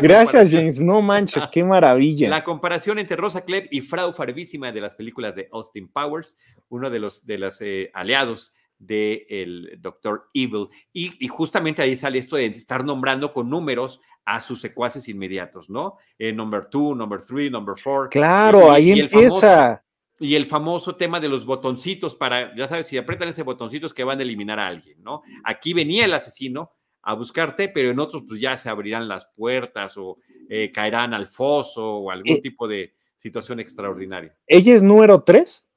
Gracias, 0.02 0.50
James. 0.50 0.80
No 0.80 1.02
manches, 1.02 1.44
qué 1.52 1.62
maravilla. 1.64 2.28
La 2.28 2.42
comparación 2.42 2.98
entre 2.98 3.16
Rosa 3.16 3.44
Klebb 3.44 3.68
y 3.70 3.82
Frau 3.82 4.12
Farvísima 4.12 4.72
de 4.72 4.80
las 4.80 4.94
películas 4.94 5.34
de 5.34 5.48
Austin 5.52 5.88
Powers, 5.88 6.38
uno 6.70 6.90
de 6.90 6.98
los 6.98 7.26
de 7.26 7.38
los 7.38 7.60
eh, 7.60 7.90
aliados 7.92 8.54
del 8.80 9.26
el 9.28 9.78
Doctor 9.80 10.28
Evil. 10.34 10.68
Y, 10.92 11.28
justamente 11.28 11.82
ahí 11.82 11.96
sale 11.96 12.18
esto 12.18 12.36
de 12.36 12.46
estar 12.46 12.84
nombrando 12.84 13.32
con 13.32 13.48
números 13.48 14.00
a 14.24 14.40
sus 14.40 14.60
secuaces 14.60 15.08
inmediatos, 15.08 15.70
¿no? 15.70 15.96
Eh, 16.18 16.32
number 16.32 16.68
two, 16.68 16.94
number 16.94 17.22
three, 17.22 17.50
number 17.50 17.78
four. 17.78 18.08
Claro, 18.08 18.72
ahí 18.72 18.98
empieza. 18.98 19.84
y 20.18 20.34
el 20.34 20.46
famoso 20.46 20.96
tema 20.96 21.20
de 21.20 21.28
los 21.28 21.44
botoncitos 21.44 22.14
para, 22.14 22.54
ya 22.56 22.68
sabes, 22.68 22.86
si 22.86 22.98
apretan 22.98 23.28
ese 23.28 23.42
botoncito 23.42 23.86
es 23.86 23.94
que 23.94 24.04
van 24.04 24.18
a 24.18 24.22
eliminar 24.22 24.58
a 24.58 24.66
alguien, 24.66 25.02
¿no? 25.02 25.22
Aquí 25.44 25.72
venía 25.72 26.04
el 26.04 26.14
asesino 26.14 26.72
a 27.02 27.14
buscarte, 27.14 27.68
pero 27.68 27.90
en 27.90 27.98
otros 27.98 28.24
pues 28.26 28.40
ya 28.40 28.56
se 28.56 28.68
abrirán 28.68 29.08
las 29.08 29.26
puertas 29.34 29.96
o 29.96 30.18
eh, 30.48 30.70
caerán 30.72 31.14
al 31.14 31.26
foso 31.26 31.82
o 31.82 32.10
algún 32.10 32.36
eh, 32.36 32.40
tipo 32.40 32.68
de 32.68 32.94
situación 33.16 33.60
extraordinaria. 33.60 34.36
¿Ella 34.46 34.74
es 34.74 34.82
número 34.82 35.22
tres? 35.22 35.69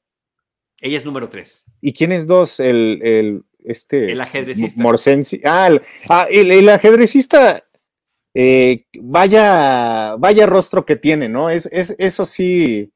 Ella 0.84 0.98
es 0.98 1.06
número 1.06 1.30
tres. 1.30 1.64
¿Y 1.80 1.94
quién 1.94 2.12
es 2.12 2.28
dos? 2.28 2.60
El, 2.60 3.00
el 3.04 3.44
este. 3.64 4.12
El 4.12 4.20
ajedrecista. 4.20 4.82
Morsensi. 4.82 5.40
Ah, 5.46 5.68
el, 5.68 5.82
ah, 6.10 6.28
el, 6.30 6.68
ajedrecista. 6.68 7.64
Eh, 8.34 8.84
vaya, 9.02 10.18
vaya 10.18 10.46
rostro 10.46 10.86
que 10.86 10.98
tiene, 10.98 11.30
¿no? 11.30 11.50
Es, 11.50 11.70
es 11.72 11.96
eso 12.00 12.26
sí. 12.26 12.92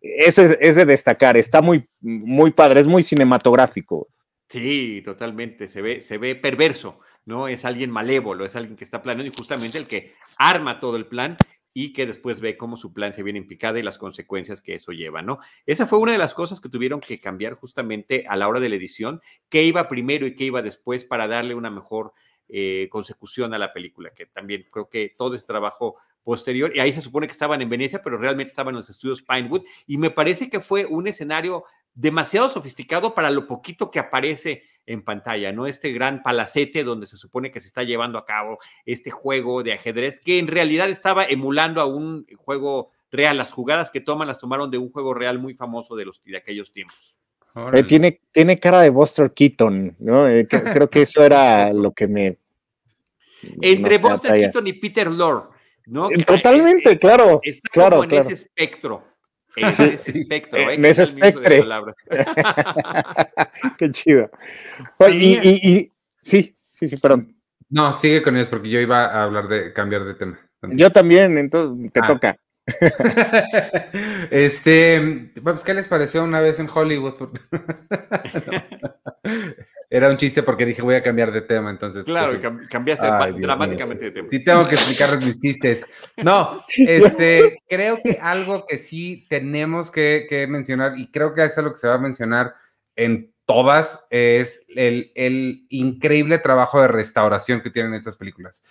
Es, 0.00 0.36
es, 0.38 0.74
de 0.74 0.84
destacar. 0.84 1.36
Está 1.36 1.62
muy, 1.62 1.88
muy 2.00 2.50
padre, 2.50 2.80
es 2.80 2.88
muy 2.88 3.04
cinematográfico. 3.04 4.08
Sí, 4.48 5.00
totalmente. 5.04 5.68
Se 5.68 5.82
ve, 5.82 6.02
se 6.02 6.18
ve 6.18 6.34
perverso, 6.34 6.98
¿no? 7.24 7.46
Es 7.46 7.64
alguien 7.64 7.92
malévolo, 7.92 8.44
es 8.44 8.56
alguien 8.56 8.76
que 8.76 8.84
está 8.84 9.00
planeando 9.00 9.32
y 9.32 9.36
justamente 9.36 9.78
el 9.78 9.86
que 9.86 10.14
arma 10.38 10.80
todo 10.80 10.96
el 10.96 11.06
plan 11.06 11.36
y 11.78 11.92
que 11.92 12.06
después 12.06 12.40
ve 12.40 12.56
cómo 12.56 12.78
su 12.78 12.94
plan 12.94 13.12
se 13.12 13.22
viene 13.22 13.38
en 13.38 13.46
picada 13.46 13.78
y 13.78 13.82
las 13.82 13.98
consecuencias 13.98 14.62
que 14.62 14.74
eso 14.74 14.92
lleva, 14.92 15.20
¿no? 15.20 15.40
Esa 15.66 15.86
fue 15.86 15.98
una 15.98 16.12
de 16.12 16.16
las 16.16 16.32
cosas 16.32 16.58
que 16.58 16.70
tuvieron 16.70 17.00
que 17.00 17.20
cambiar 17.20 17.52
justamente 17.52 18.24
a 18.30 18.36
la 18.36 18.48
hora 18.48 18.60
de 18.60 18.70
la 18.70 18.76
edición, 18.76 19.20
qué 19.50 19.62
iba 19.62 19.86
primero 19.86 20.26
y 20.26 20.34
qué 20.34 20.44
iba 20.44 20.62
después 20.62 21.04
para 21.04 21.28
darle 21.28 21.54
una 21.54 21.68
mejor 21.68 22.14
eh, 22.48 22.88
consecución 22.90 23.52
a 23.52 23.58
la 23.58 23.74
película, 23.74 24.08
que 24.14 24.24
también 24.24 24.66
creo 24.70 24.88
que 24.88 25.14
todo 25.18 25.34
ese 25.34 25.44
trabajo 25.44 25.96
posterior, 26.24 26.74
y 26.74 26.80
ahí 26.80 26.92
se 26.92 27.02
supone 27.02 27.26
que 27.26 27.32
estaban 27.32 27.60
en 27.60 27.68
Venecia, 27.68 28.00
pero 28.02 28.16
realmente 28.16 28.48
estaban 28.48 28.72
en 28.72 28.76
los 28.76 28.88
estudios 28.88 29.20
Pinewood, 29.20 29.66
y 29.86 29.98
me 29.98 30.08
parece 30.08 30.48
que 30.48 30.60
fue 30.60 30.86
un 30.86 31.08
escenario 31.08 31.64
demasiado 31.92 32.48
sofisticado 32.48 33.12
para 33.12 33.28
lo 33.28 33.46
poquito 33.46 33.90
que 33.90 33.98
aparece 33.98 34.62
en 34.86 35.02
pantalla, 35.02 35.52
¿no? 35.52 35.66
Este 35.66 35.92
gran 35.92 36.22
palacete 36.22 36.84
donde 36.84 37.06
se 37.06 37.16
supone 37.16 37.50
que 37.50 37.60
se 37.60 37.66
está 37.66 37.82
llevando 37.82 38.18
a 38.18 38.24
cabo 38.24 38.58
este 38.84 39.10
juego 39.10 39.62
de 39.62 39.72
ajedrez, 39.72 40.20
que 40.20 40.38
en 40.38 40.46
realidad 40.46 40.88
estaba 40.88 41.24
emulando 41.24 41.80
a 41.80 41.86
un 41.86 42.26
juego 42.36 42.92
real. 43.10 43.36
Las 43.36 43.52
jugadas 43.52 43.90
que 43.90 44.00
toman 44.00 44.28
las 44.28 44.38
tomaron 44.38 44.70
de 44.70 44.78
un 44.78 44.90
juego 44.90 45.12
real 45.12 45.38
muy 45.38 45.54
famoso 45.54 45.96
de, 45.96 46.06
los, 46.06 46.22
de 46.24 46.36
aquellos 46.36 46.72
tiempos. 46.72 47.16
Eh, 47.72 47.84
tiene, 47.84 48.20
tiene 48.32 48.60
cara 48.60 48.82
de 48.82 48.90
Buster 48.90 49.32
Keaton, 49.32 49.96
¿no? 49.98 50.28
Eh, 50.28 50.46
creo 50.46 50.90
que 50.90 51.02
eso 51.02 51.24
era 51.24 51.72
lo 51.72 51.92
que 51.92 52.06
me... 52.06 52.38
Entre 53.60 53.98
Buster 53.98 54.32
Keaton 54.32 54.66
y 54.66 54.72
Peter 54.74 55.10
Lorre, 55.10 55.48
¿no? 55.86 56.10
Eh, 56.10 56.18
totalmente, 56.18 56.98
claro. 56.98 57.40
Está 57.42 57.68
claro, 57.70 57.96
como 57.98 58.10
en 58.10 58.18
ese 58.18 58.34
espectro. 58.34 59.04
En 59.56 59.68
ese 59.68 59.94
espectro, 59.94 60.58
¿eh? 60.58 60.74
En 60.74 60.84
ese 60.84 61.04
espectro. 61.04 61.42
Qué 63.78 63.90
chido. 63.90 64.30
y, 65.10 65.90
sí, 66.20 66.54
sí, 66.70 66.88
sí, 66.88 66.96
perdón. 66.98 67.34
No, 67.70 67.96
sigue 67.98 68.22
con 68.22 68.36
eso 68.36 68.50
porque 68.50 68.68
yo 68.68 68.80
iba 68.80 69.06
a 69.06 69.24
hablar 69.24 69.48
de 69.48 69.72
cambiar 69.72 70.04
de 70.04 70.14
tema. 70.14 70.38
Yo 70.62 70.90
también, 70.90 71.38
entonces 71.38 71.92
te 71.92 72.00
ah. 72.00 72.06
toca. 72.06 72.38
este, 74.30 75.30
pues, 75.42 75.62
¿qué 75.62 75.74
les 75.74 75.86
pareció 75.86 76.24
una 76.24 76.40
vez 76.40 76.58
en 76.58 76.68
Hollywood? 76.72 77.14
Era 79.88 80.10
un 80.10 80.16
chiste 80.16 80.42
porque 80.42 80.66
dije 80.66 80.82
voy 80.82 80.96
a 80.96 81.02
cambiar 81.02 81.30
de 81.30 81.42
tema, 81.42 81.70
entonces. 81.70 82.04
Pues, 82.04 82.38
claro, 82.40 82.60
cambiaste 82.68 83.06
dramáticamente 83.40 84.06
de 84.06 84.10
tema. 84.10 84.28
Sí, 84.28 84.42
tengo 84.42 84.66
que 84.66 84.74
explicarles 84.74 85.24
mis 85.24 85.38
chistes. 85.38 85.86
No, 86.16 86.64
este, 86.76 87.58
creo 87.68 88.00
que 88.02 88.18
algo 88.20 88.66
que 88.66 88.78
sí 88.78 89.26
tenemos 89.30 89.92
que, 89.92 90.46
mencionar, 90.48 90.98
y 90.98 91.10
creo 91.10 91.34
que 91.34 91.44
es 91.44 91.56
algo 91.56 91.70
que 91.72 91.78
se 91.78 91.86
va 91.86 91.94
a 91.94 91.98
mencionar 91.98 92.54
en 92.96 93.32
todas, 93.44 94.06
es 94.10 94.66
el, 94.74 95.12
el 95.14 95.66
increíble 95.68 96.38
trabajo 96.38 96.80
de 96.80 96.88
restauración 96.88 97.60
que 97.60 97.70
tienen 97.70 97.94
estas 97.94 98.16
películas 98.16 98.64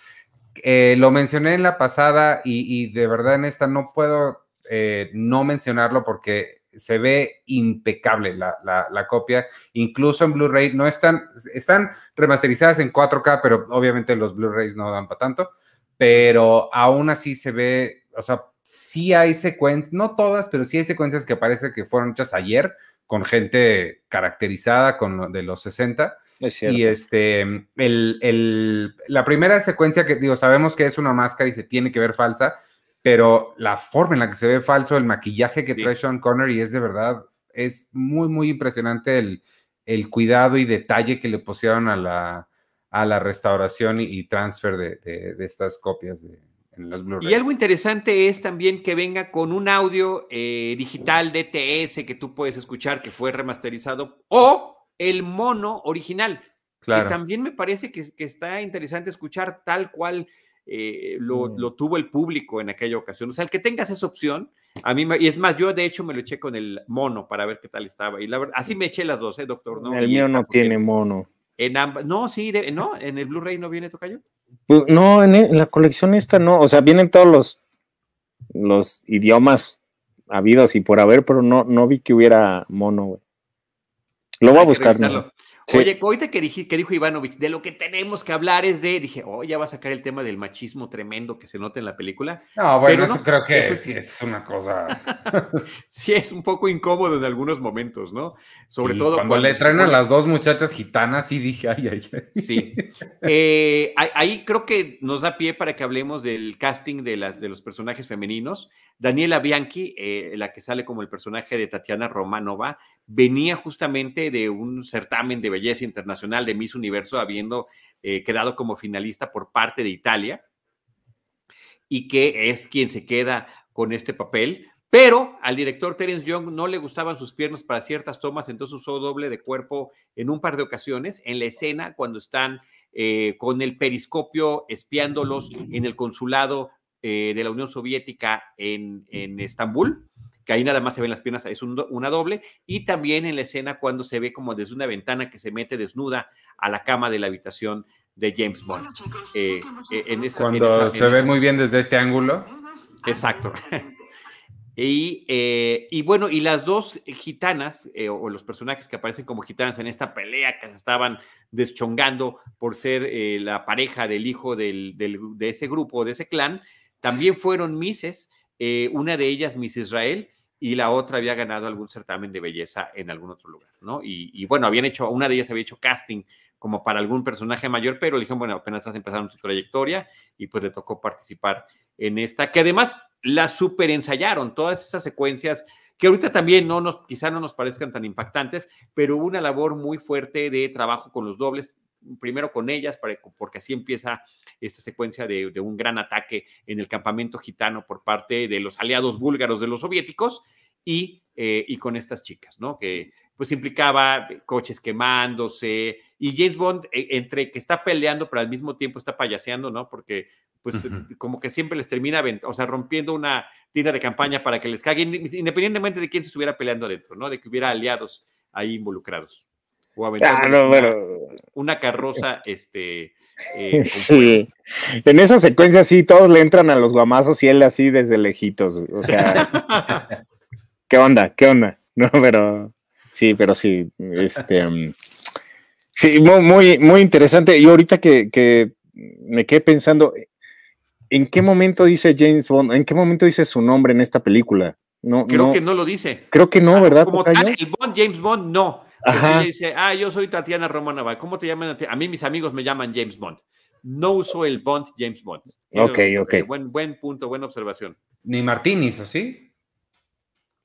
eh, 0.62 0.94
lo 0.98 1.10
mencioné 1.10 1.54
en 1.54 1.62
la 1.62 1.78
pasada 1.78 2.40
y, 2.44 2.92
de 2.92 3.06
verdad 3.06 3.34
en 3.34 3.44
esta 3.44 3.66
no 3.66 3.92
puedo 3.94 4.46
eh, 4.68 5.10
no 5.14 5.44
mencionarlo 5.44 6.04
porque 6.04 6.62
se 6.72 6.98
ve 6.98 7.42
impecable 7.46 8.34
la, 8.34 8.56
la, 8.62 9.06
copia, 9.06 9.46
incluso 9.72 10.24
en 10.24 10.34
Blu-ray, 10.34 10.74
no 10.74 10.86
están, 10.86 11.30
están 11.54 11.90
remasterizadas 12.14 12.78
en 12.80 12.92
4K, 12.92 13.40
pero 13.42 13.66
obviamente 13.70 14.14
los 14.14 14.36
Blu-rays 14.36 14.76
no 14.76 14.90
dan 14.90 15.08
para 15.08 15.18
tanto, 15.18 15.50
pero 15.96 16.68
aún 16.74 17.08
así 17.08 17.34
se 17.34 17.50
ve, 17.50 18.04
o 18.14 18.20
sea, 18.20 18.42
sí 18.62 19.14
hay 19.14 19.32
secuencias, 19.32 19.92
no 19.92 20.16
todas, 20.16 20.48
pero 20.50 20.64
sí 20.64 20.76
hay 20.76 20.84
secuencias 20.84 21.24
que 21.24 21.36
parece 21.36 21.72
que 21.72 21.84
fueron 21.84 22.10
hechas 22.10 22.34
ayer 22.34 22.74
con 23.06 23.24
gente 23.24 24.02
caracterizada 24.08 24.98
con 24.98 25.32
de 25.32 25.42
los 25.42 25.62
60. 25.62 26.18
Y 26.40 26.84
este, 26.84 27.40
el, 27.40 28.18
el, 28.20 28.94
la 29.08 29.24
primera 29.24 29.60
secuencia 29.60 30.04
que 30.04 30.16
digo, 30.16 30.36
sabemos 30.36 30.76
que 30.76 30.84
es 30.86 30.98
una 30.98 31.12
máscara 31.12 31.48
y 31.48 31.52
se 31.52 31.64
tiene 31.64 31.90
que 31.90 32.00
ver 32.00 32.14
falsa, 32.14 32.54
pero 33.02 33.54
la 33.56 33.76
forma 33.76 34.14
en 34.14 34.20
la 34.20 34.28
que 34.28 34.36
se 34.36 34.46
ve 34.46 34.60
falso, 34.60 34.96
el 34.96 35.04
maquillaje 35.04 35.64
que 35.64 35.74
trae 35.74 35.94
Sean 35.94 36.18
Connery 36.18 36.60
es 36.60 36.72
de 36.72 36.80
verdad, 36.80 37.24
es 37.52 37.88
muy, 37.92 38.28
muy 38.28 38.50
impresionante 38.50 39.18
el, 39.18 39.42
el 39.86 40.10
cuidado 40.10 40.56
y 40.56 40.64
detalle 40.64 41.20
que 41.20 41.28
le 41.28 41.38
pusieron 41.38 41.88
a 41.88 41.96
la, 41.96 42.48
a 42.90 43.06
la 43.06 43.18
restauración 43.18 44.00
y, 44.00 44.24
transfer 44.24 44.76
de, 44.76 44.96
de, 45.34 45.44
estas 45.44 45.78
copias 45.78 46.22
de, 46.22 46.38
en 46.76 46.90
los 46.90 47.24
Y 47.24 47.32
algo 47.32 47.50
interesante 47.50 48.28
es 48.28 48.42
también 48.42 48.82
que 48.82 48.94
venga 48.94 49.30
con 49.30 49.52
un 49.52 49.68
audio 49.68 50.26
eh, 50.30 50.74
digital 50.76 51.32
DTS 51.32 52.04
que 52.04 52.16
tú 52.18 52.34
puedes 52.34 52.56
escuchar, 52.56 53.00
que 53.00 53.10
fue 53.10 53.32
remasterizado, 53.32 54.24
o 54.28 54.75
el 54.98 55.22
mono 55.22 55.80
original. 55.84 56.42
Claro. 56.80 57.04
Que 57.04 57.08
también 57.08 57.42
me 57.42 57.52
parece 57.52 57.90
que, 57.90 58.04
que 58.16 58.24
está 58.24 58.60
interesante 58.60 59.10
escuchar 59.10 59.62
tal 59.64 59.90
cual 59.90 60.28
eh, 60.68 61.16
mm. 61.20 61.24
lo, 61.24 61.72
tuvo 61.74 61.96
el 61.96 62.10
público 62.10 62.60
en 62.60 62.70
aquella 62.70 62.98
ocasión. 62.98 63.30
O 63.30 63.32
sea, 63.32 63.44
el 63.44 63.50
que 63.50 63.60
tengas 63.60 63.88
esa 63.90 64.06
opción, 64.06 64.50
a 64.82 64.94
mí, 64.94 65.06
y 65.20 65.28
es 65.28 65.38
más, 65.38 65.56
yo 65.56 65.72
de 65.72 65.84
hecho 65.84 66.02
me 66.02 66.12
lo 66.12 66.20
eché 66.20 66.40
con 66.40 66.56
el 66.56 66.80
mono 66.88 67.28
para 67.28 67.46
ver 67.46 67.60
qué 67.62 67.68
tal 67.68 67.86
estaba. 67.86 68.20
Y 68.20 68.26
la 68.26 68.38
verdad, 68.38 68.54
así 68.56 68.74
me 68.74 68.86
eché 68.86 69.04
las 69.04 69.20
dos, 69.20 69.38
¿eh, 69.38 69.46
doctor? 69.46 69.80
¿no? 69.82 69.96
El 69.96 70.08
mío 70.08 70.28
no 70.28 70.44
tiene 70.44 70.76
mono. 70.78 71.30
En 71.56 71.76
ambas, 71.76 72.04
no, 72.04 72.28
sí, 72.28 72.52
no, 72.72 72.98
en 72.98 73.16
el 73.16 73.26
Blu-ray 73.26 73.58
no 73.58 73.70
viene 73.70 73.88
Tocayo. 73.88 74.20
Pues, 74.66 74.82
no, 74.88 75.22
en, 75.22 75.56
la 75.56 75.66
colección 75.66 76.14
esta 76.14 76.38
no, 76.38 76.58
o 76.60 76.68
sea, 76.68 76.82
vienen 76.82 77.10
todos 77.10 77.26
los, 77.26 77.62
los 78.52 79.02
idiomas 79.06 79.82
habidos 80.28 80.74
y 80.74 80.80
por 80.80 81.00
haber, 81.00 81.24
pero 81.24 81.40
no, 81.40 81.64
no 81.64 81.86
vi 81.86 82.00
que 82.00 82.12
hubiera 82.12 82.66
mono, 82.68 83.20
Lo 84.40 84.52
voy 84.52 84.60
a 84.60 84.64
buscar. 84.64 84.96
Oye, 85.74 85.98
ahorita 86.00 86.30
que, 86.30 86.68
que 86.68 86.76
dijo 86.76 86.94
Ivanovich, 86.94 87.38
de 87.38 87.48
lo 87.48 87.60
que 87.60 87.72
tenemos 87.72 88.22
que 88.22 88.32
hablar 88.32 88.64
es 88.64 88.80
de, 88.80 89.00
dije, 89.00 89.24
oh, 89.26 89.42
ya 89.42 89.58
va 89.58 89.64
a 89.64 89.68
sacar 89.68 89.90
el 89.90 90.00
tema 90.00 90.22
del 90.22 90.38
machismo 90.38 90.88
tremendo 90.88 91.40
que 91.40 91.48
se 91.48 91.58
nota 91.58 91.80
en 91.80 91.86
la 91.86 91.96
película. 91.96 92.44
No, 92.54 92.78
bueno, 92.78 93.02
eso 93.02 93.20
creo 93.24 93.42
que 93.42 93.74
sí 93.74 93.90
es 93.90 94.22
una 94.22 94.44
cosa. 94.44 94.86
sí, 95.88 96.12
es 96.12 96.30
un 96.30 96.44
poco 96.44 96.68
incómodo 96.68 97.18
en 97.18 97.24
algunos 97.24 97.60
momentos, 97.60 98.12
¿no? 98.12 98.36
Sobre 98.68 98.94
todo 98.94 99.16
cuando, 99.16 99.38
le 99.38 99.54
traen 99.54 99.80
a 99.80 99.88
las 99.88 100.08
dos 100.08 100.24
muchachas 100.24 100.72
gitanas 100.72 101.32
y 101.32 101.40
dije, 101.40 101.68
ay, 101.68 101.88
ay, 101.90 102.10
ay. 102.12 102.22
Sí. 102.40 102.74
Eh, 103.22 103.92
ahí 103.96 104.44
creo 104.44 104.66
que 104.66 104.98
nos 105.00 105.22
da 105.22 105.36
pie 105.36 105.52
para 105.52 105.74
que 105.74 105.82
hablemos 105.82 106.22
del 106.22 106.58
casting 106.58 107.02
de, 107.02 107.16
de 107.16 107.48
los 107.48 107.60
personajes 107.60 108.06
femeninos. 108.06 108.70
Daniela 108.98 109.40
Bianchi, 109.40 109.94
eh, 109.98 110.34
la 110.36 110.52
que 110.52 110.60
sale 110.60 110.84
como 110.84 111.02
el 111.02 111.08
personaje 111.08 111.58
de 111.58 111.66
Tatiana 111.66 112.08
Romanova, 112.08 112.78
venía 113.06 113.56
justamente 113.56 114.30
de 114.30 114.50
un 114.50 114.84
certamen 114.84 115.40
de 115.40 115.50
belleza 115.50 115.84
internacional 115.84 116.44
de 116.44 116.54
Miss 116.54 116.74
Universo, 116.74 117.18
habiendo 117.18 117.68
eh, 118.02 118.24
quedado 118.24 118.56
como 118.56 118.76
finalista 118.76 119.32
por 119.32 119.52
parte 119.52 119.82
de 119.82 119.90
Italia, 119.90 120.44
y 121.88 122.08
que 122.08 122.50
es 122.50 122.66
quien 122.66 122.90
se 122.90 123.06
queda 123.06 123.46
con 123.72 123.92
este 123.92 124.12
papel. 124.12 124.66
Pero 124.90 125.38
al 125.42 125.56
director 125.56 125.96
Terence 125.96 126.24
Young 126.24 126.50
no 126.52 126.66
le 126.66 126.78
gustaban 126.78 127.18
sus 127.18 127.32
piernas 127.32 127.62
para 127.62 127.82
ciertas 127.82 128.20
tomas, 128.20 128.48
entonces 128.48 128.74
usó 128.74 128.98
doble 128.98 129.28
de 129.28 129.40
cuerpo 129.40 129.92
en 130.16 130.30
un 130.30 130.40
par 130.40 130.56
de 130.56 130.62
ocasiones 130.62 131.22
en 131.24 131.38
la 131.38 131.44
escena 131.46 131.94
cuando 131.94 132.18
están 132.18 132.60
eh, 132.92 133.36
con 133.38 133.62
el 133.62 133.76
periscopio 133.76 134.64
espiándolos 134.68 135.50
en 135.70 135.84
el 135.84 135.96
consulado 135.96 136.70
eh, 137.02 137.32
de 137.36 137.44
la 137.44 137.50
Unión 137.50 137.68
Soviética 137.68 138.42
en, 138.56 139.04
en 139.10 139.38
Estambul 139.38 140.08
que 140.46 140.52
ahí 140.52 140.62
nada 140.62 140.80
más 140.80 140.94
se 140.94 141.00
ven 141.00 141.10
las 141.10 141.22
piernas, 141.22 141.44
es 141.44 141.60
una 141.60 142.08
doble, 142.08 142.40
y 142.66 142.84
también 142.84 143.26
en 143.26 143.34
la 143.34 143.42
escena 143.42 143.80
cuando 143.80 144.04
se 144.04 144.20
ve 144.20 144.32
como 144.32 144.54
desde 144.54 144.74
una 144.74 144.86
ventana 144.86 145.28
que 145.28 145.40
se 145.40 145.50
mete 145.50 145.76
desnuda 145.76 146.30
a 146.56 146.70
la 146.70 146.84
cama 146.84 147.10
de 147.10 147.18
la 147.18 147.26
habitación 147.26 147.84
de 148.14 148.32
James 148.34 148.64
Bond. 148.64 148.86
Eh, 149.34 149.60
eh, 149.90 150.30
cuando 150.36 150.90
se 150.90 151.08
ve 151.08 151.22
muy 151.22 151.40
bien 151.40 151.58
desde 151.58 151.80
este 151.80 151.96
ángulo. 151.96 152.46
Exacto. 153.06 153.52
Y, 154.78 155.24
eh, 155.26 155.88
y, 155.90 156.02
bueno, 156.02 156.28
y 156.28 156.42
las 156.42 156.66
dos 156.66 157.00
gitanas, 157.06 157.90
o 158.10 158.28
los 158.28 158.44
personajes 158.44 158.86
que 158.86 158.96
aparecen 158.96 159.24
como 159.24 159.40
gitanas 159.40 159.78
en 159.78 159.86
esta 159.86 160.12
pelea 160.12 160.60
que 160.60 160.68
se 160.68 160.76
estaban 160.76 161.18
deschongando 161.50 162.40
por 162.58 162.74
ser 162.74 163.40
la 163.40 163.64
pareja 163.64 164.06
del 164.06 164.26
hijo 164.26 164.54
del, 164.54 164.92
de 164.96 165.48
ese 165.48 165.66
grupo, 165.66 166.04
de 166.04 166.12
ese 166.12 166.28
clan, 166.28 166.60
también 167.00 167.36
fueron 167.36 167.78
Misses, 167.78 168.28
una 168.92 169.16
de 169.16 169.26
ellas 169.26 169.56
Miss 169.56 169.78
Israel, 169.78 170.28
y 170.58 170.74
la 170.74 170.90
otra 170.90 171.18
había 171.18 171.34
ganado 171.34 171.66
algún 171.66 171.88
certamen 171.88 172.32
de 172.32 172.40
belleza 172.40 172.90
en 172.94 173.10
algún 173.10 173.30
otro 173.30 173.50
lugar, 173.50 173.70
¿no? 173.80 174.00
Y, 174.02 174.44
bueno, 174.46 174.66
habían 174.66 174.84
hecho, 174.84 175.10
una 175.10 175.28
de 175.28 175.34
ellas 175.34 175.50
había 175.50 175.62
hecho 175.62 175.78
casting 175.78 176.22
como 176.58 176.82
para 176.82 176.98
algún 176.98 177.22
personaje 177.22 177.68
mayor, 177.68 177.98
pero 177.98 178.16
le 178.16 178.20
dijeron, 178.20 178.38
bueno, 178.38 178.54
apenas 178.54 178.80
estás 178.80 178.96
empezando 178.96 179.30
tu 179.30 179.36
trayectoria 179.38 180.08
y 180.38 180.46
pues 180.46 180.64
le 180.64 180.70
tocó 180.70 181.00
participar 181.00 181.66
en 181.98 182.18
esta, 182.18 182.50
que 182.50 182.60
además 182.60 183.02
la 183.22 183.48
super 183.48 183.90
ensayaron, 183.90 184.54
todas 184.54 184.86
esas 184.86 185.02
secuencias 185.02 185.64
que 185.98 186.06
ahorita 186.06 186.32
también 186.32 186.66
no 186.66 186.80
nos, 186.80 187.06
quizá 187.06 187.30
no 187.30 187.40
nos 187.40 187.54
parezcan 187.54 187.92
tan 187.92 188.04
impactantes, 188.04 188.68
pero 188.94 189.16
hubo 189.16 189.26
una 189.26 189.40
labor 189.40 189.76
muy 189.76 189.98
fuerte 189.98 190.50
de 190.50 190.68
trabajo 190.68 191.10
con 191.10 191.24
los 191.24 191.38
dobles, 191.38 191.74
primero 192.20 192.52
con 192.52 192.70
ellas, 192.70 192.98
porque 193.36 193.58
así 193.58 193.72
empieza 193.72 194.22
esta 194.60 194.80
secuencia 194.80 195.26
de, 195.26 195.60
un 195.60 195.76
gran 195.76 195.98
ataque 195.98 196.46
en 196.66 196.80
el 196.80 196.88
campamento 196.88 197.38
gitano 197.38 197.86
por 197.86 198.04
parte 198.04 198.48
de 198.48 198.60
los 198.60 198.78
aliados 198.78 199.18
búlgaros 199.18 199.60
de 199.60 199.66
los 199.66 199.80
soviéticos 199.80 200.42
y, 200.84 201.22
eh, 201.34 201.64
y 201.66 201.76
con 201.78 201.96
estas 201.96 202.22
chicas, 202.22 202.60
¿no? 202.60 202.78
Que 202.78 203.12
pues 203.36 203.52
implicaba 203.52 204.28
coches 204.46 204.80
quemándose 204.80 206.00
y 206.18 206.36
James 206.36 206.56
Bond 206.56 206.86
eh, 206.90 207.08
entre 207.10 207.50
que 207.50 207.58
está 207.58 207.84
peleando 207.84 208.30
pero 208.30 208.40
al 208.40 208.48
mismo 208.48 208.76
tiempo 208.76 208.98
está 208.98 209.16
payaseando, 209.16 209.70
¿no? 209.70 209.88
Porque 209.88 210.28
pues 210.62 210.84
como 211.18 211.38
que 211.38 211.48
siempre 211.48 211.78
les 211.78 211.86
termina, 211.86 212.24
o 212.42 212.52
sea, 212.52 212.66
rompiendo 212.66 213.14
una 213.14 213.46
tienda 213.70 213.92
de 213.92 214.00
campaña 214.00 214.42
para 214.42 214.58
que 214.58 214.68
les 214.68 214.82
caguen, 214.82 215.14
independientemente 215.14 216.00
de 216.00 216.10
quién 216.10 216.24
se 216.24 216.28
estuviera 216.28 216.58
peleando 216.58 216.86
adentro, 216.86 217.14
¿no? 217.14 217.30
De 217.30 217.40
que 217.40 217.48
hubiera 217.48 217.70
aliados 217.70 218.26
ahí 218.50 218.74
involucrados. 218.74 219.45
O 219.96 220.06
ah, 220.06 220.94
una, 221.54 221.80
carroza, 221.80 222.42
este... 222.44 223.12
Eh, 223.58 223.84
sí, 223.84 224.48
en 225.04 225.20
esa 225.20 225.38
secuencia 225.38 225.84
sí, 225.84 226.02
todos 226.02 226.30
le 226.30 226.40
entran 226.40 226.70
a 226.70 226.74
los 226.74 226.90
guamazos 226.90 227.42
y 227.42 227.48
él 227.48 227.62
así 227.62 227.90
desde 227.90 228.16
lejitos, 228.16 228.80
o 228.90 229.02
sea, 229.02 229.50
¿qué 230.88 230.96
onda? 230.96 231.34
¿Qué 231.34 231.46
onda? 231.46 231.78
No, 231.96 232.10
pero 232.12 232.72
sí, 233.12 233.34
pero 233.34 233.54
sí, 233.54 233.90
este, 233.98 234.66
mm, 234.66 234.94
sí, 235.94 236.18
muy, 236.18 236.78
muy, 236.78 237.00
interesante. 237.02 237.58
Y 237.58 237.66
ahorita 237.66 237.98
que, 237.98 238.30
que 238.30 238.72
me 238.94 239.44
quedé 239.44 239.60
pensando, 239.60 240.14
¿en 241.10 241.26
qué 241.26 241.42
momento 241.42 241.84
dice 241.84 242.16
James 242.18 242.48
Bond? 242.48 242.72
¿En 242.72 242.86
qué 242.86 242.94
momento 242.94 243.26
dice 243.26 243.44
su 243.44 243.60
nombre 243.62 243.92
en 243.92 244.00
esta 244.00 244.20
película? 244.20 244.76
No, 245.02 245.26
creo 245.26 245.52
que 245.52 245.60
no 245.60 245.72
lo 245.74 245.84
dice. 245.84 246.24
Creo 246.30 246.50
que 246.50 246.60
no, 246.60 246.80
¿verdad? 246.80 247.04
Como 247.04 247.22
tal, 247.22 247.48
el 247.48 247.72
Bond, 247.78 247.94
James 247.96 248.20
Bond, 248.20 248.52
no. 248.52 248.85
Dice, 249.44 249.74
ah, 249.76 249.94
yo 249.94 250.10
soy 250.10 250.28
Tatiana 250.28 250.68
Romanova. 250.68 251.18
¿Cómo 251.18 251.38
te 251.38 251.46
llaman? 251.46 251.76
A 251.88 251.96
mí 251.96 252.08
mis 252.08 252.24
amigos 252.24 252.52
me 252.52 252.64
llaman 252.64 252.92
James 252.94 253.18
Bond. 253.18 253.38
No 253.82 254.12
uso 254.12 254.44
el 254.44 254.58
Bond 254.58 254.86
James 254.98 255.22
Bond. 255.22 255.42
Ok, 255.70 255.98
ok. 256.20 256.34
Buen, 256.46 256.72
buen 256.72 256.98
punto, 256.98 257.28
buena 257.28 257.46
observación. 257.46 257.96
Ni 258.24 258.42
Martínez, 258.42 259.00
¿o 259.00 259.06
sí? 259.06 259.52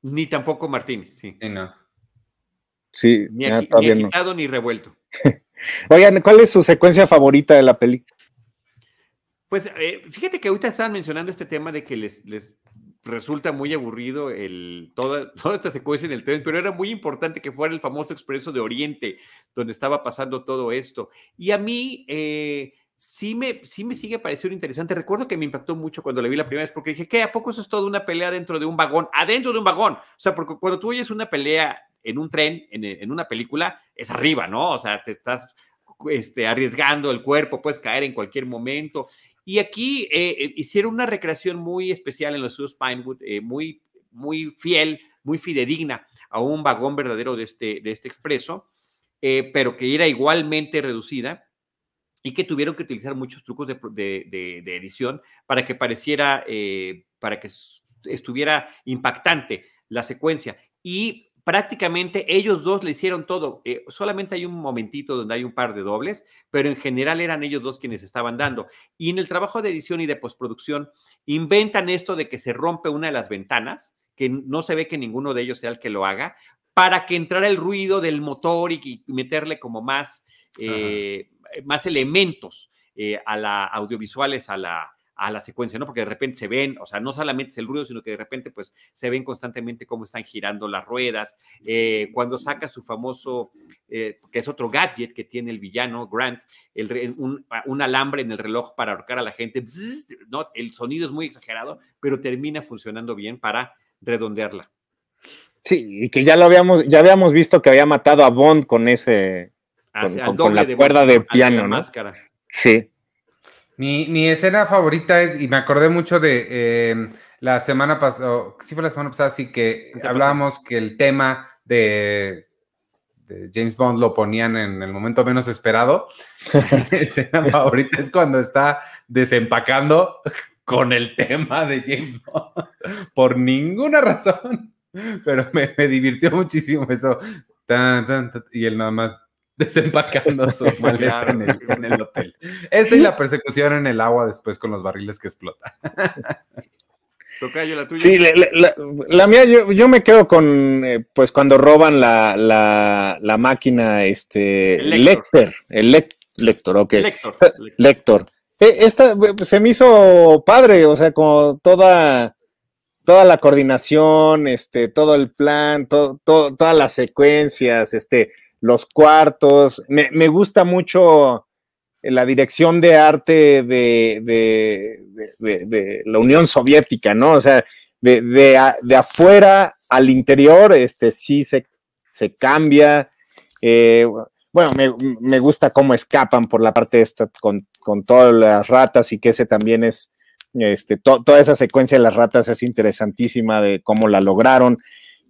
Ni 0.02 0.26
tampoco 0.28 0.68
Martínez, 0.68 1.16
sí. 1.16 1.38
sí 1.40 1.50
no. 1.50 1.72
Sí, 2.92 3.28
ni, 3.32 3.46
agitado 3.46 4.34
ni 4.34 4.48
revuelto. 4.48 4.96
Oigan, 5.90 6.22
¿cuál 6.22 6.40
es 6.40 6.50
su 6.50 6.64
secuencia 6.64 7.08
favorita 7.08 7.54
de 7.54 7.64
la 7.64 7.78
película? 7.78 8.18
Pues 9.48 9.70
eh, 9.78 10.02
fíjate 10.10 10.40
que 10.40 10.48
ahorita 10.48 10.70
estaban 10.70 10.94
mencionando 10.94 11.30
este 11.30 11.46
tema 11.46 11.72
de 11.72 11.84
que 11.84 11.96
les, 11.96 12.26
les 12.26 12.56
resulta 13.04 13.52
muy 13.52 13.74
aburrido 13.74 14.30
el, 14.30 14.92
toda, 14.96 15.32
toda 15.42 15.56
esta 15.56 15.70
secuencia 15.70 16.06
en 16.06 16.14
el 16.14 16.24
tren, 16.24 16.44
pero 16.44 16.58
era 16.58 16.72
muy 16.72 16.90
importante 16.90 17.42
que 17.42 17.52
fuera 17.52 17.74
el 17.74 17.80
famoso 17.80 18.14
expreso 18.14 18.52
de 18.52 18.60
Oriente, 18.60 19.18
donde 19.56 19.72
estaba 19.72 20.04
pasando 20.04 20.44
todo 20.44 20.72
esto. 20.72 21.10
Y 21.38 21.52
a 21.52 21.58
mí 21.58 22.06
eh, 22.08 22.74
sí, 22.96 23.36
me, 23.36 23.62
sí 23.64 23.84
me 23.84 23.96
sigue 23.96 24.20
pareciendo 24.20 24.54
interesante. 24.54 24.96
Recuerdo 24.96 25.28
que 25.28 25.38
me 25.38 25.46
impactó 25.46 25.76
mucho 25.76 26.04
cuando 26.04 26.22
le 26.22 26.30
vi 26.30 26.36
la 26.36 26.46
primera 26.46 26.64
vez, 26.64 26.72
porque 26.72 26.92
dije, 26.92 27.08
¿qué? 27.08 27.24
¿A 27.24 27.32
poco 27.32 27.52
eso 27.52 27.62
es 27.62 27.68
todo 27.68 27.88
una 27.88 28.06
pelea 28.06 28.32
dentro 28.32 28.60
de 28.60 28.66
un 28.66 28.78
vagón? 28.78 29.10
Adentro 29.14 29.52
de 29.52 29.60
un 29.60 29.66
vagón. 29.66 29.94
O 29.94 30.20
sea, 30.20 30.36
porque 30.36 30.56
cuando 30.60 30.80
tú 30.80 30.90
oyes 30.90 31.10
una 31.10 31.30
pelea 31.30 31.82
en 32.04 32.18
un 32.18 32.30
tren, 32.30 32.66
en, 32.72 32.84
en 32.84 33.12
una 33.12 33.28
película, 33.28 33.82
es 33.96 34.10
arriba, 34.10 34.48
¿no? 34.48 34.72
O 34.72 34.80
sea, 34.80 35.04
te 35.04 35.12
estás 35.12 35.48
este, 36.10 36.48
arriesgando 36.48 37.12
el 37.12 37.22
cuerpo, 37.22 37.62
puedes 37.62 37.80
caer 37.80 38.04
en 38.04 38.14
cualquier 38.14 38.46
momento. 38.46 39.08
Y 39.44 39.60
aquí 39.60 40.08
eh, 40.12 40.54
hicieron 40.56 40.94
una 40.94 41.06
recreación 41.06 41.58
muy 41.58 41.92
especial 41.92 42.36
en 42.36 42.42
los 42.42 42.54
estudios 42.54 42.76
Pinewood, 42.76 43.22
muy, 43.42 43.82
muy 44.12 44.54
fiel, 44.58 45.00
muy 45.24 45.38
fidedigna 45.38 46.08
a 46.30 46.40
un 46.40 46.64
vagón 46.64 46.96
verdadero 46.96 47.36
de 47.36 47.44
este, 47.44 47.82
de 47.82 47.92
este 47.92 48.08
expreso, 48.08 48.68
pero 49.20 49.78
que 49.78 49.94
era 49.94 50.08
igualmente 50.08 50.82
reducida 50.82 51.46
y 52.24 52.34
que 52.34 52.44
tuvieron 52.44 52.76
que 52.76 52.84
utilizar 52.84 53.16
muchos 53.16 53.44
trucos 53.44 53.68
de, 53.68 54.64
edición 54.66 55.22
para 55.46 55.66
que 55.66 55.76
pareciera, 55.76 56.44
para 57.20 57.40
que 57.40 57.50
estuviera 58.06 58.70
impactante 58.86 59.66
la 59.90 60.04
secuencia. 60.04 60.58
Y 60.84 61.31
prácticamente 61.44 62.36
ellos 62.36 62.64
dos 62.64 62.84
le 62.84 62.92
hicieron 62.92 63.26
todo. 63.26 63.62
Eh, 63.66 63.84
solamente 63.88 64.36
hay 64.36 64.46
un 64.46 64.54
momentito 64.54 65.16
donde 65.16 65.36
hay 65.36 65.44
un 65.44 65.54
par 65.54 65.74
de 65.74 65.82
dobles, 65.82 66.24
pero 66.50 66.70
en 66.70 66.76
general 66.76 67.22
eran 67.22 67.44
ellos 67.44 67.62
dos 67.62 67.80
quienes 67.80 68.04
estaban 68.04 68.38
dando. 68.38 68.68
Y 68.98 69.10
en 69.10 69.20
el 69.20 69.28
trabajo 69.28 69.62
de 69.62 69.70
edición 69.70 70.02
y 70.02 70.06
de 70.06 70.16
postproducción 70.16 70.90
inventan 71.26 71.90
esto 71.90 72.16
de 72.16 72.30
que 72.30 72.40
se 72.40 72.54
rompe 72.54 72.90
una 72.90 73.08
de 73.08 73.14
las 73.14 73.30
ventanas, 73.30 73.96
que 74.16 74.30
no 74.30 74.62
se 74.62 74.76
ve 74.76 74.88
que 74.88 74.98
ninguno 74.98 75.34
de 75.34 75.42
ellos 75.42 75.60
sea 75.60 75.70
el 75.70 75.80
que 75.80 75.90
lo 75.90 76.06
haga, 76.06 76.36
para 76.74 77.06
que 77.06 77.16
entrara 77.16 77.48
el 77.48 77.58
ruido 77.58 78.02
del 78.02 78.22
motor 78.22 78.72
y, 78.72 79.04
meterle 79.08 79.60
como 79.60 79.82
más, 79.82 80.24
eh, 80.58 81.30
más 81.66 81.86
elementos 81.86 82.72
eh, 82.96 83.22
a 83.26 83.38
la 83.38 83.66
audiovisuales 83.66 84.50
a 84.50 84.58
la, 84.58 84.92
a 85.22 85.30
la 85.30 85.40
secuencia, 85.40 85.78
¿no? 85.78 85.86
Porque 85.86 86.00
de 86.00 86.06
repente 86.06 86.36
se 86.36 86.48
ven, 86.48 86.78
o 86.82 86.86
sea, 86.88 87.00
no 87.00 87.14
solamente 87.14 87.52
es 87.52 87.58
el 87.60 87.68
ruido, 87.68 87.86
sino 87.86 88.02
que 88.02 88.10
de 88.10 88.18
repente 88.18 88.50
pues 88.50 88.74
se 88.92 89.08
ven 89.12 89.24
constantemente 89.24 89.86
cómo 89.86 90.04
están 90.04 90.24
girando 90.24 90.68
las 90.68 90.84
ruedas. 90.84 91.36
Eh, 91.64 92.10
cuando 92.12 92.40
saca 92.40 92.68
su 92.68 92.82
famoso, 92.82 93.52
eh, 93.88 94.20
que 94.32 94.40
es 94.40 94.48
otro 94.48 94.72
gadget 94.72 95.14
que 95.14 95.24
tiene 95.24 95.52
el 95.52 95.60
villano 95.60 96.08
Grant, 96.08 96.42
el, 96.74 97.14
un, 97.20 97.82
alambre 97.84 98.24
en 98.24 98.32
el 98.32 98.40
reloj 98.40 98.74
para 98.76 98.94
ahorcar 98.94 99.20
a 99.20 99.22
la 99.22 99.32
gente, 99.32 99.64
¿no? 100.30 100.48
El 100.56 100.74
sonido 100.74 101.06
es 101.06 101.12
muy 101.12 101.28
exagerado, 101.28 101.78
pero 102.00 102.20
termina 102.20 102.64
funcionando 102.64 103.14
bien 103.14 103.40
para 103.40 103.76
redondearla. 104.02 104.72
Sí, 105.64 106.06
y 106.06 106.10
que 106.10 106.24
ya 106.24 106.36
lo 106.36 106.46
habíamos, 106.46 106.84
ya 106.88 106.98
habíamos 106.98 107.32
visto 107.32 107.62
que 107.62 107.70
había 107.70 107.86
matado 107.86 108.26
a 108.26 108.30
Bond 108.32 108.66
con 108.66 108.88
ese, 108.88 109.54
con, 110.36 110.56
la 110.56 110.66
cuerda 110.76 111.06
de 111.06 111.22
piano, 111.22 111.62
¿no? 111.62 111.78
Máscara. 111.78 112.16
Sí. 112.50 112.92
Mi, 113.82 114.28
escena 114.28 114.68
favorita 114.68 115.24
es, 115.24 115.42
y 115.42 115.48
me 115.48 115.58
acordé 115.58 115.90
mucho 115.90 116.20
de 116.20 116.92
em, 116.92 117.12
la 117.40 117.60
semana 117.62 117.98
pasada, 117.98 118.54
sí 118.60 118.76
fue 118.76 118.84
la 118.84 118.92
semana 118.92 119.10
pasada, 119.10 119.32
sí 119.32 119.52
que 119.52 119.92
hablábamos 120.04 120.60
que 120.64 120.78
el 120.78 120.98
tema 120.98 121.50
de, 121.66 122.48
James 123.52 123.76
Bond 123.78 123.98
lo 123.98 124.12
ponían 124.12 124.56
en 124.56 124.84
el 124.84 124.94
momento 124.94 125.26
menos 125.26 125.48
esperado. 125.48 126.10
Mi 126.92 127.00
escena 127.00 127.44
favorita 127.44 128.00
es 128.00 128.12
cuando 128.12 128.40
está 128.40 128.82
desempacando 129.08 130.18
con 130.64 130.94
el 130.94 131.16
tema 131.16 131.66
de 131.66 131.82
James 131.82 132.22
Bond, 132.24 132.68
por 133.16 133.36
ninguna 133.36 134.00
razón, 134.00 134.76
pero 135.26 135.48
me, 135.54 135.70
divirtió 135.88 136.30
muchísimo 136.30 136.86
eso. 136.88 137.18
y 138.52 138.64
él 138.64 138.78
nada 138.78 138.92
más 138.92 139.18
desempacando 139.62 140.50
su 140.50 140.66
maleta 140.80 141.28
en, 141.30 141.86
el, 141.86 142.02
hotel. 142.02 142.36
Esa 142.70 142.96
y 142.96 143.00
la 143.00 143.16
persecución 143.16 143.74
en 143.74 143.88
el 143.88 144.02
agua 144.02 144.26
después 144.26 144.58
con 144.58 144.72
los 144.72 144.84
barriles 144.84 145.20
que 145.20 145.28
explota. 145.28 145.78
la 147.42 147.88
tuya. 147.88 148.02
Sí, 148.02 148.20
la, 149.08 149.28
mía, 149.28 149.44
yo, 149.46 149.88
me 149.88 150.04
quedo 150.04 150.28
con, 150.28 150.84
eh, 150.86 151.04
pues 151.14 151.32
cuando 151.32 151.58
roban 151.58 152.00
la, 152.00 152.36
la, 152.38 153.38
máquina, 153.38 154.06
este, 154.06 154.76
el 154.76 155.04
Lector, 155.04 155.54
el 155.70 155.92
Lector, 156.38 156.78
ok. 156.78 156.94
Lector. 156.94 157.38
Lector. 157.78 158.26
E, 158.60 158.86
esta 158.86 159.16
se 159.44 159.60
me 159.60 159.70
hizo 159.70 160.44
padre, 160.46 160.86
o 160.86 160.96
sea, 160.96 161.12
como 161.12 161.60
toda, 161.64 162.36
toda 163.06 163.26
la 163.26 163.38
coordinación, 163.38 164.48
este, 164.48 164.88
todo 164.88 165.16
el 165.16 165.32
plan, 165.32 165.88
todo, 165.88 166.20
todas 166.24 166.78
las 166.78 166.94
secuencias, 166.94 167.96
este, 167.96 168.32
los 168.62 168.86
cuartos. 168.86 169.84
Me, 169.90 170.28
gusta 170.28 170.64
mucho 170.64 171.48
la 172.02 172.26
dirección 172.26 172.80
de 172.80 172.96
arte 172.96 173.64
de, 173.64 174.22
de, 175.40 176.02
la 176.06 176.20
Unión 176.20 176.48
Soviética, 176.48 177.14
¿no? 177.14 177.34
O 177.34 177.42
sea, 177.42 177.66
de, 178.00 178.96
afuera 178.96 179.76
al 179.90 180.10
interior, 180.10 180.74
este 180.74 181.12
sí 181.12 181.44
se, 181.44 181.66
se 182.10 182.34
cambia. 182.36 183.10
Eh, 183.62 184.08
bueno, 184.54 184.72
me, 185.22 185.40
gusta 185.40 185.70
cómo 185.70 185.94
escapan 185.94 186.46
por 186.46 186.62
la 186.62 186.74
parte 186.74 187.02
esta 187.02 187.28
con, 187.40 187.68
con, 187.80 188.04
todas 188.04 188.34
las 188.34 188.68
ratas 188.68 189.12
y 189.14 189.20
que 189.20 189.30
ese 189.30 189.46
también 189.46 189.84
es, 189.84 190.12
este, 190.54 190.98
toda 190.98 191.40
esa 191.40 191.56
secuencia 191.56 191.98
de 191.98 192.04
las 192.04 192.16
ratas 192.16 192.50
es 192.50 192.62
interesantísima 192.62 193.62
de 193.62 193.82
cómo 193.82 194.08
la 194.08 194.20
lograron. 194.20 194.78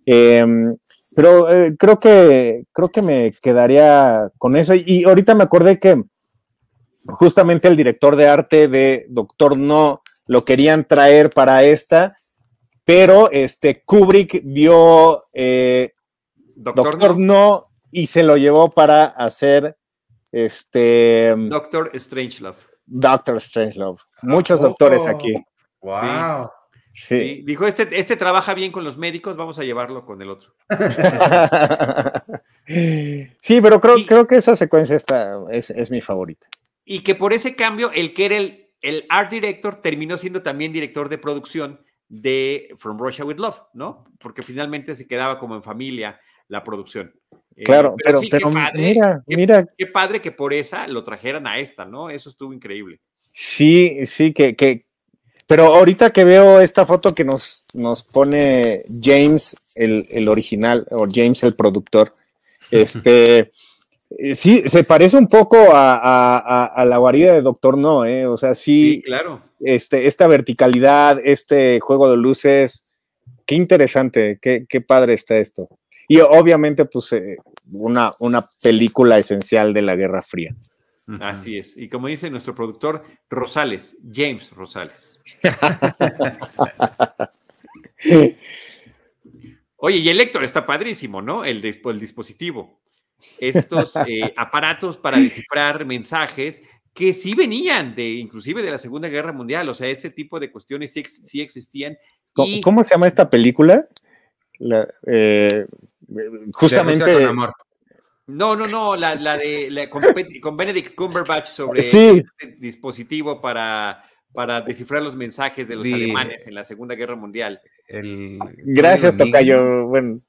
Em, 0.05 0.75
pero 1.15 1.51
eh, 1.51 1.75
creo 1.77 1.99
que 1.99 2.63
creo 2.71 2.89
que 2.89 3.01
me 3.01 3.33
quedaría 3.41 4.29
con 4.37 4.55
eso. 4.55 4.73
Y 4.75 5.03
ahorita 5.03 5.35
me 5.35 5.43
acordé 5.43 5.79
que 5.79 6.03
justamente 7.05 7.67
el 7.67 7.77
director 7.77 8.15
de 8.15 8.27
arte 8.27 8.67
de 8.67 9.05
Doctor 9.09 9.57
No 9.57 10.01
lo 10.25 10.43
querían 10.43 10.85
traer 10.85 11.29
para 11.29 11.63
esta, 11.63 12.17
pero 12.85 13.29
este 13.31 13.83
Kubrick 13.83 14.41
vio 14.43 15.23
eh, 15.33 15.91
Doctor, 16.55 17.17
no. 17.17 17.67
y 17.91 18.07
se 18.07 18.23
lo 18.23 18.37
llevó 18.37 18.69
para 18.69 19.05
hacer 19.05 19.77
este 20.31 21.33
Doctor 21.37 21.91
Strangelove. 21.93 22.57
Doctor 22.85 23.41
Strangelove. 23.41 23.99
Muchos 24.21 24.61
doctores 24.61 25.05
aquí. 25.07 25.33
Wow. 25.81 25.99
Sí. 26.01 26.60
Dijo, 26.93 27.65
este, 27.67 27.87
este 27.97 28.17
trabaja 28.17 28.53
bien 28.53 28.71
con 28.71 28.83
los 28.83 28.97
médicos, 28.97 29.37
vamos 29.37 29.57
a 29.59 29.63
llevarlo 29.63 30.05
con 30.05 30.21
el 30.21 30.29
otro. 30.29 30.53
sí, 32.65 33.61
pero 33.61 33.79
creo, 33.79 33.95
creo 34.05 34.27
que 34.27 34.35
esa 34.35 34.55
secuencia 34.55 34.95
está, 34.95 35.39
es, 35.49 35.89
mi 35.89 36.01
favorita. 36.01 36.47
Y 36.83 37.01
que 37.01 37.15
por 37.15 37.31
ese 37.33 37.55
cambio, 37.55 37.91
el 37.93 38.13
que 38.13 38.25
era 38.25 38.37
el, 38.37 38.67
el 38.81 39.05
art 39.09 39.31
director 39.31 39.81
terminó 39.81 40.17
siendo 40.17 40.43
también 40.43 40.73
director 40.73 41.07
de 41.07 41.17
producción 41.17 41.79
de 42.09 42.69
From 42.77 42.99
Russia 42.99 43.23
with 43.23 43.37
Love, 43.37 43.61
¿no? 43.73 44.03
Porque 44.19 44.41
finalmente 44.41 44.95
se 44.97 45.07
quedaba 45.07 45.39
como 45.39 45.55
en 45.55 45.63
familia 45.63 46.19
la 46.49 46.61
producción. 46.63 47.13
Eh, 47.55 47.63
claro, 47.63 47.95
pero, 48.03 48.19
pero, 48.29 48.49
mira, 48.73 49.19
mira. 49.27 49.65
Qué 49.77 49.87
padre 49.87 50.21
que 50.21 50.31
por 50.31 50.53
esa 50.53 50.87
lo 50.87 51.05
trajeran 51.05 51.47
a 51.47 51.59
esta, 51.59 51.85
¿no? 51.85 52.09
Eso 52.09 52.29
estuvo 52.29 52.51
increíble. 52.51 52.99
Sí, 53.31 54.05
sí, 54.05 54.33
que, 54.33 54.57
que, 54.57 54.85
pero 55.51 55.65
ahorita 55.65 56.13
que 56.13 56.23
veo 56.23 56.61
esta 56.61 56.85
foto 56.85 57.13
que 57.13 57.25
nos, 57.25 57.65
nos 57.73 58.03
pone 58.03 58.83
James, 59.01 59.57
el, 59.75 60.29
original, 60.29 60.87
o 60.91 61.07
James, 61.11 61.43
el 61.43 61.55
productor, 61.55 62.15
este, 62.71 63.51
eh, 64.17 64.33
sí, 64.33 64.63
se 64.69 64.85
parece 64.85 65.17
un 65.17 65.27
poco 65.27 65.57
a, 65.73 66.85
la 66.87 66.97
guarida 66.99 67.33
de 67.33 67.41
Doctor 67.41 67.77
No, 67.77 68.05
¿eh? 68.05 68.27
O 68.27 68.37
sea, 68.37 68.55
sí, 68.55 69.01
claro. 69.03 69.41
Este, 69.59 70.07
esta 70.07 70.25
verticalidad, 70.25 71.19
este 71.21 71.81
juego 71.81 72.09
de 72.09 72.15
luces, 72.15 72.85
qué 73.45 73.55
interesante, 73.55 74.39
qué, 74.41 74.65
qué 74.69 74.79
padre 74.79 75.15
está 75.15 75.37
esto. 75.37 75.67
Y 76.07 76.21
obviamente, 76.21 76.85
pues, 76.85 77.11
eh, 77.11 77.35
una, 77.73 78.11
una 78.21 78.41
película 78.63 79.17
esencial 79.17 79.73
de 79.73 79.81
la 79.81 79.97
Guerra 79.97 80.21
Fría. 80.21 80.55
Así 81.19 81.57
es. 81.57 81.75
Y 81.77 81.89
como 81.89 82.07
dice 82.07 82.29
nuestro 82.29 82.55
productor, 82.55 83.03
Rosales, 83.29 83.97
James 84.11 84.51
Rosales. 84.51 85.19
Oye, 89.77 89.97
y 89.97 90.09
el 90.09 90.17
lector 90.17 90.43
está 90.43 90.65
padrísimo, 90.65 91.21
¿no? 91.21 91.43
El, 91.43 91.63
el 91.65 91.99
dispositivo. 91.99 92.79
Estos 93.39 93.95
eh, 94.07 94.33
aparatos 94.37 94.97
para 94.97 95.17
descifrar 95.17 95.85
mensajes 95.85 96.61
que 96.93 97.13
sí 97.13 97.33
venían 97.35 97.95
de, 97.95 98.09
inclusive 98.09 98.61
de 98.61 98.71
la 98.71 98.77
Segunda 98.77 99.07
Guerra 99.07 99.31
Mundial, 99.31 99.69
o 99.69 99.73
sea, 99.73 99.87
ese 99.87 100.09
tipo 100.09 100.39
de 100.39 100.51
cuestiones 100.51 100.91
sí, 100.93 101.41
existían. 101.41 101.97
¿Cómo, 102.33 102.83
se 102.83 102.93
llama 102.93 103.07
esta 103.07 103.29
película? 103.29 103.85
Eh, 105.07 105.65
justamente. 106.53 107.27
No, 108.31 108.55
no, 108.55 108.67
no, 108.67 108.95
la, 108.95 109.37
de 109.37 109.89
con, 109.89 110.57
Benedict 110.57 110.95
Cumberbatch 110.95 111.47
sobre 111.47 111.81
este 111.81 112.55
dispositivo 112.57 113.41
para, 113.41 114.03
para 114.33 114.61
descifrar 114.61 115.01
los 115.01 115.15
mensajes 115.15 115.67
de 115.67 115.75
los 115.75 115.85
alemanes 115.85 116.47
en 116.47 116.55
la 116.55 116.63
Segunda 116.63 116.95
Guerra 116.95 117.15
Mundial. 117.15 117.59
Gracias, 117.89 119.17
Tocayo. 119.17 119.87
Bueno, 119.87 120.19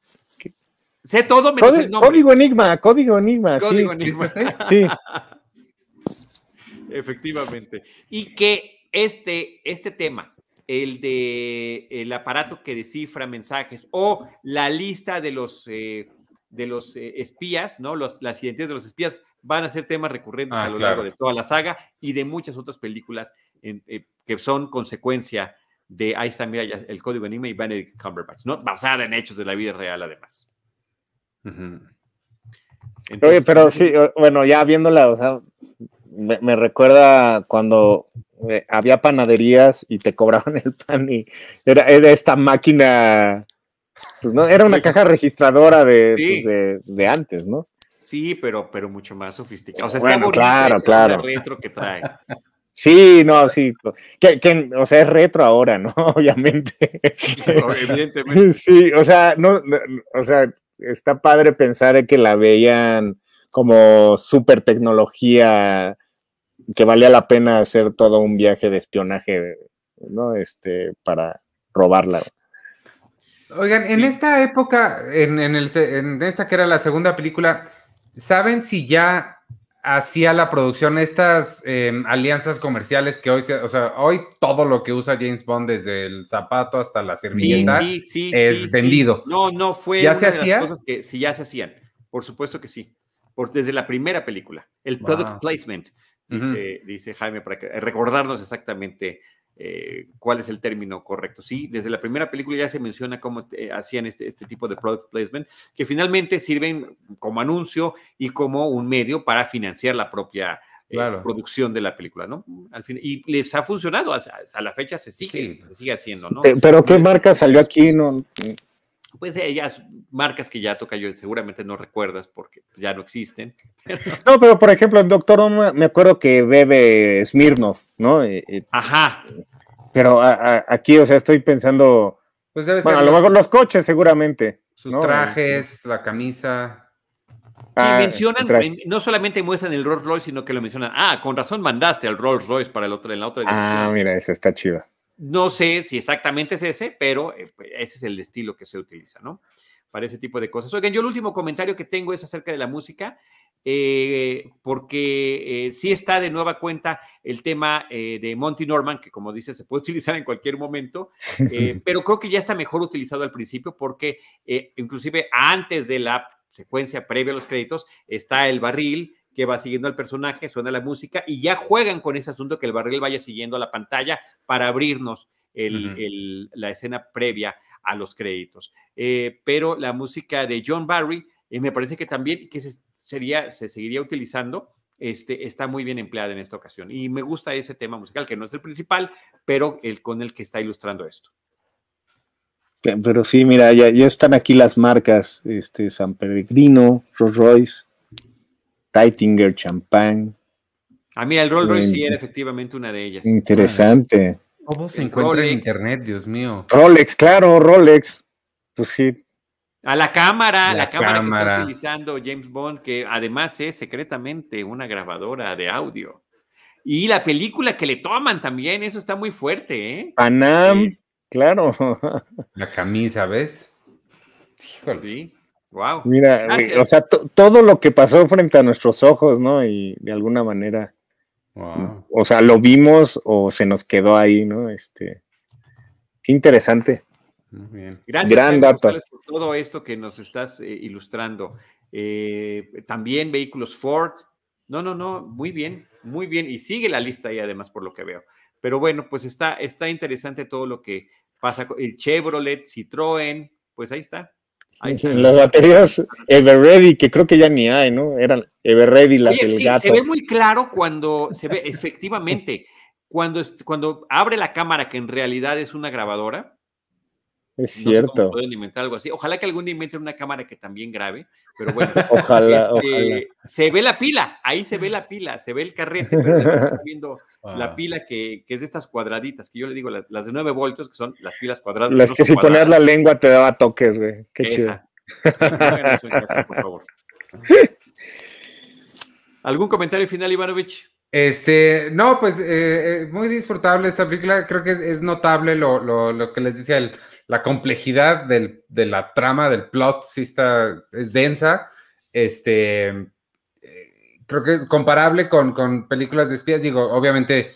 sé 1.05 1.23
todo 1.23 1.55
menos 1.55 1.79
el 1.79 1.91
nombre. 1.91 2.11
Código 2.11 2.33
Enigma, 2.33 2.77
código 2.79 3.19
Enigma. 3.19 3.61
Código 3.61 3.93
Enigma. 3.93 4.29
Sí. 4.69 4.87
Efectivamente. 6.91 7.85
Y 8.11 8.35
que 8.35 8.83
este, 8.93 9.61
este 9.65 9.91
tema, 9.91 10.35
el 10.67 11.01
de 11.01 11.89
el 11.91 12.13
aparato 12.13 12.63
que 12.63 12.75
descifra 12.75 13.27
mensajes 13.27 13.87
o 13.91 14.29
la 14.43 14.69
lista 14.69 15.21
de 15.21 15.31
los 15.31 15.67
eh, 15.69 16.09
de 16.53 16.67
los 16.67 16.95
eh, 16.97 17.15
espías, 17.21 17.81
¿no? 17.81 17.97
Los, 17.97 18.23
las 18.23 18.43
identidades 18.45 18.69
de 18.69 18.75
los 18.75 18.87
espías 18.87 19.23
van 19.41 19.65
a 19.65 19.71
ser 19.71 19.87
temas 19.87 20.13
recurrentes 20.13 20.59
Ah, 20.59 20.67
a 20.67 20.69
lo 20.69 20.77
claro. 20.77 20.97
largo 20.97 21.05
de 21.05 21.13
toda 21.17 21.33
la 21.35 21.43
saga 21.45 21.77
y 21.99 22.13
de 22.13 22.25
muchas 22.25 22.57
otras 22.57 22.79
películas 22.79 23.33
en- 23.63 23.83
eh, 23.87 24.07
que 24.25 24.39
son 24.39 24.69
consecuencia 24.71 25.57
de, 25.89 26.15
ahí 26.17 26.29
está, 26.29 26.47
mira, 26.47 26.65
ya, 26.65 26.81
el 26.87 27.03
código 27.03 27.27
anime 27.27 27.49
y 27.49 27.55
Benedict 27.55 28.01
Cumberbatch, 28.01 28.45
¿no? 28.45 28.59
Basada 28.63 29.05
en 29.05 29.15
hechos 29.15 29.37
de 29.37 29.45
la 29.45 29.55
vida 29.55 29.73
real, 29.73 30.03
además. 30.03 30.51
Oye, 31.45 31.81
Entonces, 33.11 33.45
pero 33.45 33.71
sí, 33.71 33.93
bueno, 34.17 34.45
ya 34.45 34.63
viéndola, 34.65 35.09
o 35.11 35.17
sea, 35.17 35.41
me, 36.11 36.39
me 36.41 36.57
recuerda 36.57 37.43
cuando 37.43 38.07
eh, 38.49 38.65
había 38.69 39.01
panaderías 39.03 39.85
y 39.89 39.99
te 39.99 40.15
cobraban 40.15 40.57
el 40.57 40.75
pan 40.87 41.09
y 41.11 41.25
era, 41.65 41.85
era 41.89 42.11
esta 42.11 42.37
máquina, 42.37 43.47
pues 44.21 44.35
no, 44.35 44.47
era 44.47 44.65
una 44.65 44.81
caja 44.81 45.05
registradora 45.05 45.85
de, 45.85 46.15
Sí. 46.17 46.41
pues, 46.43 46.87
de, 46.87 46.95
de 46.95 47.09
antes, 47.09 47.47
¿no? 47.47 47.67
Sí, 48.13 48.35
pero, 48.35 48.71
pero 48.71 48.89
mucho 48.89 49.15
más 49.15 49.37
sofisticado. 49.37 49.89
O 49.89 49.91
sea, 49.91 50.01
Bueno, 50.01 50.27
está 50.27 50.69
claro, 50.83 51.15
onda 51.15 51.27
retro 51.27 51.59
que 51.59 51.71
trae. 51.71 52.03
Sí, 52.75 53.23
no, 53.25 53.49
sí. 53.49 53.73
Que, 54.19 54.39
que, 54.41 54.71
o 54.77 54.87
sea, 54.87 55.03
es 55.03 55.07
retro 55.09 55.45
ahora, 55.45 55.79
¿no? 55.79 55.93
Obviamente. 56.17 57.01
Evidentemente. 57.03 58.53
Sí, 58.53 58.93
o 58.93 59.05
sea, 59.05 59.35
no, 59.37 59.61
no, 59.61 59.79
o 60.15 60.25
sea, 60.25 60.53
está 60.79 61.21
padre 61.21 61.53
pensar 61.53 61.97
en 61.97 62.07
que 62.07 62.19
la 62.19 62.37
veían 62.37 63.21
como 63.51 64.17
super 64.19 64.63
tecnología 64.63 65.97
que 66.77 66.85
valía 66.85 67.09
la 67.09 67.29
pena 67.29 67.59
hacer 67.59 67.93
todo 67.93 68.21
un 68.21 68.37
viaje 68.37 68.71
de 68.71 68.77
espionaje, 68.77 69.57
¿no? 69.99 70.35
Este, 70.35 70.93
para 71.03 71.35
robarla. 71.73 72.23
Oigan, 73.57 73.87
en 73.87 74.01
Sí. 74.01 74.07
esta 74.07 74.43
época, 74.43 75.03
en, 75.13 75.39
en 75.39 75.57
el, 75.57 75.71
en 75.77 76.23
esta 76.23 76.47
que 76.49 76.55
era 76.55 76.67
la 76.67 76.79
segunda 76.79 77.15
película, 77.17 77.69
¿saben 78.17 78.63
si 78.65 78.87
ya 78.87 79.39
hacía 79.85 80.33
la 80.33 80.49
producción 80.49 80.97
estas 80.97 81.61
em, 81.67 82.05
alianzas 82.07 82.59
comerciales 82.61 83.19
que 83.19 83.31
hoy, 83.31 83.43
se- 83.43 83.55
o 83.57 83.69
sea, 83.69 83.95
hoy 83.97 84.21
todo 84.41 84.65
lo 84.65 84.83
que 84.85 84.93
usa 84.93 85.17
James 85.17 85.45
Bond, 85.45 85.69
desde 85.69 86.07
el 86.07 86.29
zapato 86.29 86.79
hasta 86.79 87.03
la 87.03 87.17
servilleta, 87.17 87.81
sí, 87.81 88.01
sí, 88.01 88.31
es 88.33 88.71
vendido. 88.71 89.25
No, 89.27 89.51
no, 89.51 89.75
fue 89.75 90.03
¿Ya 90.03 90.11
una 90.11 90.19
se 90.21 90.27
de 90.27 90.31
las 90.33 90.41
hacía? 90.41 90.59
cosas 90.61 90.83
que 90.87 91.03
sí 91.03 91.19
ya 91.19 91.35
se 91.35 91.43
hacían. 91.43 91.75
Por 92.11 92.23
supuesto 92.25 92.61
que 92.61 92.69
sí. 92.69 92.97
Por, 93.35 93.51
desde 93.51 93.73
la 93.73 93.87
primera 93.87 94.25
película. 94.25 94.69
El 94.85 94.99
Wow. 94.99 95.07
product 95.07 95.41
placement, 95.41 95.89
dice, 96.29 96.83
dice 96.87 97.15
Jaime, 97.15 97.41
para 97.41 97.59
recordarnos 97.81 98.41
exactamente 98.41 99.21
eh, 99.57 100.09
cuál 100.19 100.41
es 100.41 100.49
el 100.49 100.61
término 100.61 101.05
correcto. 101.05 101.43
Sí, 101.43 101.67
desde 101.71 101.91
la 101.91 102.01
primera 102.01 102.31
película 102.31 102.57
ya 102.57 102.69
se 102.69 102.81
menciona 102.81 103.21
cómo 103.21 103.49
eh, 103.53 103.71
hacían 103.73 104.07
este, 104.07 104.27
este 104.27 104.47
tipo 104.47 104.67
de 104.69 104.77
product 104.77 105.11
placement, 105.11 105.47
que 105.75 105.87
finalmente 105.87 106.39
sirven 106.41 106.97
como 107.19 107.41
anuncio 107.41 107.95
y 108.19 108.31
como 108.31 108.69
un 108.69 108.89
medio 108.89 109.25
para 109.25 109.45
financiar 109.45 109.95
la 109.95 110.11
propia 110.11 110.55
eh, 110.89 110.97
Claro. 110.97 111.23
producción 111.23 111.73
de 111.73 111.81
la 111.81 111.97
película, 111.97 112.27
¿no? 112.27 112.45
Al 112.71 112.85
fin, 112.85 112.99
y 113.03 113.23
les 113.31 113.55
ha 113.55 113.63
funcionado, 113.63 114.13
a, 114.13 114.23
a 114.53 114.61
la 114.63 114.73
fecha 114.75 114.99
se 114.99 115.11
sigue, 115.11 115.55
Sí. 115.55 115.63
se 115.63 115.75
sigue 115.75 115.93
haciendo, 115.93 116.29
¿no? 116.29 116.43
Pero 116.61 116.85
¿qué 116.85 116.99
marca 116.99 117.35
salió 117.35 117.61
aquí? 117.61 117.93
No, 117.95 118.15
Pues 119.19 119.37
ellas, 119.37 119.83
marcas 120.11 120.49
que 120.49 120.61
ya 120.61 120.79
toca 120.79 120.97
yo, 120.97 121.13
seguramente 121.15 121.65
no 121.65 121.77
recuerdas 121.77 122.29
porque 122.29 122.63
ya 122.77 122.95
no 122.95 123.03
existen. 123.03 123.55
no, 124.27 124.41
pero 124.41 124.59
por 124.59 124.71
ejemplo, 124.71 125.01
en 125.01 125.09
Doctor 125.09 125.41
Who 125.41 125.73
me 125.75 125.85
acuerdo 125.85 126.19
que 126.19 126.43
bebe 126.43 127.23
Smirnoff, 127.25 127.83
¿no? 127.99 128.25
Eh, 128.25 128.43
eh, 128.49 128.65
Ajá, 128.73 129.25
pero 129.93 130.21
a- 130.23 130.33
a- 130.57 130.65
aquí, 130.69 130.99
o 130.99 131.05
sea, 131.07 131.17
estoy 131.17 131.39
pensando, 131.41 132.19
pues 132.53 132.65
debe 132.67 132.81
bueno, 132.83 132.99
a 133.01 133.03
lo 133.03 133.13
mejor 133.13 133.31
los 133.33 133.49
coches 133.49 133.85
seguramente. 133.85 134.61
sus 134.75 134.91
¿no? 134.91 135.01
trajes, 135.01 135.85
la 135.85 136.03
camisa. 136.03 136.89
Sí, 137.57 137.63
Ah, 137.77 137.97
mencionan, 138.01 138.49
tra- 138.49 138.65
en- 138.65 138.79
no 138.87 138.99
solamente 139.01 139.43
muestran 139.43 139.73
el 139.73 139.85
Rolls 139.85 140.03
Royce, 140.05 140.25
sino 140.27 140.45
que 140.45 140.53
lo 140.53 140.61
mencionan. 140.61 140.91
Ah, 140.95 141.21
con 141.23 141.37
razón 141.37 141.61
mandaste 141.61 142.09
al 142.09 142.19
Rolls 142.19 142.47
Royce 142.47 142.71
para 142.71 142.87
el 142.87 142.93
otro, 142.93 143.13
en 143.13 143.21
la 143.21 143.29
otra 143.29 143.45
Ah, 143.47 143.91
mira, 143.93 144.13
ese 144.15 144.33
está 144.33 144.53
chido. 144.53 144.85
No 145.17 145.51
sé 145.51 145.83
si 145.83 145.99
exactamente 145.99 146.55
es 146.57 146.63
ese, 146.63 146.97
pero 146.99 147.37
eh, 147.37 147.53
pues, 147.55 147.69
ese 147.73 147.97
es 147.97 148.03
el 148.03 148.19
estilo 148.19 148.57
que 148.57 148.67
se 148.67 148.79
utiliza, 148.79 149.21
¿no? 149.21 149.43
Para 149.91 150.07
ese 150.07 150.19
tipo 150.19 150.41
de 150.41 150.51
cosas. 150.51 150.73
Oigan, 150.75 150.93
yo 150.93 151.01
el 151.01 151.07
último 151.07 151.33
comentario 151.33 151.77
que 151.77 151.85
tengo 151.85 152.13
es 152.13 152.25
acerca 152.25 152.51
de 152.51 152.59
la 152.59 152.67
música, 152.67 153.19
eh, 153.65 154.51
porque 154.63 155.67
eh, 155.67 155.73
sí 155.73 155.93
está 155.93 156.21
de 156.21 156.31
nueva 156.31 156.59
cuenta 156.59 157.01
el 157.23 157.45
tema 157.45 157.87
eh, 157.91 158.19
de 158.21 158.35
Monty 158.35 158.67
Norman, 158.67 158.99
que 158.99 159.13
como 159.13 159.33
dice, 159.33 159.55
se 159.55 159.65
puede 159.65 159.83
utilizar 159.83 160.17
en 160.17 160.25
cualquier 160.25 160.59
momento, 160.59 161.11
pero 161.85 162.03
creo 162.03 162.19
que 162.19 162.29
ya 162.29 162.41
está 162.41 162.55
mejor 162.55 162.83
utilizado 162.83 163.23
al 163.23 163.31
principio 163.31 163.77
porque 163.77 164.19
inclusive 164.77 165.29
antes 165.31 165.87
de 165.87 166.01
la 166.01 166.29
secuencia 166.51 167.07
previa 167.07 167.33
a 167.33 167.37
los 167.37 167.47
créditos 167.47 167.87
está 168.07 168.49
el 168.49 168.61
barril 168.61 169.17
que 169.35 169.45
va 169.47 169.59
siguiendo 169.59 169.89
al 169.89 169.97
personaje, 169.97 170.49
suena 170.49 170.71
la 170.71 170.81
música 170.81 171.25
y 171.27 171.41
ya 171.41 171.57
juegan 171.57 172.01
con 172.01 172.17
ese 172.17 172.31
asunto 172.31 172.59
que 172.59 172.67
el 172.67 172.73
barril 172.73 173.01
vaya 173.01 173.19
siguiendo 173.19 173.57
a 173.57 173.59
la 173.59 173.71
pantalla 173.71 174.21
para 174.47 174.69
abrirnos 174.69 175.29
el- 175.55 175.93
Ujú. 175.93 175.95
el- 176.01 176.51
la 176.55 176.71
escena 176.71 177.07
previa 177.13 177.55
a 177.83 177.95
los 177.97 178.15
créditos. 178.15 178.73
Eh, 178.97 179.41
pero 179.45 179.77
la 179.77 179.93
música 179.93 180.47
de 180.47 180.63
John 180.67 180.87
Barry 180.87 181.27
eh, 181.51 181.61
me 181.61 181.73
parece 181.73 181.97
que 181.97 182.07
también 182.07 182.49
que 182.49 182.61
se, 182.61 182.79
sería, 183.03 183.51
se 183.51 183.69
seguiría 183.69 184.01
utilizando. 184.01 184.71
Este, 184.99 185.47
está 185.49 185.67
muy 185.67 185.83
bien 185.83 185.99
empleada 185.99 186.33
en 186.33 186.39
esta 186.39 186.55
ocasión 186.57 186.91
y 186.93 187.09
me 187.09 187.23
gusta 187.23 187.53
ese 187.55 187.75
tema 187.75 187.99
musical 187.99 188.25
que 188.25 188.37
no 188.37 188.45
es 188.45 188.53
el 188.53 188.61
principal, 188.61 189.11
pero 189.45 189.81
el 189.83 190.01
con 190.01 190.23
el 190.23 190.33
que 190.33 190.45
está 190.45 190.61
ilustrando 190.61 191.07
esto. 191.07 191.31
Pe- 192.83 192.97
Pero 192.99 193.25
sí, 193.25 193.45
mira, 193.45 193.73
ya, 193.73 193.91
ya 193.91 194.07
están 194.07 194.33
aquí 194.33 194.55
las 194.55 194.79
marcas, 194.79 195.45
este, 195.45 195.91
San 195.91 196.15
Pellegrino, 196.15 197.05
Rolls 197.19 197.37
Royce, 197.37 197.75
Taitinger, 198.93 199.55
Champagne, 199.55 200.33
A 201.17 201.27
mí 201.27 201.37
el 201.39 201.51
Rolls 201.51 201.69
Royce 201.69 201.89
sí 201.89 202.05
era 202.05 202.15
efectivamente 202.17 202.77
una 202.77 202.93
de 202.93 203.03
ellas. 203.05 203.27
interesante. 203.27 204.39
Todo 204.71 204.89
se 204.89 205.01
El 205.01 205.09
encuentra 205.09 205.45
en 205.45 205.53
internet, 205.55 206.03
Dios 206.05 206.27
mío. 206.27 206.65
Rolex, 206.69 207.17
claro, 207.17 207.59
Rolex. 207.59 208.25
Pues 208.75 208.91
sí, 208.91 209.25
A 209.85 209.97
la 209.97 210.13
cámara, 210.13 210.69
la, 210.69 210.75
La 210.85 210.91
cámara, 210.91 211.21
que 211.21 211.27
está 211.29 211.63
utilizando 211.63 212.19
James 212.25 212.49
Bond, 212.49 212.79
que 212.81 213.05
además 213.09 213.59
es 213.61 213.75
secretamente 213.77 214.63
una 214.63 214.87
grabadora 214.87 215.57
de 215.57 215.69
audio. 215.69 216.23
Y 216.85 217.09
la 217.09 217.23
película 217.25 217.77
que 217.77 217.87
le 217.87 217.97
toman 217.97 218.41
también, 218.41 218.83
eso 218.83 218.99
está 218.99 219.17
muy 219.17 219.31
fuerte, 219.33 219.99
¿eh? 220.01 220.13
Panam, 220.17 220.91
Sí. 220.93 220.99
claro. 221.31 221.75
La 222.55 222.71
camisa, 222.71 223.27
¿ves? 223.27 223.73
Híjole. 224.81 225.03
Sí, 225.03 225.35
wow. 225.73 226.03
Mira, 226.05 226.45
Gracias. 226.45 226.77
o 226.79 226.85
sea, 226.87 227.01
to- 227.03 227.29
todo 227.35 227.63
lo 227.63 227.81
que 227.81 227.91
pasó 227.91 228.27
frente 228.29 228.57
a 228.59 228.63
nuestros 228.63 229.03
ojos, 229.03 229.41
¿no? 229.41 229.65
Y 229.65 229.97
de 230.01 230.13
alguna 230.13 230.45
manera, 230.45 230.95
Wow. 231.55 232.07
o 232.11 232.25
sea, 232.25 232.41
lo 232.41 232.59
vimos 232.61 233.21
o 233.25 233.51
se 233.51 233.67
nos 233.67 233.85
quedó 233.85 234.17
ahí, 234.17 234.45
¿no? 234.47 234.71
Este, 234.71 235.23
qué 236.23 236.33
interesante. 236.33 237.05
Muy 237.51 237.67
bien. 237.81 238.03
Gracias 238.07 238.31
Gran 238.31 238.61
dato. 238.61 238.91
Por 238.91 239.03
todo 239.27 239.55
esto 239.55 239.83
que 239.85 239.97
nos 239.99 240.19
estás 240.19 240.61
eh, 240.61 240.71
ilustrando. 240.71 241.51
Eh, 241.91 242.71
también 242.87 243.31
vehículos 243.31 243.77
Ford. 243.77 244.13
No, 244.69 244.81
no, 244.83 244.95
no, 244.95 245.21
muy 245.21 245.53
bien, 245.53 245.87
muy 246.03 246.27
bien. 246.27 246.49
Y 246.49 246.59
sigue 246.59 246.89
la 246.89 247.01
lista 247.01 247.29
ahí 247.29 247.39
además 247.41 247.71
por 247.71 247.83
lo 247.85 247.93
que 247.93 248.05
veo. 248.05 248.23
Pero 248.63 248.79
bueno, 248.79 249.09
pues 249.11 249.27
está, 249.27 249.53
está 249.55 249.91
interesante 249.91 250.47
todo 250.47 250.65
lo 250.65 250.81
que 250.81 251.09
pasa 251.39 251.67
con 251.67 251.79
el 251.79 251.97
Chevrolet, 251.99 252.65
Citroën, 252.65 253.51
pues 253.75 253.93
ahí 253.93 254.01
está. 254.01 254.33
Las 254.83 255.37
baterías 255.37 256.05
Everready, 256.27 256.97
que 256.97 257.11
creo 257.11 257.27
que 257.27 257.39
ya 257.39 257.49
ni 257.49 257.69
hay, 257.69 257.93
¿no? 257.93 258.19
Eran 258.19 258.45
Everready, 258.65 259.19
las 259.19 259.35
Oye, 259.35 259.47
del 259.47 259.57
sí, 259.57 259.65
gato. 259.65 259.81
se 259.81 259.93
ve 259.93 260.03
muy 260.03 260.27
claro 260.27 260.71
cuando 260.71 261.31
se 261.33 261.47
ve, 261.47 261.63
efectivamente, 261.65 262.67
cuando, 263.09 263.41
cuando 263.65 264.07
abre 264.11 264.37
la 264.37 264.53
cámara 264.53 264.89
que 264.89 264.97
en 264.97 265.07
realidad 265.07 265.59
es 265.59 265.75
una 265.75 265.91
grabadora. 265.91 266.59
Es 267.57 267.77
No 267.85 267.93
sé 267.93 268.01
cómo 268.01 268.13
cierto. 268.15 268.31
pueden 268.31 268.53
inventar 268.53 268.83
algo 268.85 268.97
así. 268.97 269.11
Ojalá 269.11 269.37
que 269.39 269.45
algún 269.47 269.65
día 269.67 269.73
inventen 269.73 270.01
una 270.01 270.15
cámara 270.17 270.47
que 270.47 270.57
también 270.57 270.91
grabe, 270.91 271.27
pero 271.59 271.73
bueno. 271.75 271.93
Ojalá, 272.11 272.63
este, 272.63 272.73
ojalá. 272.73 273.21
Se 273.45 273.71
ve 273.71 273.83
la 273.83 273.99
pila, 273.99 274.41
ahí 274.43 274.65
se 274.65 274.79
ve 274.79 274.89
la 274.89 275.07
pila, 275.07 275.39
se 275.39 275.53
ve 275.53 275.61
el 275.63 275.75
carrete, 275.75 276.17
pero 276.17 276.39
está 276.55 276.81
viendo 276.85 277.19
la 277.43 277.67
Wow. 277.69 277.77
pila 277.77 278.07
que, 278.07 278.45
que 278.47 278.55
es 278.55 278.61
de 278.61 278.67
estas 278.67 278.87
cuadraditas, 278.87 279.51
que 279.51 279.59
yo 279.59 279.67
le 279.67 279.75
digo 279.75 279.91
las, 279.91 280.05
las 280.09 280.25
de 280.27 280.33
9 280.33 280.51
voltios, 280.53 280.89
que 280.89 280.95
son 280.95 281.15
las 281.21 281.35
pilas 281.39 281.61
cuadradas. 281.61 281.95
Las 281.97 282.13
que 282.13 282.25
si 282.25 282.35
ponías 282.35 282.53
la 282.69 282.77
cuadradas. 282.77 282.85
lengua 282.87 283.21
te 283.21 283.29
daba 283.29 283.59
toques, 283.59 283.99
güey. 283.99 284.27
Qué 284.33 284.45
chido. 284.49 284.71
Esa. 284.71 284.89
Casa, 286.09 286.47
por 286.47 286.57
favor. 286.57 286.87
¿Algún 289.43 289.69
comentario 289.69 290.07
final, 290.09 290.31
Ivanovich? 290.33 290.89
Este, 291.11 291.91
no, 291.93 292.19
pues 292.21 292.39
eh, 292.39 293.03
eh, 293.03 293.09
muy 293.11 293.29
disfrutable 293.29 293.89
esta 293.89 294.09
película. 294.09 294.47
Creo 294.47 294.63
que 294.63 294.71
es, 294.71 294.79
es 294.79 295.03
notable 295.03 295.55
lo, 295.57 295.83
lo- 295.83 296.13
lo 296.13 296.33
que 296.33 296.41
les 296.41 296.57
decía, 296.57 296.79
el- 296.79 296.93
la 297.33 297.43
complejidad 297.43 298.25
del- 298.27 298.63
de 298.69 298.85
la 298.85 299.15
trama, 299.15 299.49
del 299.49 299.71
plot, 299.71 300.05
sí 300.05 300.21
está, 300.21 300.85
es 300.93 301.11
densa. 301.15 301.67
Este, 302.13 302.89
eh, 302.89 304.19
creo 304.27 304.43
que 304.45 304.69
comparable 304.69 305.31
con, 305.31 305.55
con 305.55 305.89
películas 305.89 306.29
de 306.29 306.35
espías, 306.37 306.61
digo, 306.61 306.93
obviamente, 306.93 307.53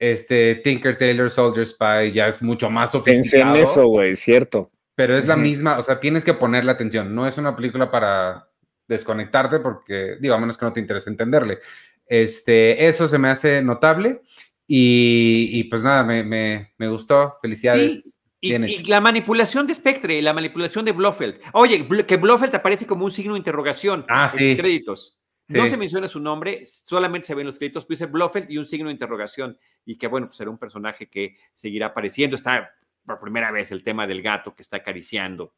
este, 0.00 0.56
Tinker 0.56 0.98
Tailor 0.98 1.30
Soldier 1.30 1.64
Spy 1.64 2.10
ya 2.12 2.26
es 2.26 2.42
mucho 2.42 2.70
más 2.70 2.90
Pensé 2.90 3.12
en 3.12 3.22
sofisticado. 3.22 3.54
eso, 3.54 3.86
güey, 3.86 4.16
cierto. 4.16 4.72
Pero 4.96 5.16
es 5.16 5.28
la 5.28 5.36
misma, 5.36 5.78
o 5.78 5.82
sea, 5.84 6.00
tienes 6.00 6.24
que 6.24 6.34
ponerle 6.34 6.72
atención. 6.72 7.14
No 7.14 7.24
es 7.26 7.38
una 7.38 7.54
película 7.54 7.88
para 7.88 8.48
desconectarte 8.88 9.60
porque, 9.60 10.16
digo, 10.20 10.34
a 10.34 10.38
menos 10.40 10.58
que 10.58 10.64
no 10.64 10.72
te 10.72 10.80
interese 10.80 11.08
entenderle. 11.08 11.60
Este, 12.04 12.88
eso 12.88 13.08
se 13.08 13.16
me 13.18 13.28
hace 13.30 13.62
notable 13.62 14.22
y, 14.66 15.62
pues 15.64 15.82
nada, 15.84 16.02
me, 16.02 16.72
gustó. 16.88 17.36
Felicidades. 17.40 18.19
Y, 18.40 18.84
la 18.84 19.00
manipulación 19.00 19.66
de 19.66 19.74
Spectre, 19.74 20.22
la 20.22 20.32
manipulación 20.32 20.84
de 20.84 20.92
Blofeld. 20.92 21.40
Oye, 21.52 21.86
que 22.06 22.16
Blofeld 22.16 22.54
aparece 22.54 22.86
como 22.86 23.04
un 23.04 23.10
signo 23.10 23.34
de 23.34 23.38
interrogación 23.38 24.06
ah, 24.08 24.30
en 24.34 24.48
los 24.48 24.56
créditos. 24.58 25.18
No 25.48 25.66
se 25.66 25.76
menciona 25.76 26.06
su 26.06 26.20
nombre, 26.20 26.62
solamente 26.64 27.26
se 27.26 27.34
ven 27.34 27.44
los 27.44 27.58
créditos, 27.58 27.84
pues 27.84 27.98
dice 27.98 28.10
Blofeld 28.10 28.50
y 28.50 28.56
un 28.56 28.64
signo 28.64 28.86
de 28.86 28.92
interrogación. 28.92 29.58
Y 29.84 29.98
que 29.98 30.06
bueno, 30.06 30.26
pues 30.26 30.36
será 30.36 30.48
un 30.48 30.58
personaje 30.58 31.08
que 31.10 31.36
seguirá 31.52 31.86
apareciendo. 31.86 32.36
Está 32.36 32.72
por 33.04 33.18
primera 33.18 33.50
vez 33.50 33.72
el 33.72 33.82
tema 33.82 34.06
del 34.06 34.22
gato 34.22 34.54
que 34.54 34.62
está 34.62 34.78
acariciando 34.78 35.54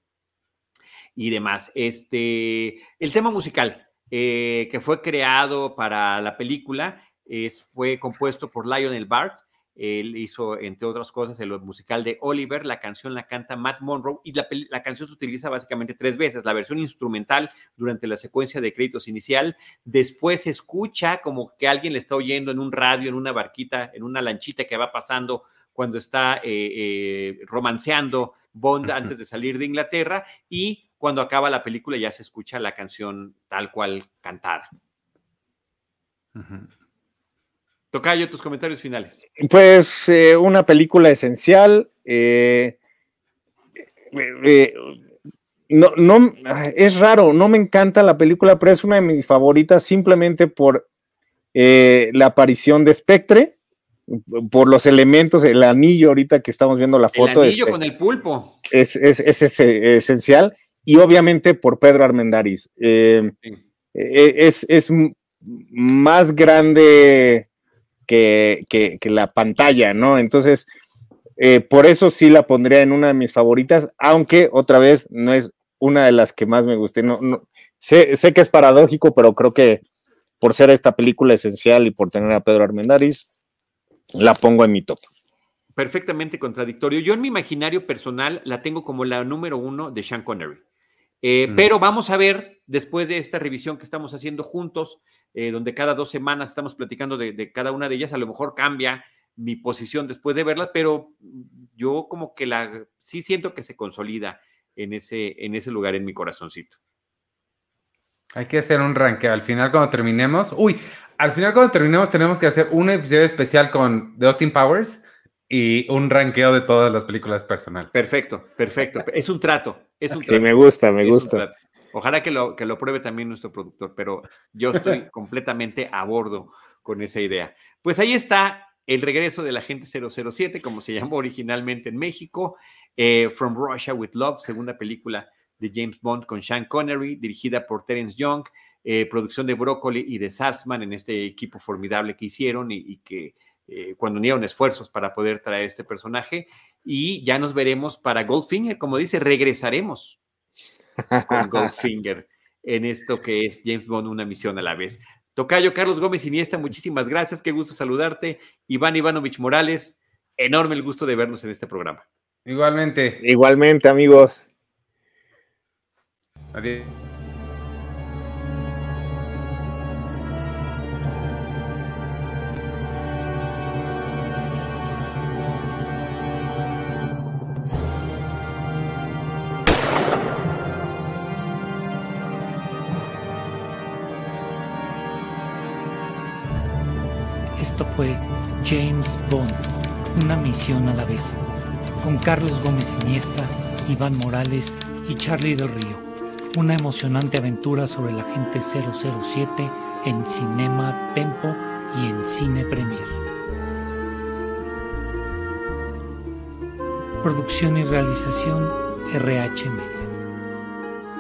y 1.15 1.31
demás. 1.31 1.71
Este, 1.75 2.83
el 2.99 3.13
tema 3.13 3.31
musical 3.31 3.89
eh, 4.11 4.69
que 4.71 4.81
fue 4.81 5.03
creado 5.03 5.75
para 5.75 6.21
la 6.21 6.37
película 6.37 7.03
es, 7.25 7.63
fue 7.63 7.99
compuesto 7.99 8.51
por 8.51 8.67
Lionel 8.67 9.07
Bart. 9.07 9.39
Él 9.75 10.17
hizo, 10.17 10.59
entre 10.59 10.87
otras 10.87 11.11
cosas, 11.11 11.41
el 11.41 11.51
musical 11.61 12.05
de 12.05 12.19
Oliver. 12.21 12.67
La 12.67 12.79
canción 12.79 13.15
la 13.15 13.27
canta 13.27 13.57
Matt 13.57 13.81
Monroe 13.81 14.19
y 14.25 14.33
la, 14.33 14.47
la, 14.71 14.83
canción 14.83 15.09
se 15.09 15.15
utiliza 15.15 15.49
básicamente 15.49 15.95
tres 15.95 16.17
veces. 16.17 16.45
La 16.45 16.53
versión 16.53 16.79
instrumental 16.79 17.51
durante 17.77 18.07
la 18.07 18.17
secuencia 18.17 18.61
de 18.61 18.73
créditos 18.73 19.09
inicial. 19.09 19.57
Después 19.85 20.43
se 20.43 20.51
escucha 20.51 21.21
como 21.23 21.57
que 21.57 21.69
alguien 21.69 21.95
le 21.95 21.99
está 21.99 22.17
oyendo 22.17 22.51
en 22.51 22.59
un 22.59 22.73
radio, 22.73 23.09
en 23.09 23.15
una 23.15 23.33
barquita, 23.33 23.91
en 23.95 24.03
una 24.03 24.21
lanchita 24.21 24.65
que 24.65 24.77
va 24.77 24.87
pasando 24.87 25.45
cuando 25.73 25.99
está 25.99 26.37
eh, 26.37 26.41
eh, 26.45 27.39
romanceando 27.47 28.35
Bond 28.53 28.91
antes 28.91 29.17
de 29.17 29.25
salir 29.25 29.59
de 29.59 29.65
Inglaterra. 29.65 30.27
Y 30.49 30.91
cuando 30.99 31.23
acaba 31.23 31.51
la 31.51 31.65
película 31.65 31.97
ya 31.97 32.13
se 32.13 32.23
escucha 32.23 32.61
la 32.61 32.75
canción 32.75 33.35
tal 33.49 33.73
cual 33.73 34.11
cantada. 34.21 34.69
Tocayo, 37.93 38.31
tus 38.31 38.41
comentarios 38.41 38.81
finales. 38.81 39.31
Pues 39.51 40.09
eh, 40.09 40.35
una 40.35 40.65
película 40.65 41.11
esencial. 41.11 41.91
Eh, 42.07 42.79
eh, 44.45 44.75
no, 45.69 45.93
no, 45.97 46.33
es 46.75 46.97
raro, 46.97 47.35
no 47.35 47.51
me 47.51 47.59
encanta 47.59 48.03
la 48.03 48.17
película, 48.17 48.59
pero 48.59 48.73
es 48.73 48.83
una 48.83 48.97
de 48.97 49.03
mis 49.03 49.27
favoritas 49.27 49.85
simplemente 49.85 50.47
por 50.47 50.89
la 51.55 52.27
aparición 52.27 52.83
de 52.87 52.95
Spectre, 52.95 53.49
por 54.51 54.69
los 54.69 54.87
elementos, 54.87 55.45
el 55.45 55.63
anillo 55.63 56.09
ahorita 56.09 56.41
que 56.41 56.51
estamos 56.51 56.79
viendo 56.79 56.99
la 56.99 57.11
foto. 57.11 57.43
El 57.43 57.51
anillo 57.51 57.67
con 57.67 57.83
el 57.83 57.99
pulpo. 57.99 58.59
Es, 58.71 58.97
es, 58.97 59.21
es, 59.21 59.61
esencial 59.61 60.57
y 60.83 60.97
obviamente 60.97 61.53
por 61.53 61.79
Pedro 61.79 62.05
Armendáriz. 62.05 62.71
Eh, 62.81 63.33
es, 63.93 64.65
es, 64.67 64.91
más 65.71 66.35
grande 66.35 67.49
que, 68.07 68.99
la 69.05 69.29
pantalla, 69.29 69.95
¿no? 69.95 70.19
Entonces, 70.19 70.67
eh, 71.37 71.61
por 71.61 71.87
eso 71.87 72.11
sí 72.11 72.31
la 72.31 72.47
pondría 72.47 72.83
en 72.83 72.93
una 72.93 73.09
de 73.09 73.15
mis 73.15 73.33
favoritas, 73.33 73.89
aunque 73.99 74.49
otra 74.53 74.79
vez 74.79 75.09
no 75.11 75.33
es 75.33 75.51
una 75.79 76.05
de 76.05 76.13
las 76.13 76.33
que 76.33 76.47
más 76.47 76.65
me 76.65 76.77
guste. 76.77 77.03
No, 77.03 77.19
no, 77.21 77.49
sé, 77.79 78.17
sé 78.17 78.33
que 78.33 78.41
es 78.41 78.49
paradójico, 78.49 79.15
pero 79.15 79.33
creo 79.33 79.53
que 79.53 79.81
por 80.39 80.55
ser 80.55 80.71
esta 80.71 80.93
película 80.93 81.35
esencial 81.35 81.87
y 81.87 81.91
por 81.91 82.11
tener 82.11 82.33
a 82.33 82.41
Pedro 82.41 82.65
Armendáriz, 82.65 83.27
la 84.15 84.35
pongo 84.35 84.65
en 84.65 84.73
mi 84.73 84.83
top 84.83 84.99
perfectamente 85.75 86.39
contradictorio. 86.39 87.01
Yo 87.01 87.15
en 87.15 87.21
mi 87.21 87.29
imaginario 87.29 87.87
personal 87.87 88.41
la 88.45 88.63
tengo 88.63 88.85
como 88.85 89.05
la 89.05 89.25
número 89.25 89.59
uno 89.59 89.91
de 89.91 90.03
Sean 90.03 90.23
Connery. 90.23 90.59
Eh, 91.23 91.53
pero 91.55 91.79
vamos 91.79 92.11
a 92.11 92.17
ver, 92.17 92.63
después 92.67 93.07
de 93.07 93.19
esta 93.19 93.39
revisión 93.39 93.79
que 93.79 93.85
estamos 93.85 94.13
haciendo 94.13 94.43
juntos, 94.43 94.99
eh, 95.35 95.53
donde 95.53 95.73
cada 95.73 95.95
dos 95.95 96.11
semanas 96.11 96.51
estamos 96.51 96.75
platicando 96.75 97.17
de, 97.17 97.53
cada 97.53 97.71
una 97.71 97.89
de 97.89 97.95
ellas, 97.95 98.13
a 98.13 98.19
lo 98.19 98.27
mejor 98.27 98.55
cambia 98.55 99.05
mi 99.37 99.57
posición 99.57 100.09
después 100.09 100.37
de 100.37 100.45
verla, 100.45 100.73
pero 100.75 101.13
yo 101.75 102.07
como 102.11 102.35
que 102.35 102.45
la 102.45 102.87
sí 102.99 103.23
siento 103.23 103.55
que 103.55 103.63
se 103.63 103.77
consolida 103.77 104.41
en 104.77 104.93
ese, 104.93 105.37
en 105.39 105.55
ese 105.55 105.71
lugar 105.71 105.95
en 105.95 106.05
mi 106.05 106.13
corazoncito. 106.13 106.79
Hay 108.35 108.47
que 108.47 108.59
hacer 108.59 108.81
un 108.81 108.95
ranking. 108.95 109.29
Al 109.29 109.43
final, 109.43 109.71
cuando 109.71 109.91
terminemos, 109.91 110.55
uy, 110.57 110.79
al 111.19 111.33
final, 111.33 111.53
cuando 111.53 111.71
terminemos, 111.71 112.11
tenemos 112.11 112.39
que 112.39 112.47
hacer 112.47 112.69
un 112.73 112.91
episodio 112.91 113.23
especial 113.23 113.71
con 113.71 114.19
The 114.19 114.27
Austin 114.27 114.53
Powers 114.53 115.05
y 115.49 115.87
un 115.91 116.09
ranqueo 116.09 116.53
de 116.53 116.63
todas 116.63 116.93
las 116.93 117.05
películas 117.05 117.45
personal. 117.45 117.91
Perfecto, 117.91 118.49
perfecto. 118.57 119.05
Es 119.13 119.29
un 119.29 119.39
trato. 119.39 119.79
Es 120.03 120.17
un 120.17 120.25
sí, 120.25 120.41
me 120.41 120.53
gusta, 120.53 120.91
me 120.91 121.05
gusta. 121.05 121.53
Ojalá 121.93 122.25
que 122.25 122.33
lo, 122.33 122.57
que 122.57 122.67
lo 122.67 122.77
pruebe 122.77 122.99
también 122.99 123.29
nuestro 123.29 123.53
productor, 123.53 123.93
pero 123.97 124.23
yo 124.53 124.73
estoy 124.73 125.09
completamente 125.13 125.89
a 125.93 126.05
bordo 126.05 126.51
con 126.83 127.03
esa 127.03 127.21
idea. 127.21 127.55
Pues 127.83 128.01
ahí 128.01 128.13
está 128.13 128.67
el 128.85 129.01
regreso 129.01 129.45
de 129.45 129.53
la 129.53 129.61
gente 129.61 129.87
007, 129.87 130.61
como 130.61 130.81
se 130.81 130.93
llamó 130.93 131.19
originalmente 131.19 131.89
en 131.91 131.99
México, 131.99 132.57
eh, 132.97 133.31
From 133.33 133.55
Russia 133.55 133.95
with 133.95 134.11
Love, 134.15 134.41
segunda 134.41 134.77
película 134.77 135.29
de 135.61 135.71
James 135.73 136.01
Bond 136.01 136.27
con 136.27 136.43
Sean 136.43 136.65
Connery, 136.65 137.15
dirigida 137.15 137.65
por 137.65 137.87
Terence 137.87 138.17
Young, 138.17 138.43
eh, 138.83 139.07
producción 139.09 139.47
de 139.47 139.55
Broccoli 139.55 140.05
y 140.05 140.19
de 140.19 140.33
Salzman 140.33 140.83
en 140.83 140.95
este 140.95 141.25
equipo 141.25 141.61
formidable 141.61 142.17
que 142.17 142.25
hicieron 142.25 142.73
y 142.73 142.97
que 143.05 143.37
eh, 143.75 143.95
cuando 143.97 144.19
unieron 144.19 144.45
esfuerzos 144.45 144.91
para 144.91 145.15
poder 145.15 145.41
traer 145.41 145.65
este 145.65 145.83
personaje. 145.83 146.47
Y 146.85 147.25
ya 147.25 147.39
nos 147.39 147.55
veremos 147.55 147.97
para 147.97 148.25
Goldfinger, 148.25 148.77
como 148.77 148.99
dice, 148.99 149.19
regresaremos 149.19 150.21
con 151.27 151.49
Goldfinger 151.49 152.29
en 152.63 152.85
esto 152.85 153.21
que 153.21 153.47
es 153.47 153.63
James 153.65 153.87
Bond, 153.87 154.09
una 154.09 154.25
misión 154.25 154.59
a 154.59 154.63
la 154.63 154.75
vez. 154.75 155.01
Tocayo 155.35 155.73
Carlos 155.73 156.01
Gómez 156.01 156.27
Iniesta, 156.27 156.59
muchísimas 156.59 157.09
gracias, 157.09 157.41
qué 157.41 157.51
gusto 157.51 157.73
saludarte. 157.73 158.39
Iván 158.67 158.97
Ivanovich 158.97 159.39
Morales, 159.39 159.99
enorme 160.37 160.75
el 160.75 160.83
gusto 160.83 161.07
de 161.07 161.17
vernos 161.17 161.43
en 161.45 161.51
este 161.51 161.67
programa. 161.67 162.05
Igualmente. 162.45 163.21
Igualmente, 163.23 163.89
amigos. 163.89 164.49
Adiós. 166.53 166.83
A 190.71 190.95
la 190.95 191.05
vez, 191.05 191.37
con 192.05 192.19
Carlos 192.19 192.63
Gómez 192.63 192.95
Iniesta, 193.03 193.45
Iván 193.89 194.17
Morales 194.19 194.77
y 195.09 195.15
Charlie 195.17 195.57
del 195.57 195.69
Río. 195.69 195.97
Una 196.57 196.75
emocionante 196.75 197.39
aventura 197.39 197.89
sobre 197.89 198.13
la 198.13 198.23
gente 198.23 198.61
007 198.63 199.71
en 200.05 200.25
Cinema 200.25 201.11
Tempo 201.17 201.53
y 201.97 202.07
en 202.07 202.29
Cine 202.29 202.65
Premier. 202.67 203.03
Producción 207.25 207.77
y 207.79 207.83
realización 207.83 208.71
RH 209.15 209.69